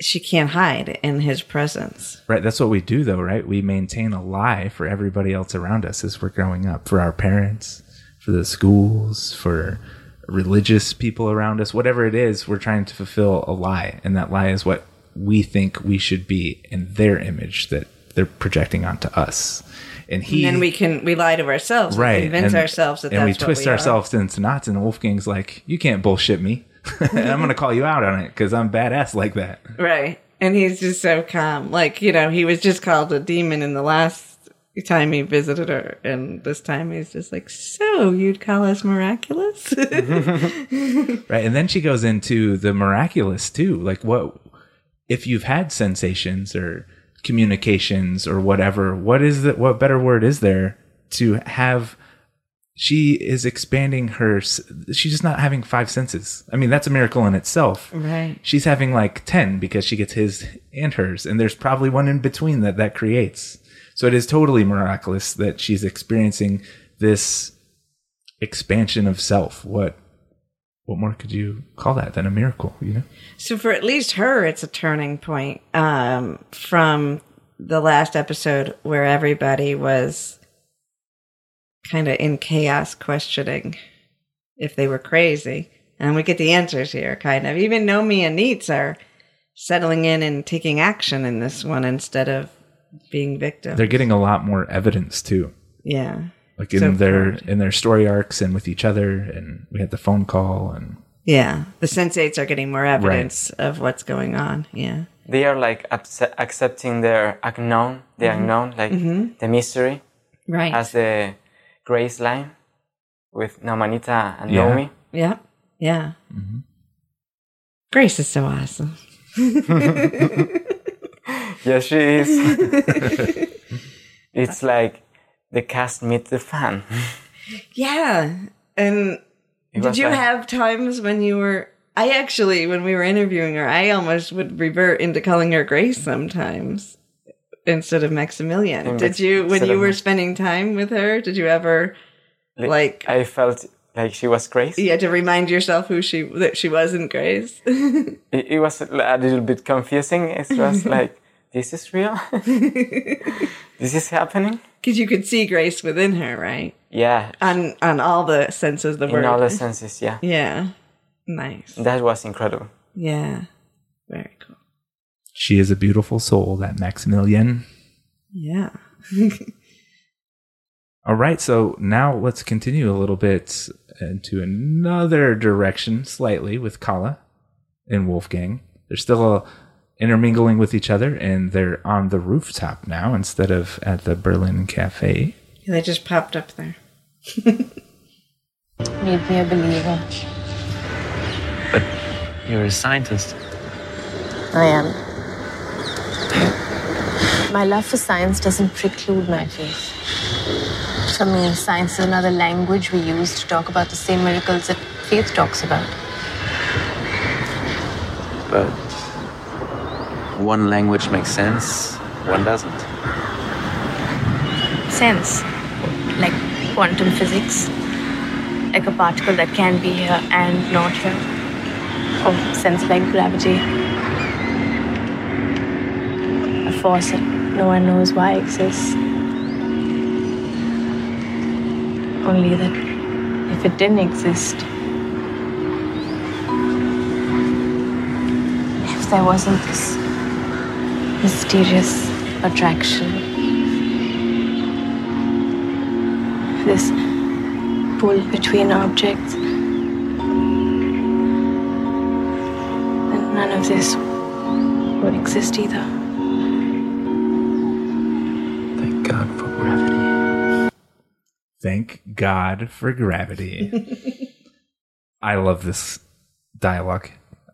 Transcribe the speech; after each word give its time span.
she 0.00 0.18
can't 0.18 0.50
hide 0.50 0.98
in 1.02 1.20
his 1.20 1.42
presence. 1.42 2.22
Right. 2.26 2.42
That's 2.42 2.60
what 2.60 2.70
we 2.70 2.80
do, 2.80 3.04
though, 3.04 3.20
right? 3.20 3.46
We 3.46 3.60
maintain 3.60 4.12
a 4.14 4.22
lie 4.24 4.70
for 4.70 4.86
everybody 4.86 5.34
else 5.34 5.54
around 5.54 5.84
us 5.84 6.02
as 6.04 6.22
we're 6.22 6.30
growing 6.30 6.64
up, 6.64 6.88
for 6.88 7.00
our 7.00 7.12
parents, 7.12 7.82
for 8.18 8.32
the 8.32 8.44
schools, 8.46 9.34
for 9.34 9.78
religious 10.30 10.92
people 10.92 11.30
around 11.30 11.60
us, 11.60 11.74
whatever 11.74 12.06
it 12.06 12.14
is, 12.14 12.46
we're 12.46 12.58
trying 12.58 12.84
to 12.86 12.94
fulfill 12.94 13.44
a 13.46 13.52
lie. 13.52 14.00
And 14.04 14.16
that 14.16 14.30
lie 14.30 14.48
is 14.48 14.64
what 14.64 14.84
we 15.16 15.42
think 15.42 15.82
we 15.82 15.98
should 15.98 16.26
be 16.26 16.62
in 16.70 16.92
their 16.94 17.18
image 17.18 17.68
that 17.68 17.88
they're 18.14 18.26
projecting 18.26 18.84
onto 18.84 19.08
us. 19.08 19.62
And 20.08 20.24
he. 20.24 20.44
and 20.44 20.54
then 20.54 20.60
we 20.60 20.72
can 20.72 21.04
we 21.04 21.14
lie 21.14 21.36
to 21.36 21.46
ourselves, 21.46 21.96
we 21.96 22.02
right. 22.02 22.22
convince 22.22 22.52
and, 22.52 22.56
ourselves 22.56 23.02
that 23.02 23.12
and 23.12 23.28
that's 23.28 23.38
we 23.38 23.44
twist 23.44 23.64
we 23.64 23.70
are. 23.70 23.72
ourselves 23.74 24.12
into 24.12 24.40
knots. 24.40 24.66
And 24.66 24.82
Wolfgang's 24.82 25.26
like, 25.26 25.62
you 25.66 25.78
can't 25.78 26.02
bullshit 26.02 26.40
me. 26.40 26.64
and 27.00 27.18
I'm 27.30 27.38
going 27.38 27.48
to 27.48 27.54
call 27.54 27.72
you 27.72 27.84
out 27.84 28.02
on 28.02 28.20
it 28.20 28.28
because 28.28 28.52
I'm 28.52 28.70
badass 28.70 29.14
like 29.14 29.34
that. 29.34 29.60
Right. 29.78 30.18
And 30.40 30.56
he's 30.56 30.80
just 30.80 31.02
so 31.02 31.22
calm. 31.22 31.70
Like, 31.70 32.02
you 32.02 32.12
know, 32.12 32.30
he 32.30 32.44
was 32.44 32.60
just 32.60 32.82
called 32.82 33.12
a 33.12 33.20
demon 33.20 33.62
in 33.62 33.74
the 33.74 33.82
last 33.82 34.29
time 34.86 35.12
he 35.12 35.22
visited 35.22 35.68
her. 35.68 35.98
And 36.04 36.42
this 36.44 36.60
time 36.60 36.92
he's 36.92 37.12
just 37.12 37.32
like, 37.32 37.50
so 37.50 38.10
you'd 38.12 38.40
call 38.40 38.64
us 38.64 38.84
miraculous? 38.84 39.74
Right. 41.28 41.44
And 41.44 41.54
then 41.54 41.68
she 41.68 41.80
goes 41.80 42.04
into 42.04 42.56
the 42.56 42.72
miraculous 42.72 43.50
too. 43.50 43.76
Like 43.76 44.02
what 44.02 44.36
if 45.08 45.26
you've 45.26 45.42
had 45.44 45.72
sensations 45.72 46.54
or 46.54 46.86
communications 47.22 48.26
or 48.26 48.40
whatever, 48.40 48.94
what 48.94 49.22
is 49.22 49.42
the 49.42 49.54
what 49.54 49.80
better 49.80 49.98
word 49.98 50.24
is 50.24 50.40
there 50.40 50.78
to 51.10 51.34
have 51.46 51.96
she 52.74 53.14
is 53.14 53.44
expanding 53.44 54.08
her 54.08 54.40
she's 54.40 55.12
just 55.12 55.24
not 55.24 55.40
having 55.40 55.62
five 55.62 55.90
senses. 55.90 56.44
I 56.52 56.56
mean, 56.56 56.70
that's 56.70 56.86
a 56.86 56.90
miracle 56.90 57.26
in 57.26 57.34
itself. 57.34 57.90
right. 57.92 58.38
She's 58.42 58.64
having 58.64 58.92
like 58.94 59.24
10 59.26 59.58
because 59.58 59.84
she 59.84 59.96
gets 59.96 60.14
his 60.14 60.46
and 60.72 60.94
hers 60.94 61.26
and 61.26 61.38
there's 61.38 61.54
probably 61.54 61.90
one 61.90 62.08
in 62.08 62.20
between 62.20 62.60
that 62.60 62.76
that 62.78 62.94
creates. 62.94 63.58
So 64.00 64.06
it 64.06 64.14
is 64.14 64.26
totally 64.26 64.64
miraculous 64.64 65.34
that 65.34 65.60
she's 65.60 65.84
experiencing 65.84 66.62
this 67.00 67.52
expansion 68.40 69.06
of 69.06 69.20
self. 69.20 69.62
What 69.62 69.98
what 70.86 70.98
more 70.98 71.12
could 71.12 71.32
you 71.32 71.64
call 71.76 71.92
that 71.96 72.14
than 72.14 72.24
a 72.24 72.30
miracle, 72.30 72.74
you 72.80 72.94
know? 72.94 73.02
So 73.36 73.58
for 73.58 73.72
at 73.72 73.84
least 73.84 74.12
her, 74.12 74.46
it's 74.46 74.62
a 74.62 74.68
turning 74.68 75.18
point 75.18 75.60
um, 75.74 76.42
from 76.50 77.20
the 77.58 77.82
last 77.82 78.16
episode 78.16 78.74
where 78.84 79.04
everybody 79.04 79.74
was 79.74 80.40
kind 81.86 82.08
of 82.08 82.16
in 82.18 82.38
chaos 82.38 82.94
questioning 82.94 83.76
if 84.56 84.76
they 84.76 84.88
were 84.88 84.98
crazy. 84.98 85.68
And 85.98 86.14
we 86.14 86.22
get 86.22 86.38
the 86.38 86.54
answers 86.54 86.90
here, 86.90 87.16
kind 87.16 87.46
of. 87.46 87.58
Even 87.58 87.84
Nomi 87.84 88.20
and 88.20 88.38
Neets 88.38 88.74
are 88.74 88.96
settling 89.52 90.06
in 90.06 90.22
and 90.22 90.46
taking 90.46 90.80
action 90.80 91.26
in 91.26 91.40
this 91.40 91.66
one 91.66 91.84
instead 91.84 92.30
of 92.30 92.48
being 93.10 93.38
victims. 93.38 93.76
They're 93.76 93.86
getting 93.86 94.10
a 94.10 94.20
lot 94.20 94.44
more 94.44 94.68
evidence 94.70 95.22
too. 95.22 95.52
yeah. 95.84 96.28
Like 96.58 96.74
in 96.74 96.80
So 96.80 96.90
their 96.92 97.30
proud. 97.30 97.48
in 97.48 97.58
their 97.58 97.72
story 97.72 98.06
arcs 98.06 98.42
and 98.42 98.52
with 98.52 98.68
each 98.68 98.84
other 98.84 99.12
and 99.16 99.66
we 99.72 99.80
had 99.80 99.90
the 99.90 99.96
phone 99.96 100.24
call 100.26 100.70
and 100.76 100.96
Yeah. 101.24 101.64
The 101.80 101.86
sensates 101.86 102.36
are 102.36 102.44
getting 102.44 102.70
more 102.70 102.84
evidence 102.84 103.48
of 103.56 103.80
what's 103.80 104.02
going 104.02 104.36
on. 104.36 104.66
Yeah. 104.72 105.04
they 105.26 105.44
are 105.46 105.56
like 105.56 105.88
acce- 105.90 106.34
accepting 106.36 107.00
their 107.00 107.38
unknown, 107.42 108.02
the 108.18 108.26
mm-hmm. 108.26 108.40
unknown, 108.40 108.74
like 108.76 108.92
mm-hmm. 108.92 109.38
the 109.38 109.48
mystery, 109.48 110.02
Right. 110.48 110.74
as 110.74 110.90
the 110.92 111.34
grace 111.86 112.18
line 112.20 112.50
with 113.32 113.62
Namanita 113.62 114.36
and 114.42 114.50
Yeah. 114.50 114.66
Nomi. 114.68 114.90
Yeah. 115.12 115.36
Yeah. 115.78 116.12
Mm-hmm. 116.34 116.58
Grace 117.92 118.18
is 118.20 118.28
so 118.28 118.44
awesome. 118.44 118.96
Yes, 121.64 121.84
she 121.84 121.96
is. 121.96 122.28
it's 124.32 124.62
like 124.62 125.02
the 125.52 125.62
cast 125.62 126.02
meet 126.02 126.26
the 126.26 126.38
fan. 126.38 126.82
Yeah. 127.74 128.36
And 128.76 129.18
It 129.72 129.82
did 129.82 129.98
you 129.98 130.06
like- 130.06 130.14
have 130.14 130.46
times 130.46 131.00
when 131.00 131.22
you 131.22 131.36
were 131.38 131.68
I 131.96 132.10
actually 132.10 132.66
when 132.66 132.84
we 132.84 132.94
were 132.94 133.02
interviewing 133.02 133.56
her, 133.56 133.68
I 133.68 133.90
almost 133.90 134.32
would 134.32 134.58
revert 134.60 135.00
into 135.00 135.20
calling 135.20 135.52
her 135.52 135.64
Grace 135.64 136.02
sometimes 136.02 136.96
instead 137.66 138.04
of 138.04 138.12
Maximilian. 138.12 138.96
Did 138.96 139.18
you 139.18 139.46
when 139.46 139.66
you 139.66 139.78
were 139.78 139.92
spending 139.92 140.34
time 140.34 140.74
with 140.74 140.90
her, 140.90 141.20
did 141.20 141.36
you 141.36 141.46
ever 141.46 141.94
like 142.56 143.04
I 143.08 143.24
felt 143.24 143.66
like 143.96 144.14
she 144.14 144.28
was 144.28 144.46
Grace. 144.48 144.78
you 144.78 144.90
had 144.90 145.00
to 145.00 145.08
remind 145.10 145.50
yourself 145.50 145.88
who 145.88 146.00
she 146.00 146.22
that 146.22 146.56
she 146.56 146.68
wasn't 146.68 147.10
Grace? 147.10 147.60
It, 148.32 148.46
it 148.46 148.60
was 148.60 148.80
a 148.80 148.86
little 148.86 149.40
bit 149.40 149.64
confusing. 149.64 150.28
It 150.28 150.48
was 150.56 150.86
like, 150.86 151.19
this 151.52 151.72
is 151.76 151.92
real? 151.92 152.18
this 153.78 153.94
is 153.94 154.08
happening? 154.08 154.60
Because 154.80 154.98
you 154.98 155.06
could 155.06 155.26
see 155.26 155.46
Grace 155.46 155.82
within 155.82 156.12
her, 156.16 156.36
right? 156.36 156.74
Yeah, 156.90 157.32
And 157.40 157.76
and 157.82 158.00
all 158.00 158.24
the 158.24 158.50
senses 158.50 158.94
of 158.94 158.98
the 159.00 159.06
in 159.06 159.12
word. 159.12 159.24
all 159.24 159.38
the 159.38 159.50
senses, 159.50 160.00
yeah. 160.02 160.18
yeah. 160.22 160.68
Nice. 161.26 161.74
That 161.76 162.02
was 162.02 162.24
incredible. 162.24 162.68
Yeah. 162.94 163.44
Very 164.08 164.36
cool. 164.40 164.56
she 165.32 165.58
is 165.60 165.70
a 165.70 165.76
beautiful 165.76 166.18
soul, 166.18 166.56
that 166.56 166.80
Maximilian. 166.80 167.64
Yeah. 168.32 168.70
All 171.06 171.14
right, 171.14 171.40
so 171.40 171.76
now 171.78 172.14
let's 172.16 172.42
continue 172.42 172.90
a 172.90 172.98
little 172.98 173.16
bit 173.16 173.68
into 174.00 174.42
another 174.42 175.34
direction, 175.34 176.04
slightly 176.04 176.58
with 176.58 176.78
Kala 176.80 177.18
and 177.88 178.06
Wolfgang. 178.06 178.60
They're 178.88 178.96
still 178.98 179.32
uh, 179.36 179.48
intermingling 180.00 180.58
with 180.58 180.74
each 180.74 180.90
other, 180.90 181.14
and 181.14 181.52
they're 181.52 181.86
on 181.86 182.08
the 182.08 182.18
rooftop 182.18 182.86
now 182.86 183.14
instead 183.14 183.50
of 183.50 183.78
at 183.82 184.04
the 184.04 184.16
Berlin 184.16 184.66
Cafe. 184.66 185.36
They 185.66 185.82
just 185.82 186.04
popped 186.04 186.34
up 186.34 186.52
there. 186.52 186.76
Made 187.44 189.28
me 189.28 189.38
a 189.38 189.44
believer. 189.44 190.02
But 191.70 191.82
you're 192.48 192.64
a 192.64 192.70
scientist. 192.70 193.36
I 194.54 194.64
am. 194.64 194.86
My 197.52 197.64
love 197.64 197.84
for 197.84 197.96
science 197.96 198.40
doesn't 198.40 198.74
preclude 198.74 199.28
my 199.28 199.44
faith. 199.44 201.16
For 201.16 201.26
me, 201.26 201.52
science 201.54 201.98
is 201.98 202.06
another 202.06 202.30
language 202.30 202.90
we 202.90 203.00
use 203.00 203.38
to 203.40 203.46
talk 203.46 203.68
about 203.68 203.90
the 203.90 203.96
same 203.96 204.24
miracles 204.24 204.68
that 204.68 204.76
faith 205.08 205.34
talks 205.34 205.62
about. 205.62 205.86
But 208.50 208.89
one 210.40 210.70
language 210.70 211.10
makes 211.10 211.30
sense, 211.30 211.94
one 212.26 212.44
doesn't. 212.44 212.80
Sense. 214.90 215.42
Like 216.18 216.32
quantum 216.74 217.10
physics, 217.12 217.68
like 218.72 218.86
a 218.86 218.92
particle 218.92 219.36
that 219.36 219.48
can 219.54 219.80
be 219.80 219.92
here 219.92 220.20
and 220.30 220.72
not 220.72 220.92
here, 220.92 221.14
or 222.26 222.54
sense 222.54 222.82
like 222.84 223.02
gravity, 223.10 223.56
a 226.68 226.72
force 226.80 227.10
that 227.10 227.20
no 227.20 227.66
one 227.66 227.86
knows 227.86 228.12
why 228.12 228.34
exists. 228.34 228.94
Only 232.24 232.54
that 232.54 232.72
if 233.56 233.64
it 233.64 233.76
didn't 233.76 233.98
exist, 233.98 234.56
if 238.94 239.10
there 239.10 239.24
wasn't 239.24 239.60
this 239.64 239.99
mysterious 241.22 242.08
attraction, 242.42 243.10
this 246.64 246.90
pull 248.00 248.18
between 248.30 248.72
objects, 248.72 249.34
then 253.10 253.34
none 253.34 253.50
of 253.52 253.68
this 253.68 253.96
would 255.02 255.14
exist 255.14 255.58
either. 255.58 255.84
Thank 258.78 259.06
God 259.06 259.28
for 259.38 259.48
gravity. 259.56 260.70
Thank 261.62 262.02
God 262.14 262.70
for 262.70 262.92
gravity. 262.94 264.34
I 265.22 265.34
love 265.34 265.64
this 265.64 266.00
dialogue. 266.58 267.10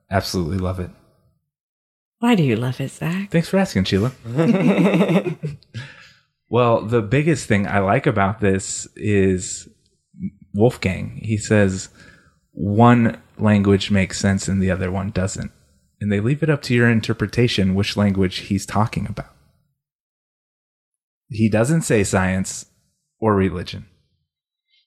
Absolutely 0.09 0.59
love 0.59 0.79
it. 0.79 0.91
Why 2.19 2.35
do 2.35 2.43
you 2.43 2.57
love 2.57 2.81
it, 2.81 2.91
Zac? 2.91 3.31
Thanks 3.31 3.49
for 3.49 3.59
asking, 3.59 3.85
Sheila. 3.85 4.12
well, 6.49 6.83
the 6.83 7.03
biggest 7.03 7.47
thing 7.47 7.67
I 7.67 7.81
like 7.81 8.07
about 8.07 8.41
this 8.41 8.89
is 8.97 9.69
Wolfgang. 10.55 11.21
He 11.23 11.37
says 11.37 11.91
one 12.53 13.21
language 13.39 13.91
makes 13.91 14.19
sense 14.19 14.49
and 14.49 14.62
the 14.62 14.71
other 14.71 14.91
one 14.91 15.11
doesn't. 15.11 15.53
And 16.01 16.11
they 16.11 16.21
leave 16.21 16.43
it 16.43 16.51
up 16.51 16.62
to 16.62 16.75
your 16.75 16.89
interpretation 16.89 17.75
which 17.75 17.97
language 17.97 18.39
he's 18.39 18.67
talking 18.67 19.07
about. 19.07 19.35
He 21.29 21.49
doesn't 21.49 21.83
say 21.83 22.05
science 22.05 22.67
or 23.19 23.35
religion. 23.35 23.87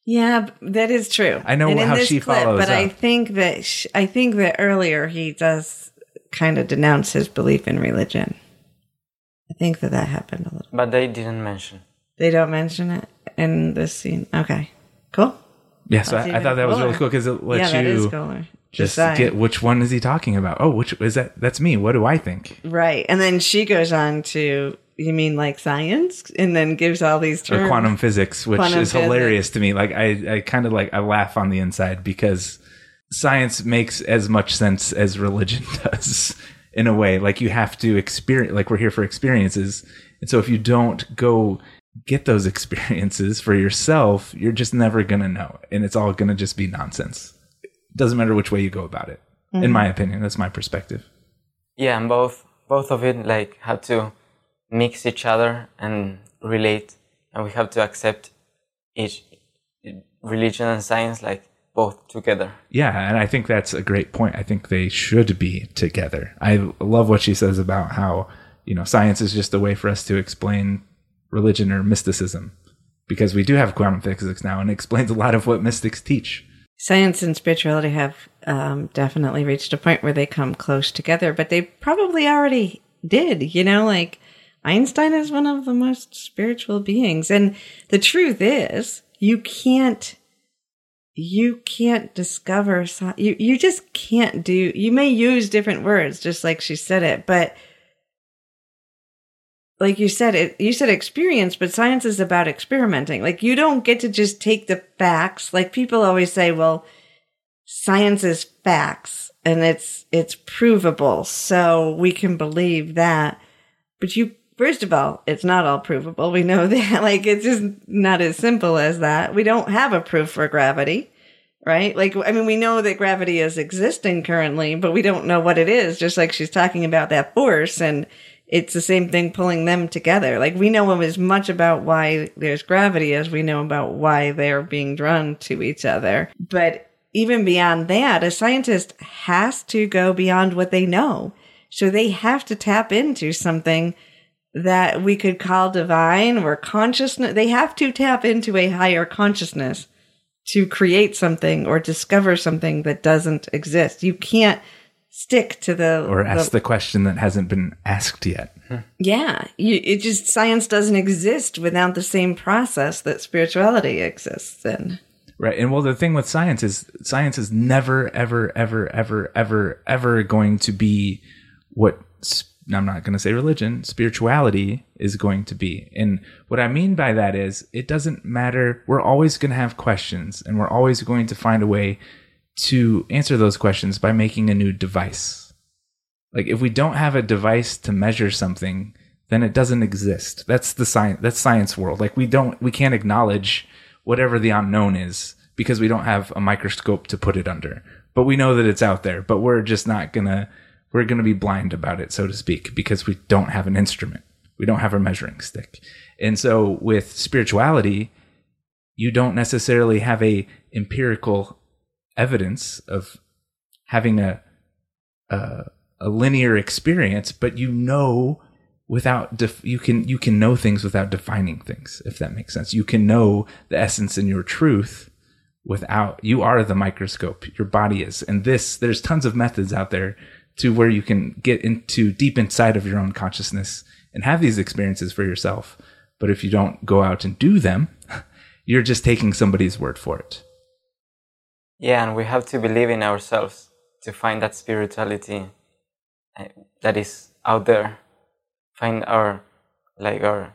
Yeah, 0.06 0.50
that 0.62 0.90
is 0.90 1.10
true. 1.10 1.42
I 1.46 1.56
know 1.56 1.70
in 1.70 1.78
how 1.78 1.98
she 1.98 2.20
follows 2.20 2.60
but 2.60 2.70
I 2.70 2.88
think 2.88 3.30
that 3.36 3.64
sh- 3.64 3.86
I 3.94 4.08
think 4.08 4.36
that 4.36 4.56
earlier 4.58 5.08
he 5.08 5.34
does 5.34 5.89
kind 6.32 6.58
of 6.58 6.68
denounce 6.68 7.14
his 7.14 7.28
belief 7.28 7.68
in 7.68 7.80
religion. 7.80 8.36
I 9.50 9.54
think 9.56 9.80
that 9.80 9.92
that 9.92 10.08
happened 10.08 10.46
a 10.46 10.56
little. 10.56 10.68
But 10.72 10.92
they 10.92 11.08
didn't 11.08 11.44
mention. 11.44 11.82
They 12.18 12.30
don't 12.30 12.52
mention 12.52 12.92
it 12.92 13.10
in 13.38 13.74
this 13.74 13.94
scene. 13.94 14.28
Okay, 14.34 14.72
cool. 15.12 15.36
Yeah, 15.88 16.04
so 16.04 16.18
I, 16.18 16.38
I 16.38 16.44
thought 16.44 16.56
that 16.56 16.68
was 16.68 16.80
really 16.80 16.94
cool 16.94 17.08
because 17.08 17.26
it 17.26 17.44
lets 17.44 17.74
yeah, 17.74 17.82
you 17.82 18.10
that 18.10 18.38
is 18.38 18.46
just 18.72 18.96
saying. 18.96 19.18
get 19.18 19.36
which 19.36 19.64
one 19.64 19.82
is 19.82 19.90
he 19.90 20.00
talking 20.00 20.36
about. 20.36 20.58
Oh, 20.60 20.70
which 20.70 20.94
is 21.02 21.16
that? 21.16 21.40
That's 21.40 21.60
me. 21.60 21.78
What 21.78 21.94
do 21.94 22.06
I 22.06 22.18
think? 22.18 22.60
right, 22.64 23.06
and 23.10 23.20
then 23.20 23.40
she 23.40 23.66
goes 23.66 23.92
on 23.92 24.22
to 24.24 24.78
you 24.98 25.14
mean 25.14 25.36
like 25.36 25.58
science, 25.58 26.30
and 26.38 26.56
then 26.56 26.76
gives 26.76 27.02
all 27.02 27.20
these 27.20 27.42
Or 27.44 27.56
terms. 27.56 27.70
quantum 27.70 27.98
physics, 27.98 28.46
which 28.46 28.60
Quantum 28.60 28.80
is 28.82 28.92
hilarious 28.92 29.50
to 29.52 29.60
me. 29.60 29.74
Like 29.74 29.94
I, 29.94 30.36
I 30.36 30.42
kind 30.42 30.66
of 30.66 30.74
like 30.74 30.94
I 30.94 31.00
laugh 31.00 31.38
on 31.38 31.50
the 31.50 31.60
inside 31.60 32.04
because 32.04 32.59
science 33.12 33.64
makes 33.64 34.02
as 34.02 34.30
much 34.30 34.56
sense 34.56 34.94
as 34.94 35.20
religion 35.20 35.64
does 35.84 36.36
in 36.74 36.88
a 36.88 36.94
way. 36.94 37.20
Like 37.20 37.42
you 37.42 37.50
have 37.50 37.78
to 37.80 37.98
experience. 37.98 38.54
Like 38.54 38.70
we're 38.70 38.78
here 38.78 38.92
for 38.92 39.04
experiences, 39.04 39.86
and 40.22 40.30
so 40.30 40.40
if 40.40 40.50
you 40.50 40.58
don't 40.58 41.16
go 41.16 41.60
get 42.06 42.26
those 42.26 42.46
experiences 42.54 43.42
for 43.42 43.56
yourself, 43.56 44.34
you're 44.36 44.52
just 44.52 44.74
never 44.74 45.04
gonna 45.04 45.30
know, 45.30 45.60
and 45.72 45.84
it's 45.84 45.96
all 45.96 46.14
gonna 46.14 46.36
just 46.36 46.58
be 46.58 46.68
nonsense. 46.68 47.34
It 47.64 47.72
doesn't 47.96 48.18
matter 48.18 48.36
which 48.36 48.52
way 48.52 48.62
you 48.62 48.70
go 48.70 48.84
about 48.84 49.10
it. 49.10 49.22
In 49.52 49.62
mm-hmm. 49.62 49.72
my 49.72 49.88
opinion, 49.88 50.22
that's 50.22 50.38
my 50.38 50.50
perspective. 50.50 51.10
Yeah, 51.76 51.98
and 51.98 52.08
both 52.08 52.46
both 52.68 52.92
of 52.92 53.04
it 53.04 53.26
like 53.26 53.58
have 53.62 53.82
to 53.82 54.12
mix 54.70 55.06
each 55.06 55.26
other 55.26 55.70
and 55.80 56.20
relate, 56.44 56.96
and 57.34 57.44
we 57.44 57.52
have 57.52 57.72
to 57.72 57.82
accept 57.82 58.30
each 58.96 59.24
religion 60.22 60.68
and 60.68 60.84
science 60.84 61.24
like 61.24 61.49
both 61.80 62.10
together. 62.10 62.52
Yeah, 62.70 63.08
and 63.08 63.18
I 63.18 63.26
think 63.26 63.48
that's 63.48 63.74
a 63.74 63.82
great 63.82 64.12
point. 64.12 64.36
I 64.36 64.44
think 64.44 64.68
they 64.68 64.90
should 64.90 65.40
be 65.40 65.68
together. 65.76 66.36
I 66.42 66.74
love 66.82 67.08
what 67.08 67.22
she 67.22 67.34
says 67.34 67.58
about 67.58 67.94
how, 67.94 68.28
you 68.66 68.76
know, 68.76 68.84
science 68.84 69.22
is 69.22 69.34
just 69.34 69.54
a 69.54 69.60
way 69.60 69.76
for 69.76 69.88
us 69.88 70.04
to 70.08 70.18
explain 70.18 70.84
religion 71.32 71.72
or 71.72 71.82
mysticism 71.82 72.52
because 73.08 73.34
we 73.34 73.44
do 73.44 73.54
have 73.54 73.76
quantum 73.76 74.02
physics 74.02 74.44
now 74.44 74.60
and 74.60 74.70
it 74.70 74.74
explains 74.74 75.10
a 75.10 75.14
lot 75.14 75.34
of 75.34 75.48
what 75.48 75.64
mystics 75.64 76.02
teach. 76.02 76.46
Science 76.76 77.24
and 77.24 77.38
spirituality 77.38 77.92
have 77.92 78.28
um, 78.46 78.88
definitely 78.88 79.46
reached 79.46 79.72
a 79.72 79.78
point 79.78 80.04
where 80.04 80.12
they 80.12 80.26
come 80.26 80.54
close 80.54 80.92
together, 80.92 81.32
but 81.32 81.48
they 81.48 81.62
probably 81.62 82.28
already 82.28 82.82
did. 83.08 83.56
You 83.56 83.64
know, 83.64 83.86
like 83.86 84.20
Einstein 84.66 85.14
is 85.14 85.32
one 85.32 85.48
of 85.48 85.64
the 85.64 85.74
most 85.74 86.14
spiritual 86.14 86.82
beings, 86.82 87.32
and 87.32 87.56
the 87.88 88.00
truth 88.00 88.42
is, 88.42 89.02
you 89.18 89.38
can't, 89.38 90.16
you 91.20 91.58
can't 91.66 92.14
discover. 92.16 92.86
You 93.18 93.36
you 93.40 93.58
just 93.58 93.92
can't 93.94 94.44
do. 94.44 94.72
You 94.74 94.92
may 94.92 95.10
use 95.10 95.50
different 95.50 95.84
words, 95.84 96.20
just 96.20 96.44
like 96.44 96.62
she 96.62 96.76
said 96.76 97.04
it, 97.04 97.26
but 97.26 97.56
like 99.80 99.98
you 99.98 100.10
said 100.10 100.36
it 100.36 100.60
you 100.60 100.74
said 100.74 100.90
experience 100.90 101.56
but 101.56 101.72
science 101.72 102.04
is 102.04 102.20
about 102.20 102.48
experimenting 102.50 103.22
like 103.22 103.42
you 103.42 103.56
don't 103.56 103.86
get 103.86 104.00
to 104.02 104.10
just 104.10 104.42
take 104.42 104.68
the 104.68 104.84
facts 104.98 105.54
like 105.54 105.72
people 105.72 106.02
always 106.02 106.34
say 106.34 106.52
well 106.52 106.86
science 107.64 108.24
is 108.24 108.44
facts 108.44 109.32
and 109.46 109.64
it's 109.64 110.06
it's 110.12 110.36
provable 110.46 111.24
so 111.24 111.96
we 111.96 112.12
can 112.12 112.36
believe 112.36 112.96
that 112.96 113.40
but 114.02 114.16
you 114.18 114.36
first 114.60 114.84
of 114.84 114.92
all 114.92 115.24
it's 115.26 115.46
not 115.46 115.66
all 115.66 115.80
provable 115.80 116.32
we 116.32 116.44
know 116.44 116.68
that 116.68 117.02
like 117.02 117.26
it's 117.26 117.46
just 117.46 117.64
not 117.88 118.20
as 118.20 118.36
simple 118.36 118.78
as 118.78 119.00
that 119.00 119.34
we 119.34 119.42
don't 119.42 119.70
have 119.70 119.94
a 119.94 120.02
proof 120.02 120.30
for 120.30 120.48
gravity 120.50 121.10
right 121.66 121.96
like 121.96 122.14
i 122.18 122.32
mean 122.34 122.46
we 122.46 122.58
know 122.58 122.82
that 122.82 122.98
gravity 122.98 123.40
is 123.40 123.58
existing 123.58 124.22
currently 124.22 124.76
but 124.76 124.92
we 124.92 125.02
don't 125.02 125.26
know 125.26 125.40
what 125.40 125.58
it 125.58 125.70
is 125.70 125.98
just 125.98 126.18
like 126.18 126.34
she's 126.34 126.50
talking 126.50 126.84
about 126.84 127.10
that 127.10 127.34
force 127.34 127.80
and 127.80 128.06
it's 128.50 128.74
the 128.74 128.82
same 128.82 129.10
thing 129.10 129.32
pulling 129.32 129.66
them 129.66 129.88
together. 129.88 130.40
Like 130.40 130.56
we 130.56 130.72
know 130.72 131.00
as 131.02 131.20
much 131.20 131.50
about 131.50 131.84
why 131.84 132.32
there's 132.36 132.64
gravity 132.64 133.14
as 133.14 133.30
we 133.30 133.44
know 133.44 133.62
about 133.62 133.94
why 133.94 134.32
they're 134.32 134.64
being 134.64 134.96
drawn 134.96 135.36
to 135.42 135.62
each 135.62 135.86
other. 135.86 136.32
But 136.40 136.90
even 137.14 137.46
beyond 137.46 137.88
that, 137.90 138.24
a 138.24 138.32
scientist 138.32 139.00
has 139.02 139.62
to 139.66 139.86
go 139.86 140.14
beyond 140.14 140.54
what 140.54 140.72
they 140.72 140.88
know. 140.88 141.32
So 141.70 141.92
they 141.92 142.10
have 142.10 142.44
to 142.46 142.56
tap 142.56 142.92
into 142.92 143.34
something 143.34 143.94
that 144.64 145.02
we 145.02 145.16
could 145.16 145.40
call 145.40 145.72
divine 145.72 146.38
or 146.38 146.56
consciousness. 146.56 147.34
They 147.34 147.48
have 147.48 147.76
to 147.76 147.92
tap 147.92 148.26
into 148.26 148.58
a 148.58 148.70
higher 148.70 149.06
consciousness 149.06 149.88
to 150.48 150.66
create 150.66 151.16
something 151.16 151.68
or 151.68 151.80
discover 151.80 152.36
something 152.36 152.84
that 152.84 153.04
doesn't 153.04 153.50
exist. 153.54 154.04
You 154.04 154.14
can't 154.14 154.62
stick 155.10 155.60
to 155.62 155.76
the 155.76 156.06
Or 156.08 156.26
ask 156.26 156.52
the 156.52 156.62
question 156.62 157.04
that 157.04 157.18
hasn't 157.18 157.50
been 157.50 157.76
asked 157.86 158.26
yet. 158.26 158.56
yeah, 159.00 159.48
you, 159.58 159.80
it 159.84 160.02
just 160.02 160.28
science 160.28 160.68
doesn't 160.68 160.96
exist 160.96 161.60
without 161.60 161.96
the 161.96 162.04
same 162.04 162.36
process 162.36 163.02
that 163.02 163.22
spirituality 163.22 164.02
exists 164.02 164.66
in. 164.66 165.00
Right. 165.38 165.58
And 165.58 165.72
well, 165.72 165.82
the 165.82 165.96
thing 165.96 166.14
with 166.14 166.28
science 166.28 166.64
is 166.64 166.90
science 167.02 167.38
is 167.38 167.52
never, 167.52 168.14
ever, 168.14 168.56
ever, 168.58 168.94
ever, 168.94 169.32
ever, 169.36 169.82
ever 169.88 170.24
going 170.24 170.60
to 170.60 170.72
be 170.72 171.22
what 171.72 172.00
I'm 172.74 172.86
not 172.86 173.04
going 173.04 173.14
to 173.14 173.20
say 173.20 173.34
religion, 173.34 173.84
spirituality 173.84 174.86
is 174.96 175.16
going 175.16 175.46
to 175.46 175.56
be. 175.56 175.90
And 175.96 176.20
what 176.48 176.60
I 176.60 176.68
mean 176.68 176.96
by 176.96 177.14
that 177.14 177.36
is 177.36 177.68
it 177.74 177.88
doesn't 177.88 178.24
matter. 178.24 178.84
We're 178.88 179.02
always 179.02 179.38
going 179.38 179.50
to 179.50 179.56
have 179.56 179.78
questions 179.78 180.44
and 180.46 180.60
we're 180.60 180.70
always 180.70 181.02
going 181.02 181.26
to 181.28 181.36
find 181.36 181.64
a 181.64 181.68
way 181.68 182.00
to 182.58 183.06
answer 183.10 183.38
those 183.38 183.58
questions 183.58 183.98
by 183.98 184.12
making 184.12 184.50
a 184.50 184.54
new 184.54 184.72
device. 184.72 185.54
Like 186.34 186.48
if 186.48 186.62
we 186.62 186.70
don't 186.70 186.96
have 186.96 187.16
a 187.16 187.22
device 187.22 187.78
to 187.78 187.92
measure 187.92 188.30
something, 188.30 188.96
then 189.30 189.42
it 189.42 189.54
doesn't 189.54 189.84
exist. 189.84 190.46
That's 190.46 190.74
the 190.74 190.86
science. 190.86 191.20
That's 191.22 191.40
science 191.40 191.78
world. 191.78 192.00
Like 192.00 192.16
we 192.16 192.28
don't, 192.28 192.62
we 192.62 192.72
can't 192.72 192.94
acknowledge 192.94 193.68
whatever 194.04 194.38
the 194.38 194.50
unknown 194.52 194.96
is 194.96 195.36
because 195.56 195.80
we 195.80 195.88
don't 195.88 196.06
have 196.06 196.32
a 196.36 196.42
microscope 196.42 197.08
to 197.08 197.18
put 197.18 197.38
it 197.38 197.48
under. 197.48 197.84
But 198.14 198.24
we 198.24 198.36
know 198.36 198.56
that 198.56 198.66
it's 198.66 198.82
out 198.82 199.04
there. 199.04 199.22
But 199.22 199.40
we're 199.40 199.62
just 199.62 199.88
not 199.88 200.14
gonna, 200.14 200.50
we're 200.92 201.06
gonna 201.06 201.24
be 201.24 201.34
blind 201.34 201.74
about 201.74 202.00
it, 202.00 202.12
so 202.12 202.28
to 202.28 202.34
speak, 202.34 202.76
because 202.76 203.06
we 203.06 203.16
don't 203.28 203.50
have 203.50 203.68
an 203.68 203.76
instrument. 203.76 204.24
We 204.58 204.66
don't 204.66 204.80
have 204.80 204.94
a 204.94 205.00
measuring 205.00 205.40
stick. 205.40 205.80
And 206.20 206.38
so 206.38 206.78
with 206.82 207.12
spirituality, 207.12 208.12
you 208.96 209.12
don't 209.12 209.36
necessarily 209.36 210.00
have 210.00 210.22
a 210.22 210.48
empirical 210.74 211.60
evidence 212.18 212.80
of 212.80 213.18
having 213.86 214.20
a, 214.20 214.42
a 215.30 215.66
a 216.02 216.10
linear 216.10 216.56
experience, 216.56 217.32
but 217.32 217.58
you 217.58 217.72
know 217.72 218.42
without 218.90 219.38
def- 219.38 219.64
you 219.64 219.80
can 219.80 220.06
you 220.08 220.18
can 220.18 220.40
know 220.40 220.56
things 220.56 220.84
without 220.84 221.10
defining 221.10 221.60
things 221.60 222.02
if 222.06 222.18
that 222.18 222.34
makes 222.34 222.56
sense 222.56 222.74
you 222.74 222.84
can 222.84 223.06
know 223.06 223.46
the 223.70 223.78
essence 223.78 224.18
in 224.18 224.28
your 224.28 224.42
truth 224.44 225.12
without 225.64 226.20
you 226.24 226.42
are 226.42 226.64
the 226.64 226.76
microscope 226.76 227.46
your 227.58 227.68
body 227.68 228.02
is 228.02 228.24
and 228.24 228.44
this 228.44 228.76
there's 228.76 229.00
tons 229.00 229.26
of 229.26 229.36
methods 229.36 229.72
out 229.72 229.92
there 229.92 230.18
to 230.60 230.74
where 230.74 230.90
you 230.90 231.02
can 231.02 231.36
get 231.44 231.62
into 231.62 232.12
deep 232.12 232.38
inside 232.38 232.78
of 232.78 232.86
your 232.86 233.00
own 233.00 233.12
consciousness 233.12 233.84
and 234.14 234.24
have 234.24 234.42
these 234.42 234.58
experiences 234.58 235.12
for 235.14 235.24
yourself 235.24 235.78
but 236.20 236.30
if 236.30 236.44
you 236.44 236.50
don't 236.50 236.86
go 236.86 237.04
out 237.04 237.26
and 237.26 237.40
do 237.40 237.60
them 237.60 237.88
you're 238.66 238.82
just 238.84 239.04
taking 239.04 239.34
somebody's 239.34 239.80
word 239.80 239.98
for 239.98 240.20
it 240.20 240.44
Yeah, 241.80 242.04
and 242.04 242.16
we 242.16 242.26
have 242.26 242.46
to 242.48 242.60
believe 242.60 242.90
in 242.90 243.02
ourselves 243.04 243.70
to 244.04 244.12
find 244.12 244.42
that 244.42 244.54
spirituality 244.54 245.46
uh, 246.38 246.46
that 246.82 246.98
is 246.98 247.30
out 247.46 247.66
there. 247.66 247.98
Find 248.74 249.04
our 249.06 249.42
like 249.98 250.22
our 250.24 250.54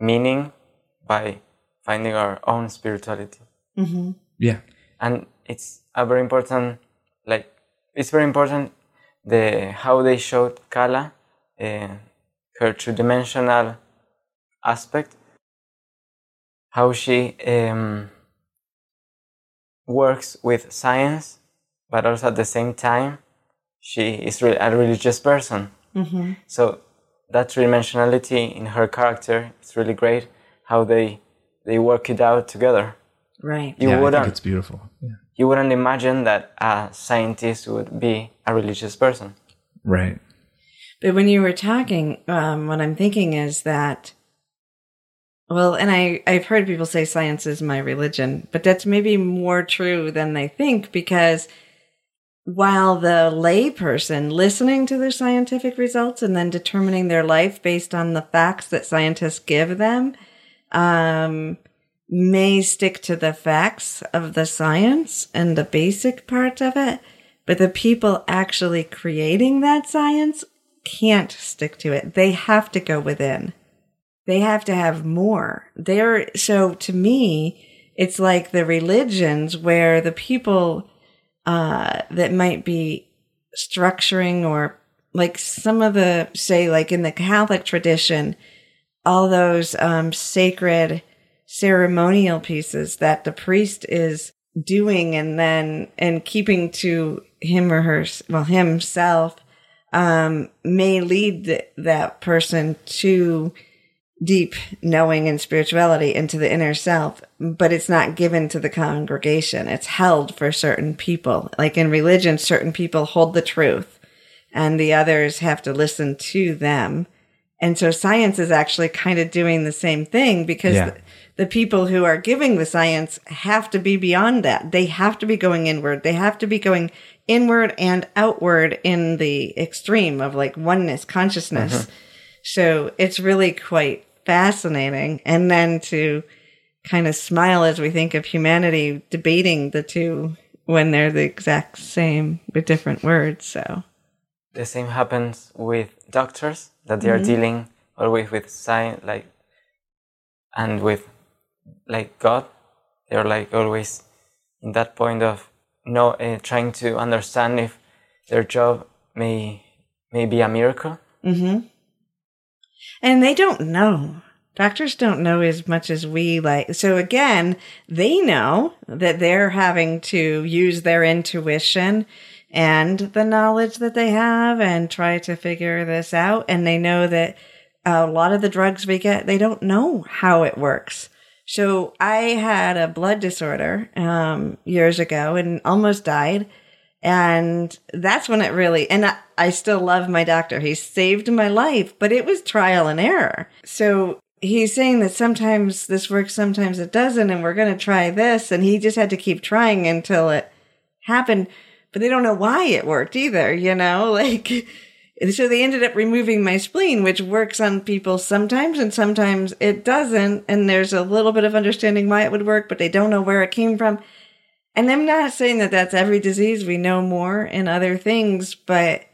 meaning 0.00 0.52
by 1.06 1.40
finding 1.84 2.14
our 2.14 2.40
own 2.46 2.68
spirituality. 2.68 3.40
yeah 4.38 4.58
and 5.00 5.26
it's 5.46 5.82
a 5.94 6.04
very 6.06 6.20
important 6.20 6.78
like 7.26 7.46
it's 7.94 8.10
very 8.10 8.24
important 8.24 8.70
the 9.24 9.72
how 9.72 10.02
they 10.02 10.16
showed 10.16 10.58
Kala 10.70 11.12
uh, 11.60 11.88
her 12.58 12.72
two-dimensional 12.72 13.76
aspect 14.64 15.16
how 16.70 16.92
she 16.92 17.36
um, 17.46 18.10
works 19.86 20.36
with 20.42 20.72
science 20.72 21.38
but 21.90 22.06
also 22.06 22.28
at 22.28 22.36
the 22.36 22.44
same 22.44 22.74
time 22.74 23.18
she 23.80 24.14
is 24.14 24.42
re- 24.42 24.56
a 24.56 24.76
religious 24.76 25.18
person. 25.18 25.70
So 26.46 26.80
that 27.30 27.50
three-dimensionality 27.50 28.54
in 28.54 28.66
her 28.66 28.86
character 28.86 29.52
is 29.62 29.76
really 29.76 29.94
great 29.94 30.28
how 30.64 30.84
they 30.84 31.20
they 31.64 31.78
work 31.78 32.08
it 32.10 32.20
out 32.20 32.48
together. 32.48 32.96
Right. 33.42 33.74
you 33.78 33.88
yeah, 33.88 33.98
I 33.98 34.00
wouldn't 34.00 34.24
think 34.24 34.32
it's 34.32 34.40
beautiful. 34.40 34.80
Yeah 35.00 35.21
you 35.36 35.48
wouldn't 35.48 35.72
imagine 35.72 36.24
that 36.24 36.52
a 36.58 36.88
scientist 36.92 37.66
would 37.68 37.98
be 37.98 38.30
a 38.46 38.54
religious 38.54 38.96
person. 38.96 39.34
right 39.84 40.18
But 41.00 41.14
when 41.14 41.28
you 41.28 41.42
were 41.42 41.52
talking, 41.52 42.18
um, 42.28 42.66
what 42.66 42.80
I'm 42.80 42.96
thinking 42.96 43.32
is 43.32 43.62
that, 43.62 44.12
well, 45.48 45.74
and 45.74 45.90
I, 45.90 46.22
I've 46.26 46.46
heard 46.46 46.66
people 46.66 46.86
say 46.86 47.04
science 47.04 47.46
is 47.46 47.60
my 47.62 47.78
religion, 47.78 48.46
but 48.52 48.62
that's 48.62 48.86
maybe 48.86 49.16
more 49.16 49.62
true 49.62 50.10
than 50.10 50.32
they 50.32 50.48
think 50.48 50.92
because 50.92 51.48
while 52.44 52.96
the 52.96 53.30
layperson 53.32 54.32
listening 54.32 54.86
to 54.86 54.98
the 54.98 55.12
scientific 55.12 55.78
results 55.78 56.22
and 56.22 56.34
then 56.34 56.50
determining 56.50 57.08
their 57.08 57.22
life 57.22 57.62
based 57.62 57.94
on 57.94 58.14
the 58.14 58.22
facts 58.22 58.68
that 58.68 58.84
scientists 58.86 59.38
give 59.38 59.78
them, 59.78 60.14
um, 60.72 61.56
may 62.14 62.60
stick 62.60 63.00
to 63.00 63.16
the 63.16 63.32
facts 63.32 64.02
of 64.12 64.34
the 64.34 64.44
science 64.44 65.28
and 65.32 65.56
the 65.56 65.64
basic 65.64 66.26
part 66.26 66.60
of 66.60 66.76
it, 66.76 67.00
but 67.46 67.56
the 67.56 67.70
people 67.70 68.22
actually 68.28 68.84
creating 68.84 69.62
that 69.62 69.88
science 69.88 70.44
can't 70.84 71.32
stick 71.32 71.78
to 71.78 71.90
it. 71.90 72.12
They 72.12 72.32
have 72.32 72.70
to 72.72 72.80
go 72.80 73.00
within. 73.00 73.54
They 74.26 74.40
have 74.40 74.62
to 74.66 74.74
have 74.74 75.06
more. 75.06 75.70
They're, 75.74 76.28
so 76.36 76.74
to 76.74 76.92
me, 76.92 77.66
it's 77.96 78.18
like 78.18 78.50
the 78.50 78.66
religions 78.66 79.56
where 79.56 80.02
the 80.02 80.12
people, 80.12 80.90
uh, 81.46 82.02
that 82.10 82.32
might 82.32 82.62
be 82.62 83.08
structuring 83.56 84.44
or 84.44 84.78
like 85.14 85.38
some 85.38 85.80
of 85.80 85.94
the, 85.94 86.28
say, 86.34 86.70
like 86.70 86.92
in 86.92 87.02
the 87.02 87.12
Catholic 87.12 87.64
tradition, 87.64 88.36
all 89.06 89.30
those, 89.30 89.74
um, 89.76 90.12
sacred 90.12 91.02
ceremonial 91.54 92.40
pieces 92.40 92.96
that 92.96 93.24
the 93.24 93.32
priest 93.32 93.84
is 93.90 94.32
doing 94.64 95.14
and 95.14 95.38
then, 95.38 95.86
and 95.98 96.24
keeping 96.24 96.70
to 96.70 97.22
him 97.42 97.70
or 97.70 97.82
her, 97.82 98.06
well, 98.30 98.44
himself, 98.44 99.36
um, 99.92 100.48
may 100.64 101.02
lead 101.02 101.44
th- 101.44 101.68
that 101.76 102.22
person 102.22 102.74
to 102.86 103.52
deep 104.24 104.54
knowing 104.80 105.28
and 105.28 105.42
spirituality 105.42 106.14
into 106.14 106.38
the 106.38 106.50
inner 106.50 106.72
self, 106.72 107.20
but 107.38 107.70
it's 107.70 107.88
not 107.88 108.16
given 108.16 108.48
to 108.48 108.58
the 108.58 108.70
congregation. 108.70 109.68
It's 109.68 109.86
held 109.86 110.34
for 110.34 110.52
certain 110.52 110.94
people. 110.94 111.50
Like 111.58 111.76
in 111.76 111.90
religion, 111.90 112.38
certain 112.38 112.72
people 112.72 113.04
hold 113.04 113.34
the 113.34 113.42
truth 113.42 114.00
and 114.54 114.80
the 114.80 114.94
others 114.94 115.40
have 115.40 115.60
to 115.62 115.74
listen 115.74 116.16
to 116.16 116.54
them. 116.54 117.06
And 117.60 117.76
so 117.76 117.90
science 117.90 118.38
is 118.38 118.50
actually 118.50 118.88
kind 118.88 119.18
of 119.18 119.30
doing 119.30 119.64
the 119.64 119.72
same 119.72 120.06
thing 120.06 120.46
because 120.46 120.76
Yeah. 120.76 120.94
The, 121.36 121.46
people 121.46 121.86
who 121.86 122.04
are 122.04 122.16
giving 122.16 122.56
the 122.56 122.66
science 122.66 123.18
have 123.26 123.70
to 123.70 123.78
be 123.78 123.96
beyond 123.96 124.44
that. 124.44 124.72
They 124.72 124.86
have 124.86 125.18
to 125.18 125.26
be 125.26 125.36
going 125.36 125.66
inward. 125.66 126.02
They 126.02 126.12
have 126.12 126.38
to 126.38 126.46
be 126.46 126.58
going 126.58 126.90
inward 127.26 127.74
and 127.78 128.06
outward 128.16 128.78
in 128.84 129.16
the 129.16 129.58
extreme 129.58 130.20
of 130.20 130.34
like 130.34 130.56
oneness 130.56 131.04
consciousness. 131.04 131.72
Mm-hmm. 131.72 131.92
So 132.44 132.92
it's 132.98 133.20
really 133.20 133.52
quite 133.52 134.06
fascinating. 134.26 135.20
And 135.24 135.50
then 135.50 135.80
to 135.80 136.22
kind 136.84 137.06
of 137.06 137.14
smile 137.14 137.64
as 137.64 137.80
we 137.80 137.90
think 137.90 138.14
of 138.14 138.24
humanity 138.24 139.02
debating 139.10 139.70
the 139.70 139.82
two 139.82 140.36
when 140.64 140.90
they're 140.90 141.12
the 141.12 141.22
exact 141.22 141.78
same 141.78 142.40
with 142.54 142.64
different 142.64 143.02
words. 143.02 143.44
So 143.46 143.84
The 144.54 144.66
same 144.66 144.88
happens 144.88 145.52
with 145.56 145.90
doctors 146.10 146.70
that 146.86 147.00
they 147.00 147.10
are 147.10 147.16
mm-hmm. 147.16 147.24
dealing 147.24 147.68
always 147.96 148.30
with 148.30 148.50
science, 148.50 149.02
like, 149.04 149.26
and 150.56 150.82
with 150.82 151.08
like 151.86 152.18
God. 152.18 152.46
They're 153.08 153.24
like 153.24 153.52
always 153.52 154.02
in 154.62 154.72
that 154.72 154.96
point 154.96 155.22
of 155.22 155.48
no 155.84 156.10
uh, 156.10 156.38
trying 156.42 156.72
to 156.72 156.96
understand 156.96 157.60
if 157.60 157.78
their 158.28 158.44
job 158.44 158.86
may 159.14 159.64
may 160.12 160.26
be 160.26 160.40
a 160.40 160.48
miracle. 160.48 160.98
Mm-hmm. 161.24 161.66
And 163.02 163.22
they 163.22 163.34
don't 163.34 163.60
know. 163.60 164.22
Doctors 164.54 164.94
don't 164.94 165.22
know 165.22 165.40
as 165.40 165.66
much 165.66 165.88
as 165.88 166.06
we 166.06 166.38
like. 166.38 166.74
So 166.74 166.96
again, 166.98 167.56
they 167.88 168.20
know 168.20 168.74
that 168.86 169.18
they're 169.18 169.50
having 169.50 170.00
to 170.02 170.44
use 170.44 170.82
their 170.82 171.02
intuition 171.02 172.06
and 172.50 172.98
the 172.98 173.24
knowledge 173.24 173.76
that 173.78 173.94
they 173.94 174.10
have 174.10 174.60
and 174.60 174.90
try 174.90 175.18
to 175.20 175.36
figure 175.36 175.86
this 175.86 176.12
out. 176.12 176.44
And 176.48 176.66
they 176.66 176.76
know 176.76 177.06
that 177.06 177.38
a 177.86 178.06
lot 178.06 178.32
of 178.32 178.42
the 178.42 178.50
drugs 178.50 178.86
we 178.86 178.98
get, 178.98 179.26
they 179.26 179.38
don't 179.38 179.62
know 179.62 180.02
how 180.02 180.42
it 180.42 180.58
works. 180.58 181.08
So 181.46 181.94
I 181.98 182.14
had 182.14 182.76
a 182.76 182.88
blood 182.88 183.20
disorder, 183.20 183.90
um, 183.96 184.58
years 184.64 184.98
ago 184.98 185.36
and 185.36 185.60
almost 185.64 186.04
died. 186.04 186.48
And 187.02 187.76
that's 187.92 188.28
when 188.28 188.42
it 188.42 188.52
really, 188.52 188.88
and 188.88 189.04
I, 189.04 189.16
I 189.36 189.50
still 189.50 189.80
love 189.80 190.08
my 190.08 190.22
doctor. 190.22 190.60
He 190.60 190.74
saved 190.74 191.30
my 191.30 191.48
life, 191.48 191.98
but 191.98 192.12
it 192.12 192.24
was 192.24 192.42
trial 192.42 192.86
and 192.86 193.00
error. 193.00 193.50
So 193.64 194.20
he's 194.40 194.72
saying 194.72 195.00
that 195.00 195.10
sometimes 195.10 195.86
this 195.86 196.08
works, 196.08 196.32
sometimes 196.32 196.78
it 196.78 196.92
doesn't, 196.92 197.30
and 197.30 197.42
we're 197.42 197.54
going 197.54 197.72
to 197.72 197.84
try 197.84 198.10
this. 198.10 198.52
And 198.52 198.62
he 198.62 198.78
just 198.78 198.96
had 198.96 199.10
to 199.10 199.16
keep 199.16 199.40
trying 199.40 199.86
until 199.88 200.30
it 200.30 200.52
happened. 201.00 201.48
But 201.92 202.00
they 202.00 202.08
don't 202.08 202.22
know 202.22 202.34
why 202.34 202.66
it 202.66 202.86
worked 202.86 203.16
either, 203.16 203.52
you 203.52 203.74
know, 203.74 204.12
like, 204.12 204.66
so 205.30 205.46
they 205.46 205.62
ended 205.62 205.82
up 205.82 205.94
removing 205.94 206.42
my 206.42 206.56
spleen, 206.56 207.02
which 207.02 207.20
works 207.20 207.60
on 207.60 207.82
people 207.82 208.18
sometimes 208.18 208.78
and 208.78 208.92
sometimes 208.92 209.54
it 209.60 209.84
doesn't. 209.84 210.44
And 210.48 210.68
there's 210.68 210.92
a 210.92 211.02
little 211.02 211.32
bit 211.32 211.44
of 211.44 211.54
understanding 211.54 212.08
why 212.08 212.22
it 212.24 212.32
would 212.32 212.46
work, 212.46 212.68
but 212.68 212.78
they 212.78 212.88
don't 212.88 213.10
know 213.10 213.22
where 213.22 213.42
it 213.42 213.50
came 213.50 213.78
from. 213.78 214.00
And 214.74 214.90
I'm 214.90 215.04
not 215.04 215.32
saying 215.32 215.58
that 215.58 215.70
that's 215.70 215.94
every 215.94 216.18
disease. 216.18 216.64
We 216.64 216.78
know 216.78 217.02
more 217.02 217.44
in 217.44 217.68
other 217.68 217.98
things, 217.98 218.54
but 218.54 219.04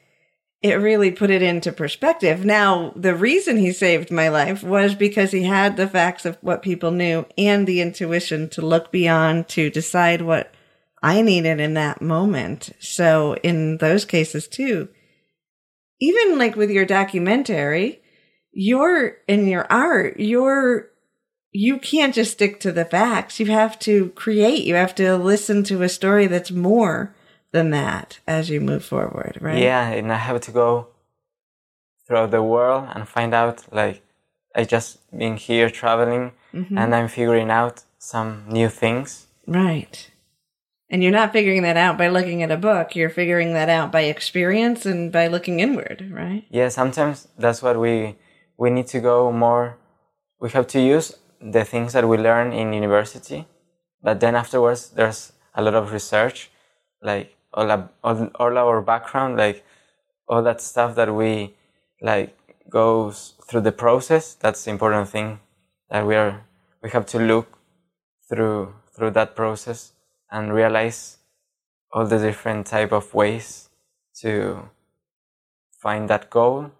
it 0.62 0.74
really 0.74 1.10
put 1.10 1.30
it 1.30 1.42
into 1.42 1.72
perspective. 1.72 2.44
Now, 2.44 2.92
the 2.96 3.14
reason 3.14 3.56
he 3.56 3.72
saved 3.72 4.10
my 4.10 4.28
life 4.28 4.62
was 4.62 4.94
because 4.94 5.30
he 5.30 5.44
had 5.44 5.76
the 5.76 5.88
facts 5.88 6.24
of 6.24 6.38
what 6.40 6.62
people 6.62 6.90
knew 6.90 7.26
and 7.36 7.66
the 7.66 7.80
intuition 7.80 8.48
to 8.50 8.62
look 8.62 8.90
beyond 8.90 9.48
to 9.48 9.70
decide 9.70 10.22
what 10.22 10.52
I 11.02 11.22
needed 11.22 11.60
in 11.60 11.74
that 11.74 12.02
moment. 12.02 12.70
So 12.80 13.34
in 13.42 13.78
those 13.78 14.04
cases 14.04 14.48
too, 14.48 14.88
even 16.00 16.38
like 16.38 16.56
with 16.56 16.70
your 16.70 16.84
documentary, 16.84 18.00
you're 18.52 19.16
in 19.26 19.46
your 19.46 19.66
art, 19.70 20.18
you're 20.18 20.90
you 21.50 21.78
can't 21.78 22.14
just 22.14 22.32
stick 22.32 22.60
to 22.60 22.72
the 22.72 22.84
facts. 22.84 23.40
You 23.40 23.46
have 23.46 23.78
to 23.80 24.10
create. 24.10 24.64
You 24.64 24.74
have 24.74 24.94
to 24.96 25.16
listen 25.16 25.64
to 25.64 25.82
a 25.82 25.88
story 25.88 26.26
that's 26.26 26.50
more 26.50 27.14
than 27.52 27.70
that 27.70 28.20
as 28.26 28.50
you 28.50 28.60
move 28.60 28.84
forward, 28.84 29.38
right? 29.40 29.58
Yeah, 29.58 29.88
and 29.88 30.12
I 30.12 30.16
have 30.16 30.40
to 30.42 30.50
go 30.50 30.88
throughout 32.06 32.30
the 32.30 32.42
world 32.42 32.88
and 32.94 33.08
find 33.08 33.34
out. 33.34 33.64
Like, 33.72 34.02
I 34.54 34.64
just 34.64 34.98
been 35.16 35.36
here 35.36 35.70
traveling, 35.70 36.32
mm-hmm. 36.52 36.76
and 36.76 36.94
I'm 36.94 37.08
figuring 37.08 37.50
out 37.50 37.82
some 37.98 38.44
new 38.48 38.68
things. 38.68 39.26
Right. 39.46 40.10
And 40.90 41.02
you're 41.02 41.12
not 41.12 41.32
figuring 41.32 41.62
that 41.62 41.76
out 41.76 41.98
by 41.98 42.08
looking 42.08 42.42
at 42.42 42.50
a 42.50 42.56
book. 42.56 42.96
You're 42.96 43.10
figuring 43.10 43.52
that 43.52 43.68
out 43.68 43.92
by 43.92 44.02
experience 44.02 44.86
and 44.86 45.12
by 45.12 45.26
looking 45.26 45.60
inward, 45.60 46.10
right? 46.10 46.44
Yeah, 46.50 46.68
sometimes 46.70 47.28
that's 47.36 47.62
what 47.62 47.78
we 47.78 48.16
we 48.56 48.70
need 48.70 48.86
to 48.88 49.00
go 49.00 49.30
more. 49.30 49.76
We 50.40 50.48
have 50.50 50.66
to 50.68 50.80
use 50.80 51.14
the 51.40 51.64
things 51.64 51.92
that 51.92 52.08
we 52.08 52.16
learn 52.16 52.52
in 52.52 52.72
university, 52.72 53.46
but 54.02 54.20
then 54.20 54.34
afterwards 54.34 54.88
there's 54.88 55.32
a 55.54 55.62
lot 55.62 55.74
of 55.74 55.92
research, 55.92 56.50
like 57.02 57.36
all 57.52 57.70
all, 58.02 58.30
all 58.36 58.56
our 58.56 58.80
background, 58.80 59.36
like 59.36 59.64
all 60.26 60.42
that 60.42 60.62
stuff 60.62 60.94
that 60.94 61.14
we 61.14 61.54
like 62.00 62.34
goes 62.70 63.34
through 63.46 63.60
the 63.60 63.72
process. 63.72 64.34
That's 64.34 64.64
the 64.64 64.70
important 64.70 65.10
thing 65.10 65.40
that 65.90 66.06
we 66.06 66.16
are 66.16 66.46
we 66.82 66.88
have 66.90 67.04
to 67.06 67.18
look 67.18 67.58
through 68.30 68.74
through 68.96 69.10
that 69.10 69.36
process 69.36 69.92
and 70.30 70.52
realize 70.52 71.18
all 71.92 72.06
the 72.06 72.18
different 72.18 72.66
type 72.66 72.92
of 72.92 73.14
ways 73.14 73.68
to 74.20 74.68
find 75.78 76.08
that 76.10 76.28
goal, 76.30 76.70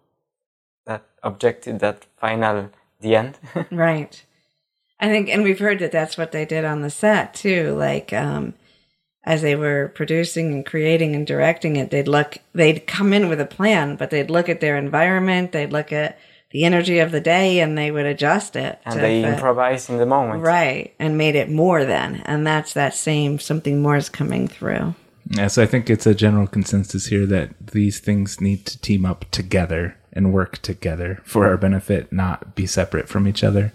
that 0.87 1.03
objective, 1.23 1.79
that 1.79 2.05
final 2.17 2.71
the 3.01 3.17
end. 3.17 3.39
Right. 3.71 4.25
I 5.01 5.09
think, 5.09 5.29
and 5.29 5.45
we've 5.45 5.61
heard 5.61 5.79
that 5.79 5.93
that's 5.93 6.19
what 6.19 6.33
they 6.33 6.45
did 6.45 6.65
on 6.65 6.83
the 6.83 6.91
set 6.91 7.33
too. 7.33 7.75
Like, 7.77 8.13
um, 8.13 8.55
as 9.25 9.43
they 9.43 9.55
were 9.55 9.93
producing 9.95 10.53
and 10.53 10.67
creating 10.67 11.15
and 11.15 11.27
directing 11.27 11.77
it, 11.77 11.91
they'd 11.91 12.09
look, 12.09 12.39
they'd 12.53 12.87
come 12.87 13.13
in 13.13 13.29
with 13.29 13.41
a 13.41 13.47
plan, 13.47 13.95
but 13.95 14.11
they'd 14.11 14.31
look 14.31 14.49
at 14.49 14.61
their 14.61 14.77
environment, 14.77 15.53
they'd 15.53 15.73
look 15.73 15.93
at 15.93 16.19
the 16.51 16.65
energy 16.65 16.99
of 16.99 17.11
the 17.13 17.21
day, 17.21 17.61
and 17.61 17.77
they 17.77 17.91
would 17.91 18.07
adjust 18.07 18.57
it. 18.57 18.81
and 18.85 19.01
they 19.01 19.23
fit. 19.23 19.35
improvise 19.35 19.89
in 19.89 19.99
the 19.99 20.07
moment. 20.07 20.43
Right. 20.43 20.95
And 20.99 21.19
made 21.19 21.35
it 21.35 21.51
more 21.51 21.85
then. 21.85 22.23
And 22.25 22.47
that's 22.47 22.73
that 22.73 22.95
same 22.95 23.39
something 23.39 23.83
more 23.83 23.97
is 23.97 24.09
coming 24.09 24.49
through. 24.49 24.95
Yeah, 25.31 25.49
so 25.49 25.63
I 25.63 25.67
think 25.67 25.91
it's 25.91 26.07
a 26.07 26.15
general 26.15 26.47
consensus 26.47 27.07
here 27.07 27.27
that 27.27 27.51
these 27.73 28.01
things 28.01 28.41
need 28.41 28.65
to 28.67 28.81
team 28.81 29.05
up 29.05 29.27
together 29.31 29.97
and 30.13 30.33
work 30.33 30.59
together 30.59 31.21
for 31.23 31.47
our 31.47 31.59
benefit, 31.59 32.11
not 32.11 32.55
be 32.55 32.67
separate 32.67 33.09
from 33.09 33.29
each 33.29 33.45
other. 33.45 33.75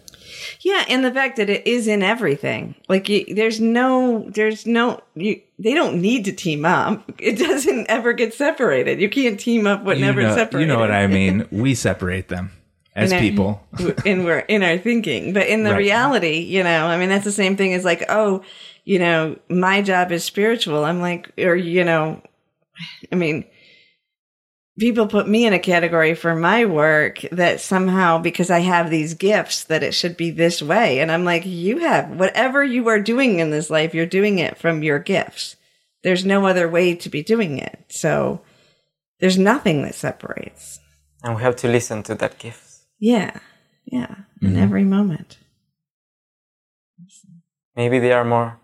Yeah, 0.61 0.83
and 0.89 1.05
the 1.05 1.11
fact 1.11 1.37
that 1.37 1.51
it 1.51 1.67
is 1.67 1.87
in 1.87 2.01
everything. 2.01 2.73
Like 2.89 3.07
you, 3.07 3.35
there's 3.35 3.59
no, 3.61 4.27
there's 4.31 4.65
no, 4.65 5.01
you, 5.13 5.39
they 5.59 5.75
don't 5.75 6.01
need 6.01 6.25
to 6.25 6.31
team 6.31 6.65
up. 6.65 7.03
It 7.19 7.37
doesn't 7.37 7.87
ever 7.87 8.13
get 8.13 8.33
separated. 8.33 8.99
You 8.99 9.09
can't 9.09 9.39
team 9.39 9.67
up 9.67 9.83
what 9.83 9.97
You 9.97 10.05
never 10.05 10.23
know, 10.23 10.35
separated. 10.35 10.67
you 10.67 10.73
know 10.73 10.79
what 10.79 10.91
I 10.91 11.05
mean? 11.05 11.47
We 11.51 11.75
separate 11.75 12.29
them 12.29 12.51
as 12.95 13.11
In 13.11 13.15
our- 13.17 13.21
people. 13.21 13.61
and 14.05 14.25
we're 14.25 14.39
in 14.39 14.63
our 14.63 14.77
thinking, 14.77 15.33
but 15.33 15.47
in 15.47 15.63
the 15.63 15.71
Right. 15.71 15.77
reality, 15.79 16.39
you 16.39 16.63
know, 16.63 16.85
I 16.87 16.97
mean, 16.97 17.09
that's 17.09 17.25
the 17.25 17.31
same 17.31 17.55
thing 17.57 17.73
as 17.73 17.83
like, 17.85 18.03
oh, 18.09 18.43
you 18.85 18.99
know, 18.99 19.37
my 19.49 19.81
job 19.81 20.11
is 20.11 20.23
spiritual. 20.23 20.83
I'm 20.85 20.99
like, 21.01 21.31
or 21.39 21.55
you 21.55 21.83
know, 21.83 22.21
I 23.11 23.15
mean, 23.15 23.45
people 24.79 25.07
put 25.07 25.27
me 25.27 25.45
in 25.45 25.53
a 25.53 25.59
category 25.59 26.15
for 26.15 26.35
my 26.35 26.65
work 26.65 27.21
that 27.31 27.61
somehow 27.61 28.17
because 28.17 28.49
I 28.49 28.59
have 28.59 28.89
these 28.89 29.13
gifts 29.13 29.63
that 29.65 29.83
it 29.83 29.93
should 29.93 30.17
be 30.17 30.31
this 30.31 30.61
way. 30.61 30.99
And 30.99 31.11
I'm 31.11 31.23
like, 31.23 31.45
you 31.45 31.77
have 31.79 32.09
whatever 32.09 32.63
you 32.63 32.87
are 32.89 32.99
doing 32.99 33.39
in 33.39 33.51
this 33.51 33.69
life, 33.69 33.93
you're 33.93 34.05
doing 34.05 34.39
it 34.39 34.57
from 34.57 34.83
your 34.83 34.99
gifts. 34.99 35.55
There's 36.03 36.25
no 36.25 36.45
other 36.47 36.67
way 36.67 36.95
to 36.95 37.09
be 37.09 37.23
doing 37.23 37.59
it. 37.59 37.85
So 37.89 38.41
there's 39.19 39.37
nothing 39.37 39.83
that 39.83 39.95
separates. 39.95 40.79
And 41.23 41.35
we 41.37 41.41
have 41.43 41.55
to 41.57 41.67
listen 41.69 42.03
to 42.03 42.15
that 42.15 42.37
gift. 42.39 42.62
Yeah. 43.03 43.37
Yeah. 43.83 44.15
In 44.41 44.51
mm-hmm. 44.51 44.63
every 44.63 44.85
moment. 44.85 45.37
Maybe 47.75 47.99
they 47.99 48.13
are 48.13 48.23
more 48.23 48.59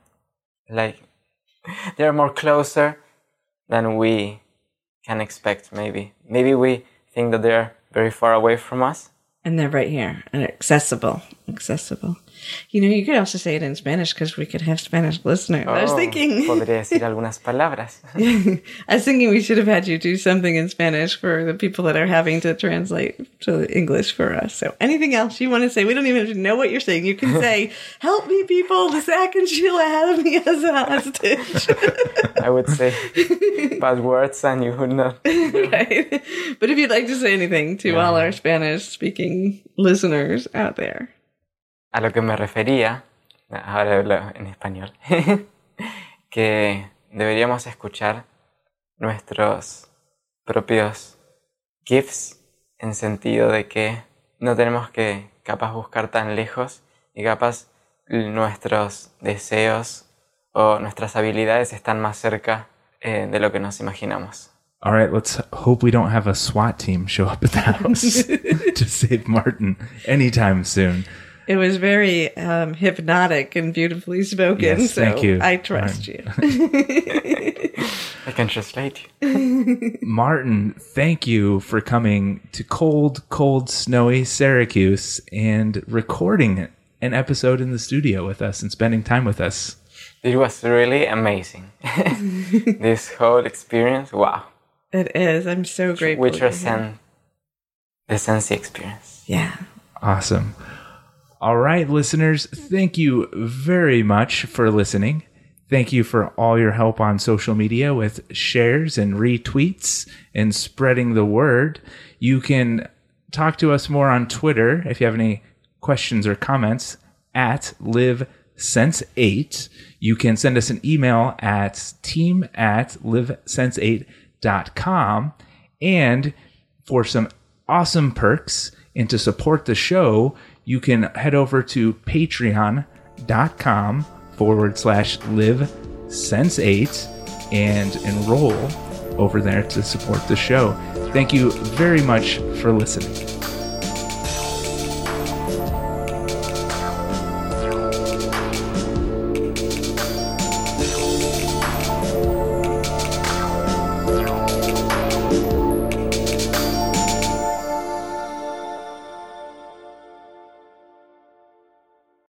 like 0.69 1.03
they 1.97 2.05
are 2.05 2.13
more 2.13 2.31
closer 2.31 2.97
than 3.67 3.97
we 3.97 4.39
can 5.05 5.19
expect 5.19 5.73
maybe. 5.73 6.13
Maybe 6.25 6.55
we 6.55 6.85
think 7.13 7.31
that 7.31 7.41
they're 7.41 7.75
very 7.91 8.11
far 8.11 8.33
away 8.33 8.55
from 8.55 8.81
us. 8.81 9.09
And 9.43 9.59
they're 9.59 9.75
right 9.79 9.89
here 9.89 10.23
and 10.31 10.43
accessible. 10.43 11.21
Accessible. 11.49 12.15
You 12.71 12.81
know, 12.81 12.87
you 12.87 13.05
could 13.05 13.15
also 13.15 13.37
say 13.37 13.55
it 13.55 13.63
in 13.63 13.75
Spanish 13.75 14.13
because 14.13 14.37
we 14.37 14.45
could 14.45 14.61
have 14.61 14.79
Spanish 14.79 15.19
listeners. 15.23 15.67
I 15.67 15.81
was 15.83 15.91
Oh, 15.91 15.95
thinking. 15.95 16.43
Podría 16.47 16.79
decir 16.79 17.03
algunas 17.03 17.39
palabras. 17.41 18.01
I 18.15 18.61
was 18.95 19.03
thinking 19.05 19.29
we 19.29 19.41
should 19.41 19.57
have 19.57 19.67
had 19.67 19.87
you 19.87 19.97
do 19.97 20.17
something 20.17 20.55
in 20.55 20.69
Spanish 20.69 21.15
for 21.19 21.43
the 21.43 21.53
people 21.53 21.83
that 21.85 21.95
are 21.95 22.07
having 22.07 22.41
to 22.41 22.53
translate 22.53 23.15
to 23.41 23.65
English 23.75 24.13
for 24.13 24.33
us. 24.33 24.53
So 24.55 24.75
anything 24.79 25.15
else 25.15 25.39
you 25.41 25.49
want 25.49 25.63
to 25.63 25.69
say? 25.69 25.85
We 25.85 25.93
don't 25.93 26.05
even 26.07 26.25
have 26.25 26.35
to 26.35 26.39
know 26.39 26.55
what 26.55 26.69
you're 26.71 26.79
saying. 26.79 27.05
You 27.05 27.15
can 27.15 27.33
say, 27.41 27.71
help 27.99 28.27
me 28.27 28.43
people, 28.45 28.89
Zac 29.01 29.35
and 29.35 29.47
Sheila 29.47 29.83
have 29.83 30.23
me 30.23 30.37
as 30.37 30.63
a 30.63 30.73
hostage. 30.85 31.67
I 32.43 32.49
would 32.49 32.67
say 32.69 32.93
bad 33.79 33.99
words 34.01 34.43
and 34.43 34.63
you 34.63 34.71
would 34.73 34.91
not. 34.91 35.19
right? 35.25 36.23
But 36.59 36.69
if 36.69 36.77
you'd 36.77 36.89
like 36.89 37.07
to 37.07 37.15
say 37.15 37.33
anything 37.33 37.77
to 37.79 37.95
all 37.97 38.15
our 38.15 38.31
Spanish 38.31 38.87
speaking 38.87 39.61
listeners 39.77 40.47
out 40.53 40.75
there. 40.75 41.09
A 41.91 42.01
lo 42.01 42.11
que 42.11 42.21
me 42.21 42.35
refería, 42.35 43.03
ahora 43.49 43.97
hablo 43.97 44.15
en 44.35 44.47
español, 44.47 44.93
que 46.29 46.91
deberíamos 47.11 47.65
escuchar 47.65 48.25
nuestros 48.97 49.89
propios 50.45 51.17
gifts 51.83 52.39
en 52.77 52.93
sentido 52.93 53.49
de 53.51 53.67
que 53.67 54.03
no 54.39 54.55
tenemos 54.55 54.89
que 54.91 55.31
capaz 55.43 55.73
buscar 55.73 56.09
tan 56.09 56.35
lejos 56.35 56.83
y 57.13 57.23
capaz 57.23 57.67
nuestros 58.07 59.11
deseos 59.21 60.05
o 60.51 60.79
nuestras 60.79 61.15
habilidades 61.15 61.73
están 61.73 61.99
más 61.99 62.17
cerca 62.17 62.67
eh, 63.01 63.27
de 63.29 63.39
lo 63.39 63.51
que 63.51 63.59
nos 63.59 63.79
imaginamos. 63.79 64.51
All 64.81 64.93
right, 64.93 65.11
let's 65.11 65.41
hope 65.51 65.83
we 65.83 65.91
don't 65.91 66.13
have 66.13 66.29
a 66.29 66.35
SWAT 66.35 66.77
team 66.77 67.05
show 67.05 67.25
up 67.25 67.43
at 67.43 67.51
the 67.51 67.59
house 67.59 68.23
to 68.75 68.85
save 68.85 69.27
Martin 69.27 69.75
anytime 70.07 70.63
soon. 70.63 71.05
It 71.49 71.57
was 71.57 71.77
very 71.77 72.37
um, 72.37 72.75
hypnotic 72.75 73.55
and 73.55 73.73
beautifully 73.73 74.21
spoken. 74.21 74.63
Yes, 74.63 74.93
so 74.93 75.03
thank 75.03 75.23
you. 75.23 75.39
I 75.41 75.57
trust 75.57 76.07
you. 76.07 76.23
I 78.27 78.31
can 78.35 78.47
translate 78.47 79.07
you. 79.21 79.97
Martin, 80.03 80.75
thank 80.77 81.25
you 81.25 81.59
for 81.61 81.81
coming 81.81 82.47
to 82.51 82.63
cold, 82.63 83.27
cold, 83.29 83.67
snowy 83.67 84.25
Syracuse 84.25 85.21
and 85.31 85.83
recording 85.87 86.67
an 87.01 87.15
episode 87.15 87.61
in 87.61 87.71
the 87.71 87.79
studio 87.79 88.27
with 88.27 88.43
us 88.43 88.61
and 88.61 88.71
spending 88.71 89.01
time 89.01 89.25
with 89.25 89.41
us. 89.41 89.77
It 90.21 90.35
was 90.35 90.63
really 90.63 91.07
amazing. 91.07 91.71
this 92.79 93.11
whole 93.15 93.43
experience, 93.43 94.13
wow. 94.13 94.43
It 94.91 95.15
is. 95.15 95.47
I'm 95.47 95.65
so 95.65 95.95
grateful. 95.95 96.25
We 96.25 96.29
to 96.29 96.51
hear. 96.51 96.99
the 98.07 98.19
Sensi 98.19 98.53
experience. 98.53 99.23
Yeah. 99.25 99.55
Awesome. 99.99 100.53
All 101.41 101.55
right, 101.55 101.89
listeners, 101.89 102.47
thank 102.47 102.97
you 102.97 103.29
very 103.33 104.03
much 104.03 104.43
for 104.43 104.69
listening. 104.69 105.23
Thank 105.69 105.93
you 105.93 106.03
for 106.03 106.31
all 106.31 106.59
your 106.59 106.73
help 106.73 106.99
on 106.99 107.17
social 107.17 107.55
media 107.55 107.93
with 107.93 108.19
shares 108.35 108.97
and 108.97 109.13
retweets 109.13 110.05
and 110.35 110.53
spreading 110.53 111.13
the 111.13 111.23
word. 111.23 111.79
You 112.19 112.41
can 112.41 112.89
talk 113.31 113.55
to 113.59 113.72
us 113.72 113.88
more 113.88 114.09
on 114.09 114.27
Twitter 114.27 114.85
if 114.85 114.99
you 114.99 115.05
have 115.05 115.14
any 115.14 115.41
questions 115.80 116.27
or 116.27 116.35
comments 116.35 116.97
at 117.34 117.73
livesense8. 117.81 119.69
You 120.01 120.18
can 120.18 120.35
send 120.35 120.57
us 120.57 120.69
an 120.69 120.81
email 120.84 121.35
at 121.39 121.93
team 122.01 122.49
at 122.53 122.97
livesense8.com. 123.01 125.34
And 125.81 126.34
for 126.85 127.05
some 127.05 127.30
awesome 127.69 128.11
perks 128.11 128.73
and 128.95 129.09
to 129.09 129.18
support 129.18 129.65
the 129.65 129.76
show, 129.76 130.35
you 130.69 130.79
can 130.79 131.01
head 131.15 131.33
over 131.33 131.63
to 131.63 131.93
patreon.com 131.95 132.85
forward 134.33 134.77
slash 134.77 135.17
live 135.29 135.67
sense 136.09 136.59
8 136.59 137.07
and 137.51 137.95
enroll 138.05 138.53
over 139.19 139.41
there 139.41 139.63
to 139.63 139.81
support 139.81 140.19
the 140.27 140.35
show. 140.35 140.73
Thank 141.11 141.33
you 141.33 141.49
very 141.51 142.03
much 142.03 142.35
for 142.61 142.71
listening. 142.71 143.59